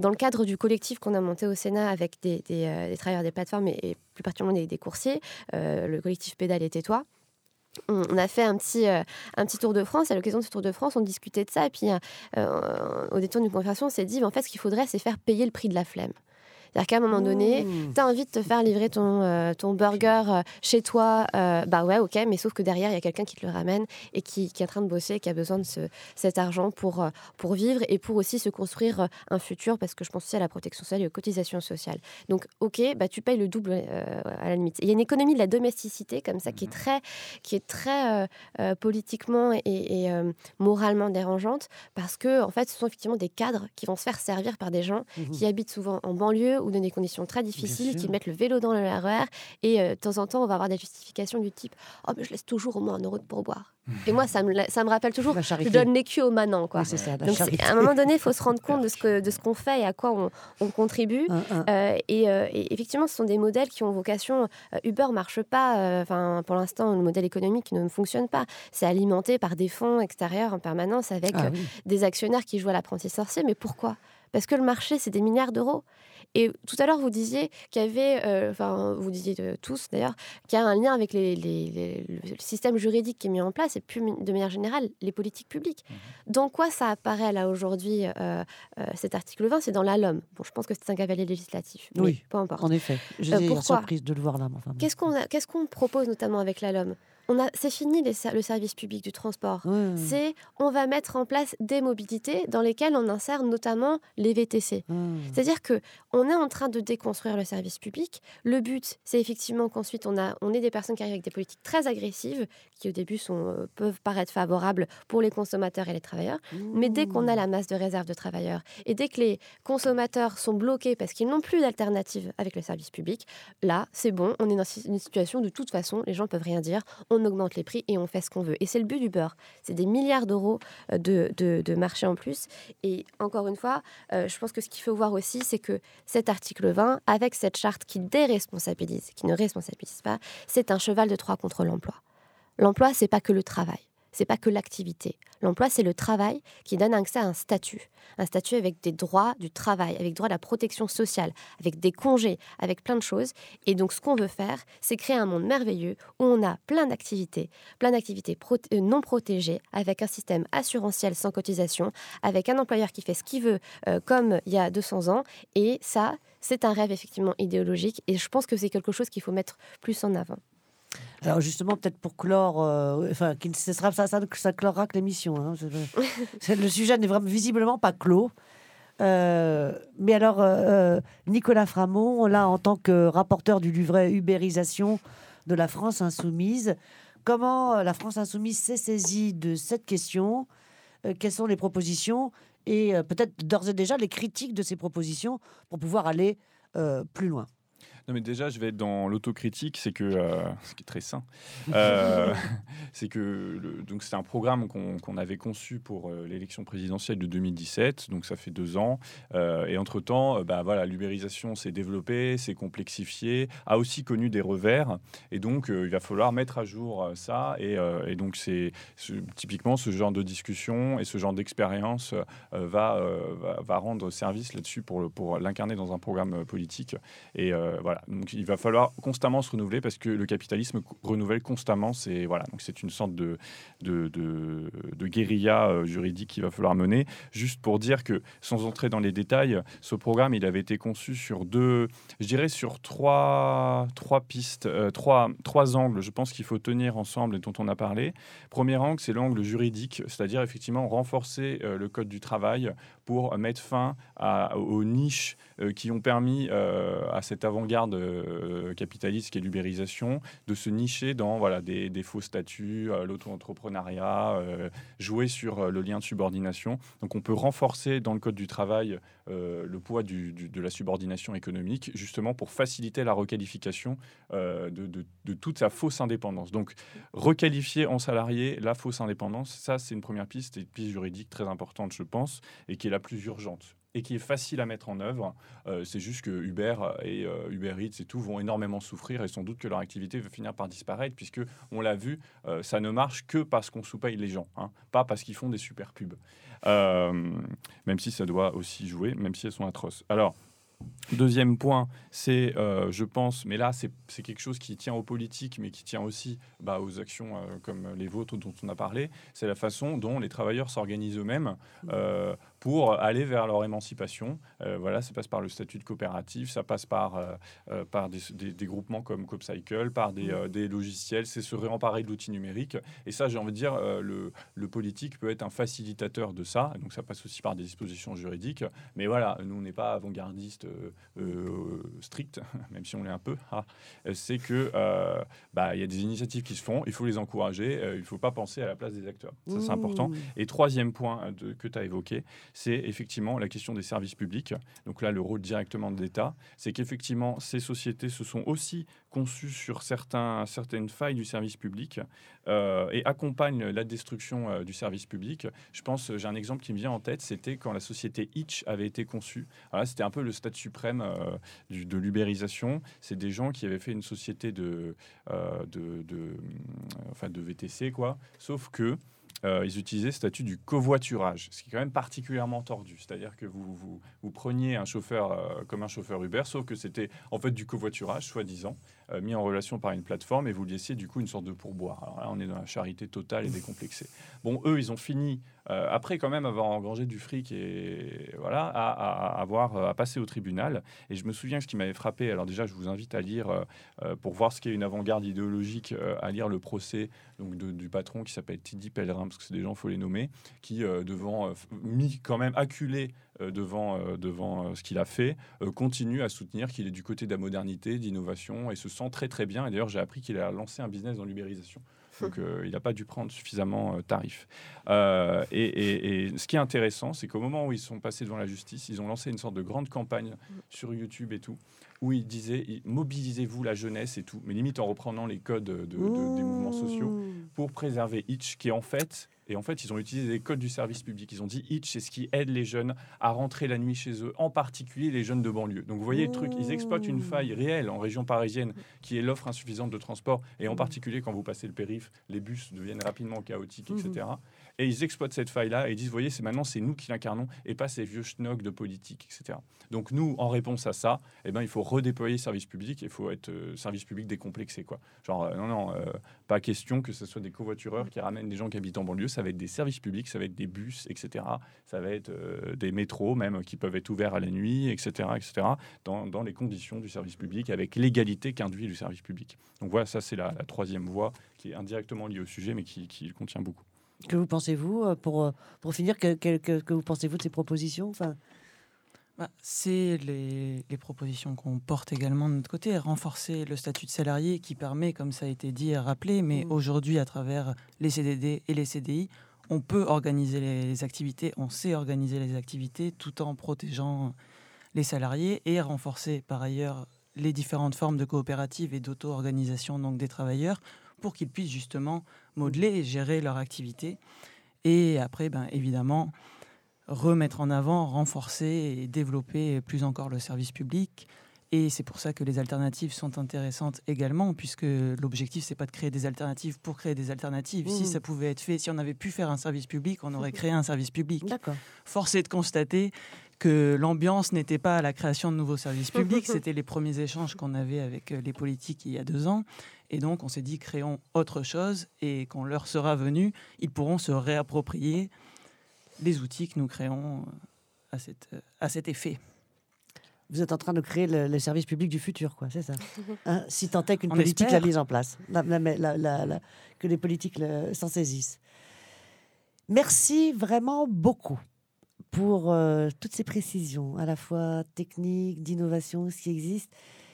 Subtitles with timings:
[0.09, 2.41] le cadre du collectif qu'on a monté au Sénat avec des,
[2.97, 5.21] travailleurs des plateformes et, plus particulièrement des, coursiers,
[5.53, 7.05] le collectif Pédale et Tais-toi,
[7.87, 9.03] on a fait un petit, euh,
[9.59, 10.11] tour de France.
[10.11, 11.65] À l'occasion de ce tour de France, on discutait de ça.
[11.65, 11.89] Et puis,
[12.37, 15.17] euh, au détour d'une conversation, on s'est dit, en fait, ce qu'il faudrait, c'est faire
[15.17, 16.13] payer le prix de la flemme.
[16.72, 17.93] C'est-à-dire qu'à un moment donné, mmh.
[17.93, 21.26] tu as envie de te faire livrer ton, euh, ton burger euh, chez toi.
[21.36, 23.51] Euh, bah ouais, ok, mais sauf que derrière, il y a quelqu'un qui te le
[23.51, 25.82] ramène et qui, qui, est en train de bosser, qui a besoin de ce,
[26.15, 27.07] cet argent pour,
[27.38, 30.39] pour vivre et pour aussi se construire un futur, parce que je pense aussi à
[30.39, 31.99] la protection sociale et aux cotisations sociales.
[32.30, 34.78] Donc, ok, bah, tu payes le double à la limite.
[34.82, 36.72] Il y a une économie de la domesticité comme ça qui est mmh.
[36.72, 37.01] très,
[37.41, 38.28] qui est très
[38.80, 40.09] politiquement et,
[40.59, 44.20] moralement dérangeante parce que, en fait, ce sont effectivement des cadres qui vont se faire
[44.20, 47.43] servir par des gens mmh qui habitent souvent en banlieue ou dans des conditions très
[47.43, 49.26] difficiles, qui mettent le vélo dans le RER.
[49.64, 51.76] Et euh, de temps en temps, on va avoir des justifications du type
[52.07, 53.74] Oh, mais je laisse toujours au moins un euro de pourboire.
[54.05, 56.68] Et moi, ça me, ça me rappelle toujours, je donne l'écu au manant.
[56.68, 56.84] Quoi.
[57.20, 59.39] Donc, à un moment donné, il faut se rendre compte de ce, que, de ce
[59.39, 60.30] qu'on fait et à quoi on,
[60.62, 61.28] on contribue.
[61.68, 64.47] Euh, et, euh, et, effectivement, ce sont des modèles qui ont vocation.
[64.84, 66.01] Uber ne marche pas.
[66.01, 68.45] Enfin, pour l'instant, le modèle économique ne fonctionne pas.
[68.72, 71.49] C'est alimenté par des fonds extérieurs en permanence avec ah
[71.86, 73.43] des actionnaires qui jouent à l'apprenti sorcier.
[73.43, 73.97] Mais pourquoi?
[74.32, 75.84] Parce que le marché, c'est des milliards d'euros.
[76.36, 80.15] Et tout à l'heure, vous disiez qu'il y avait, euh, enfin, vous disiez tous d'ailleurs,
[80.47, 83.75] qu'il y a un lien avec les, le système juridique qui est mis en place
[83.75, 85.84] et plus de manière générale, les politiques publiques.
[85.89, 85.93] Mmh.
[86.32, 88.11] Dans quoi ça apparaît là aujourd'hui, euh,
[88.80, 90.21] euh, cet article 20 C'est dans la LOM.
[90.36, 91.89] Bon, je pense que c'est un cavalier législatif.
[91.97, 92.63] oui, peu importe.
[92.63, 92.99] En effet.
[93.19, 94.49] J'ai surprise de le voir là.
[94.55, 96.95] Enfin, Qu'est-ce qu'on propose notamment avec la LOM
[97.53, 99.61] c'est fini le service public du transport.
[99.95, 104.84] C'est on va mettre en place des mobilités dans lesquelles on insère notamment les VTC.
[105.34, 108.21] C'est-à-dire que on est en train de déconstruire le service public.
[108.43, 111.32] Le but, c'est effectivement qu'ensuite on a on est des personnes qui arrivent avec des
[111.32, 112.47] politiques très agressives
[112.80, 116.39] qui au début sont, euh, peuvent paraître favorables pour les consommateurs et les travailleurs.
[116.73, 120.38] Mais dès qu'on a la masse de réserve de travailleurs et dès que les consommateurs
[120.38, 123.25] sont bloqués parce qu'ils n'ont plus d'alternative avec le service public,
[123.61, 126.61] là, c'est bon, on est dans une situation de toute façon, les gens peuvent rien
[126.61, 128.55] dire, on augmente les prix et on fait ce qu'on veut.
[128.61, 129.36] Et c'est le but du beurre.
[129.61, 130.59] C'est des milliards d'euros
[130.91, 132.47] euh, de, de, marché en plus.
[132.84, 133.82] Et encore une fois,
[134.13, 137.36] euh, je pense que ce qu'il faut voir aussi, c'est que cet article 20, avec
[137.36, 141.95] cette charte qui déresponsabilise, qui ne responsabilise pas, c'est un cheval de Troie contre l'emploi.
[142.57, 145.18] L'emploi, c'est pas que le travail c'est pas que l'activité.
[145.41, 147.89] L'emploi, c'est le travail qui donne accès à un statut.
[148.18, 151.91] Un statut avec des droits du travail, avec droit à la protection sociale, avec des
[151.91, 153.32] congés, avec plein de choses.
[153.66, 156.88] Et donc, ce qu'on veut faire, c'est créer un monde merveilleux où on a plein
[156.88, 158.38] d'activités, plein d'activités
[158.74, 161.91] euh, non protégées, avec un système assurantiel sans cotisation,
[162.22, 165.24] avec un employeur qui fait ce qu'il veut, euh, comme il y a 200 ans.
[165.55, 168.01] Et ça, c'est un rêve effectivement idéologique.
[168.07, 170.38] Et je pense que c'est quelque chose qu'il faut mettre plus en avant.
[171.22, 175.36] Alors justement, peut-être pour clore, euh, enfin, ce sera ça, ça, ça clora que l'émission.
[175.38, 175.56] Hein,
[176.50, 178.32] le sujet n'est vraiment visiblement pas clos.
[179.02, 185.00] Euh, mais alors, euh, Nicolas Framont, là, en tant que rapporteur du livret Ubérisation
[185.47, 186.76] de la France insoumise,
[187.26, 190.47] comment la France insoumise s'est saisie de cette question?
[191.20, 192.32] Quelles sont les propositions?
[192.66, 195.39] Et peut-être d'ores et déjà les critiques de ces propositions
[195.70, 196.38] pour pouvoir aller
[197.14, 197.47] plus loin
[198.10, 200.99] non, mais déjà, je vais être dans l'autocritique, c'est que, euh, ce qui est très
[200.99, 201.24] sain,
[201.76, 202.34] euh,
[202.91, 208.10] c'est que donc c'est un programme qu'on avait conçu pour euh, l'élection présidentielle de 2017,
[208.10, 208.99] donc ça fait deux ans,
[209.36, 214.97] et entre temps, bah voilà, l'ubérisation s'est développée, s'est complexifiée, a aussi connu des revers,
[215.32, 217.78] et donc il va falloir mettre à jour ça, et,
[218.16, 218.72] donc c'est
[219.36, 222.16] typiquement ce genre de discussion et ce genre d'expérience
[222.51, 222.99] va,
[223.60, 226.95] va, rendre service là-dessus pour, pour l'incarner dans un programme politique,
[227.36, 227.51] et
[227.82, 227.99] voilà.
[228.08, 231.93] Donc il va falloir constamment se renouveler parce que le capitalisme renouvelle constamment.
[231.93, 233.38] C'est voilà, donc c'est une sorte de,
[233.82, 237.06] de, guérilla euh, juridique qu'il va falloir mener.
[237.32, 241.16] Juste pour dire que, sans entrer dans les détails, ce programme il avait été conçu
[241.16, 241.88] sur deux,
[242.20, 246.02] je dirais sur trois, trois pistes, euh, trois, trois angles.
[246.02, 248.14] Je pense qu'il faut tenir ensemble et dont on a parlé.
[248.50, 252.74] Premier angle, c'est l'angle juridique, c'est-à-dire effectivement renforcer euh, le code du travail
[253.10, 253.95] pour mettre fin
[254.55, 255.36] aux niches
[255.76, 261.39] qui ont permis à cette avant-garde euh, capitaliste qui est l'ubérisation, de se nicher dans
[261.39, 266.78] voilà, des, faux statuts, euh, l'auto-entrepreneuriat, euh, jouer sur le lien de subordination.
[267.01, 268.99] Donc on peut renforcer dans le Code du travail
[269.32, 273.97] le poids de la subordination économique, justement pour faciliter la requalification
[274.32, 275.05] de,
[275.39, 276.51] toute sa fausse indépendance.
[276.51, 276.74] Donc
[277.14, 281.30] requalifier en salarié la fausse indépendance, ça c'est une première piste, et une piste juridique
[281.30, 284.66] très importante je pense, et qui est la plus urgente et qui est facile à
[284.66, 285.36] mettre en œuvre.
[285.68, 289.28] Euh, c'est juste que Uber et euh, Uber Eats et tout vont énormément souffrir et
[289.28, 291.41] sans doute que leur activité va finir par disparaître puisque
[291.72, 295.06] on l'a vu, euh, ça ne marche que parce qu'on sous-paye les gens, hein, pas
[295.06, 296.16] parce qu'ils font des super pubs.
[296.66, 300.04] même si ça doit aussi jouer, même si elles sont atroces.
[300.10, 300.36] Alors,
[301.12, 305.72] Deuxième point, c'est, je pense, mais là, c'est quelque chose qui tient aux politiques, mais
[305.72, 307.34] qui tient aussi bah, aux actions
[307.64, 311.58] comme les vôtres dont on a parlé, c'est la façon dont les travailleurs s'organisent eux-mêmes
[312.60, 314.39] pour aller vers leur émancipation.
[314.62, 317.36] Euh, voilà, ça passe par le statut de coopérative, ça passe par, euh,
[317.72, 320.47] euh, par des, des, groupements comme CoopCycle, par des, mm.
[320.49, 322.78] des logiciels, c'est se réemparer de l'outil numérique.
[323.05, 326.74] Et ça, j'ai envie de dire, le, le, politique peut être un facilitateur de ça.
[326.82, 328.64] Donc ça passe aussi par des dispositions juridiques.
[328.95, 330.68] Mais voilà, nous, on n'est pas avant-gardiste
[332.01, 332.41] strict,
[332.72, 333.36] même si on l'est un peu.
[333.51, 333.66] Ah,
[334.14, 334.72] c'est que
[335.53, 338.03] bah, il y a des initiatives qui se font, il faut les encourager, il ne
[338.03, 339.34] faut pas penser à la place des acteurs.
[339.47, 340.12] Ça, c'est important.
[340.36, 342.24] Et troisième point de, que tu as évoqué,
[342.54, 344.54] c'est effectivement la question des services publics.
[344.86, 349.50] Donc là, le rôle directement de l'État, c'est qu'effectivement, ces sociétés se sont aussi conçues
[349.50, 352.00] sur certains, certaines failles du service public
[352.47, 355.47] euh, et accompagnent la destruction euh, du service public.
[355.72, 358.64] Je pense, j'ai un exemple qui me vient en tête, c'était quand la société Itch
[358.68, 359.47] avait été conçue.
[359.86, 361.38] c'était un peu le stade suprême euh,
[361.70, 362.82] de l'ubérisation.
[363.02, 364.95] C'est des gens qui avaient fait une société de,
[365.68, 366.38] de, de,
[367.12, 368.18] enfin de VTC, quoi.
[368.38, 368.97] Sauf que
[369.45, 372.97] euh, ils utilisaient le statut du covoiturage, ce qui est quand même particulièrement tordu.
[372.97, 374.01] C'est-à-dire que vous,
[374.33, 378.25] preniez un chauffeur euh, comme un chauffeur Uber, sauf que c'était en fait du covoiturage,
[378.25, 378.75] soi-disant,
[379.12, 381.51] euh, mis en relation par une plateforme, et vous laissiez du coup une sorte de
[381.51, 382.16] pourboire.
[382.20, 384.07] Là, on est dans la charité totale et décomplexée.
[384.43, 389.39] Bon, eux, ils ont fini, après quand même avoir engrangé du fric et voilà, à,
[389.39, 390.82] avoir, à passer au tribunal.
[391.12, 393.66] Et je me souviens ce qui m'avait frappé, alors déjà, je vous invite à lire,
[394.22, 398.34] pour voir ce qu'est une avant-garde idéologique, à lire le procès donc, du patron qui
[398.34, 400.30] s'appelle Tidy Pellerin parce que c'est des gens, faut les nommer,
[400.62, 401.53] qui, euh, devant, euh,
[401.84, 405.37] mis quand même acculé euh, devant, devant ce qu'il a fait,
[405.75, 409.27] continue à soutenir qu'il est du côté de la modernité, d'innovation, et se sent très
[409.27, 409.65] très bien.
[409.65, 411.81] Et d'ailleurs, j'ai appris qu'il a lancé un business dans l'ubérisation.
[412.21, 414.47] Donc, il n'a pas dû prendre suffisamment tarif.
[414.89, 418.45] Et, et, ce qui est intéressant, c'est qu'au moment où ils sont passés devant la
[418.45, 420.35] justice, ils ont lancé une sorte de grande campagne
[420.69, 421.57] sur YouTube et tout,
[422.01, 425.85] où il disait mobilisez-vous la jeunesse et tout, mais limite en reprenant les codes de,
[425.85, 427.21] des mouvements sociaux
[427.55, 430.60] pour préserver Itch, qui est en fait et en fait, ils ont utilisé les codes
[430.60, 431.32] du service public.
[431.32, 434.24] Ils ont dit Itch, c'est ce qui aide les jeunes à rentrer la nuit chez
[434.24, 435.82] eux, en particulier les jeunes de banlieue.
[435.82, 439.22] Donc vous voyez le truc, ils exploitent une faille réelle en région parisienne qui est
[439.22, 440.41] l'offre insuffisante de transport.
[440.60, 444.26] Et en particulier quand vous passez le périph', les bus deviennent rapidement chaotiques, etc.
[444.78, 447.47] Et ils exploitent cette faille-là et ils disent, voyez, c'est maintenant c'est nous qui l'incarnons
[447.66, 449.60] et pas ces vieux schnocks de politique, etc.
[449.91, 453.32] Donc nous, en réponse à ça, eh ben, il faut redéployer service public, il faut
[453.32, 454.84] être euh, service public décomplexé.
[454.84, 455.00] Quoi.
[455.24, 456.06] Genre, euh, non, non, euh,
[456.47, 459.28] pas question que ce soit des covoitureurs qui ramènent des gens qui habitent en banlieue,
[459.28, 461.45] ça va être des services publics, ça va être des bus, etc.
[461.85, 462.31] Ça va être
[462.75, 465.67] des métros même qui peuvent être ouverts à la nuit, etc., etc.,
[466.05, 469.57] dans, dans les conditions du service public, avec l'égalité qu'induit le service public.
[469.81, 473.07] Donc voilà, ça c'est la, troisième voie qui est indirectement liée au sujet, mais qui,
[473.07, 473.83] qui contient beaucoup.
[474.27, 477.49] Que vous pensez-vous euh, pour, euh, pour finir que, que, que, vous pensez-vous de ces
[477.49, 478.09] propositions?
[478.09, 478.35] Enfin...
[479.39, 484.11] Bah, c'est les, les, propositions qu'on porte également de notre côté, renforcer le statut de
[484.11, 486.71] salarié qui permet, comme ça a été dit et rappelé, mais mmh.
[486.73, 489.29] aujourd'hui à travers les CDD et les CDI,
[489.69, 494.35] on peut organiser les activités, on sait organiser les activités tout en protégeant
[494.93, 500.27] les salariés et renforcer par ailleurs les différentes formes de coopérative et d'auto-organisation donc des
[500.27, 500.81] travailleurs
[501.21, 502.25] pour qu'ils puissent justement
[502.57, 504.17] modeler et gérer leur activité.
[504.83, 506.33] Et après, ben, évidemment,
[507.10, 511.28] remettre en avant, renforcer et développer plus encore le service public.
[511.72, 514.86] Et c'est pour ça que les alternatives sont intéressantes également, puisque
[515.22, 517.88] l'objectif, c'est pas de créer des alternatives pour créer des alternatives.
[517.89, 518.07] Si mmh.
[518.07, 520.72] ça pouvait être fait, si on avait pu faire un service public, on aurait créé
[520.72, 521.45] un service public.
[522.05, 523.12] Force est de constater
[523.60, 526.45] que l'ambiance n'était pas à la création de nouveaux services publics.
[526.47, 529.64] C'était les premiers échanges qu'on avait avec euh, les politiques il y a deux ans.
[530.10, 532.07] Et donc, on s'est dit, créons autre chose.
[532.22, 535.30] Et quand l'heure sera venue, ils pourront se réapproprier
[536.22, 537.51] les outils que nous créons euh,
[538.11, 539.39] à, cette, euh, à cet effet.
[540.49, 542.93] Vous êtes en train de créer le, service public du futur, quoi, c'est ça
[543.45, 547.61] hein, Si tant est qu'une politique l'a mise en place, que les politiques
[547.93, 548.59] s'en saisissent.
[549.89, 551.59] Merci vraiment beaucoup
[552.32, 556.91] pour euh, toutes ces précisions, à la fois techniques, d'innovation, ce qui existe,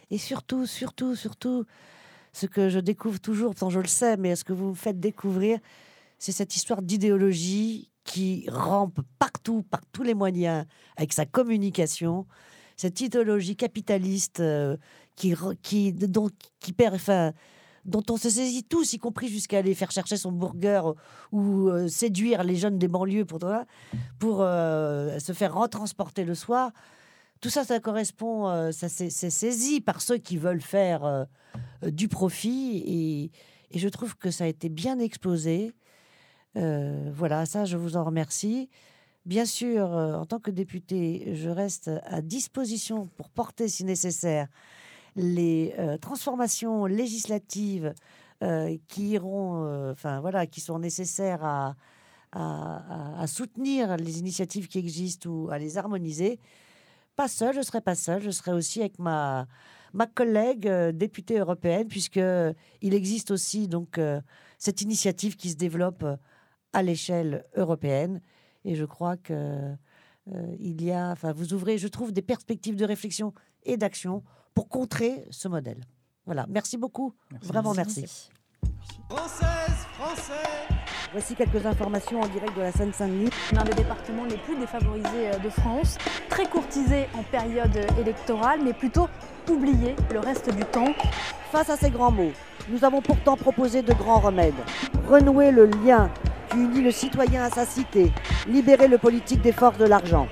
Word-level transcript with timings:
et 0.09 0.17
surtout, 0.17 0.65
surtout, 0.65 1.15
surtout, 1.15 1.65
ce 2.31 2.45
que 2.45 2.69
je 2.69 2.79
découvre 2.79 3.19
toujours, 3.19 3.55
tant 3.55 3.69
je 3.69 3.79
le 3.79 3.87
sais, 3.87 4.17
mais 4.17 4.35
ce 4.35 4.43
que 4.43 4.53
vous 4.53 4.69
me 4.69 4.73
faites 4.73 4.99
découvrir, 4.99 5.59
c'est 6.17 6.31
cette 6.31 6.55
histoire 6.55 6.81
d'idéologie 6.81 7.91
qui 8.05 8.45
rampe 8.49 9.01
partout, 9.19 9.63
par 9.63 9.81
tous 9.91 10.03
les 10.03 10.13
moyens, 10.13 10.65
avec 10.95 11.11
sa 11.11 11.25
communication, 11.25 12.25
cette 12.77 13.01
idéologie 13.01 13.55
capitaliste 13.55 14.39
euh, 14.39 14.77
qui, 15.15 15.33
qui, 15.61 15.91
donc, 15.91 16.31
qui 16.59 16.71
perd, 16.71 16.99
dont 17.83 18.03
on 18.09 18.17
se 18.17 18.29
saisit 18.29 18.63
tous, 18.63 18.93
y 18.93 18.99
compris 18.99 19.27
jusqu'à 19.27 19.57
aller 19.57 19.73
faire 19.75 19.91
chercher 19.91 20.17
son 20.17 20.31
burger 20.31 20.81
ou 21.31 21.67
euh, 21.67 21.87
séduire 21.87 22.43
les 22.43 22.55
jeunes 22.55 22.77
des 22.77 22.87
banlieues 22.87 23.25
pour, 23.25 23.39
pour 24.19 24.41
euh, 24.41 25.19
se 25.19 25.33
faire 25.33 25.55
retransporter 25.55 26.25
le 26.25 26.35
soir. 26.35 26.71
Tout 27.41 27.49
ça, 27.49 27.63
ça 27.63 27.79
correspond, 27.79 28.71
ça 28.71 28.89
c'est 28.89 29.09
saisi 29.09 29.81
par 29.81 30.01
ceux 30.01 30.17
qui 30.17 30.37
veulent 30.37 30.61
faire 30.61 31.27
du 31.85 32.07
profit 32.07 33.31
et, 33.71 33.77
je 33.77 33.89
trouve 33.89 34.15
que 34.15 34.31
ça 34.31 34.45
a 34.45 34.47
été 34.47 34.69
bien 34.69 34.99
exposé. 34.99 35.73
Voilà, 36.55 37.45
ça, 37.45 37.65
je 37.65 37.77
vous 37.77 37.97
en 37.97 38.03
remercie. 38.03 38.69
Bien 39.25 39.45
sûr, 39.45 39.89
en 39.89 40.25
tant 40.25 40.39
que 40.39 40.51
député, 40.51 41.33
je 41.35 41.49
reste 41.49 41.89
à 42.05 42.21
disposition 42.21 43.07
pour 43.17 43.29
porter, 43.29 43.67
si 43.67 43.83
nécessaire, 43.83 44.47
les 45.15 45.73
euh, 45.79 45.97
transformations 45.97 46.85
législatives 46.85 47.93
euh, 48.43 48.77
qui 48.87 49.09
iront, 49.09 49.63
euh, 49.65 49.91
enfin 49.91 50.19
voilà, 50.19 50.45
qui 50.45 50.61
sont 50.61 50.79
nécessaires 50.79 51.43
à, 51.43 51.75
à, 52.33 53.25
soutenir 53.27 53.95
les 53.95 54.19
initiatives 54.19 54.67
qui 54.67 54.77
existent 54.77 55.29
ou 55.29 55.49
à 55.49 55.57
les 55.57 55.77
harmoniser. 55.77 56.39
Pas 57.15 57.29
seul, 57.29 57.55
je 57.55 57.61
serai 57.61 57.79
pas 57.79 57.95
seul, 57.95 58.21
je 58.21 58.29
serai 58.29 58.51
aussi 58.51 58.81
avec 58.81 58.99
ma, 58.99 59.47
ma 59.93 60.05
collègue 60.05 60.67
députée 60.93 61.39
européenne, 61.39 61.87
puisque 61.87 62.19
il 62.81 62.93
existe 62.93 63.31
aussi 63.31 63.69
donc 63.69 63.97
cette 64.57 64.81
initiative 64.81 65.37
qui 65.37 65.49
se 65.49 65.55
développe 65.55 66.03
à 66.75 66.83
l'échelle 66.83 67.45
européenne. 67.55 68.21
Et 68.65 68.75
je 68.75 68.85
crois 68.85 69.17
que 69.17 69.73
il 70.59 70.83
y 70.83 70.91
a, 70.91 71.11
enfin, 71.11 71.33
vous 71.33 71.53
ouvrez, 71.53 71.77
je 71.77 71.87
trouve, 71.87 72.11
des 72.11 72.23
perspectives 72.23 72.75
de 72.75 72.83
réflexion 72.83 73.31
et 73.63 73.77
d'action 73.77 74.23
pour 74.55 74.69
contrer 74.69 75.23
ce 75.29 75.47
modèle. 75.47 75.81
Voilà, 76.25 76.47
merci 76.49 76.77
beaucoup. 76.77 77.13
Vraiment 77.43 77.73
merci. 77.75 78.29
Française, 79.09 79.85
Français. 79.93 80.33
Voici 81.11 81.35
quelques 81.35 81.65
informations 81.65 82.19
en 82.21 82.27
direct 82.27 82.55
de 82.57 82.61
la 82.61 82.71
Seine-Saint-Denis. 82.71 83.29
L'un 83.53 83.63
des 83.63 83.73
départements 83.73 84.25
les 84.25 84.37
plus 84.37 84.57
défavorisés 84.57 85.31
euh, 85.31 85.37
de 85.37 85.49
France, 85.49 85.97
très 86.29 86.45
courtisé 86.45 87.07
en 87.13 87.23
période 87.23 87.77
électorale, 87.99 88.59
mais 88.63 88.73
plutôt 88.73 89.07
oublié 89.49 89.95
le 90.13 90.19
reste 90.19 90.53
du 90.55 90.63
temps. 90.65 90.93
Face 91.51 91.69
à 91.69 91.77
ces 91.77 91.89
grands 91.89 92.11
mots, 92.11 92.31
nous 92.69 92.83
avons 92.83 93.01
pourtant 93.01 93.37
proposé 93.37 93.81
de 93.81 93.93
grands 93.93 94.19
remèdes. 94.19 94.53
Renouer 95.07 95.51
le 95.51 95.65
lien 95.65 96.09
qui 96.49 96.57
unit 96.57 96.81
le 96.81 96.91
citoyen 96.91 97.43
à 97.43 97.49
sa 97.49 97.65
cité, 97.65 98.11
libérer 98.47 98.87
le 98.87 98.97
politique 98.97 99.41
des 99.41 99.51
forces 99.51 99.77
de 99.77 99.85
l'argent. 99.85 100.27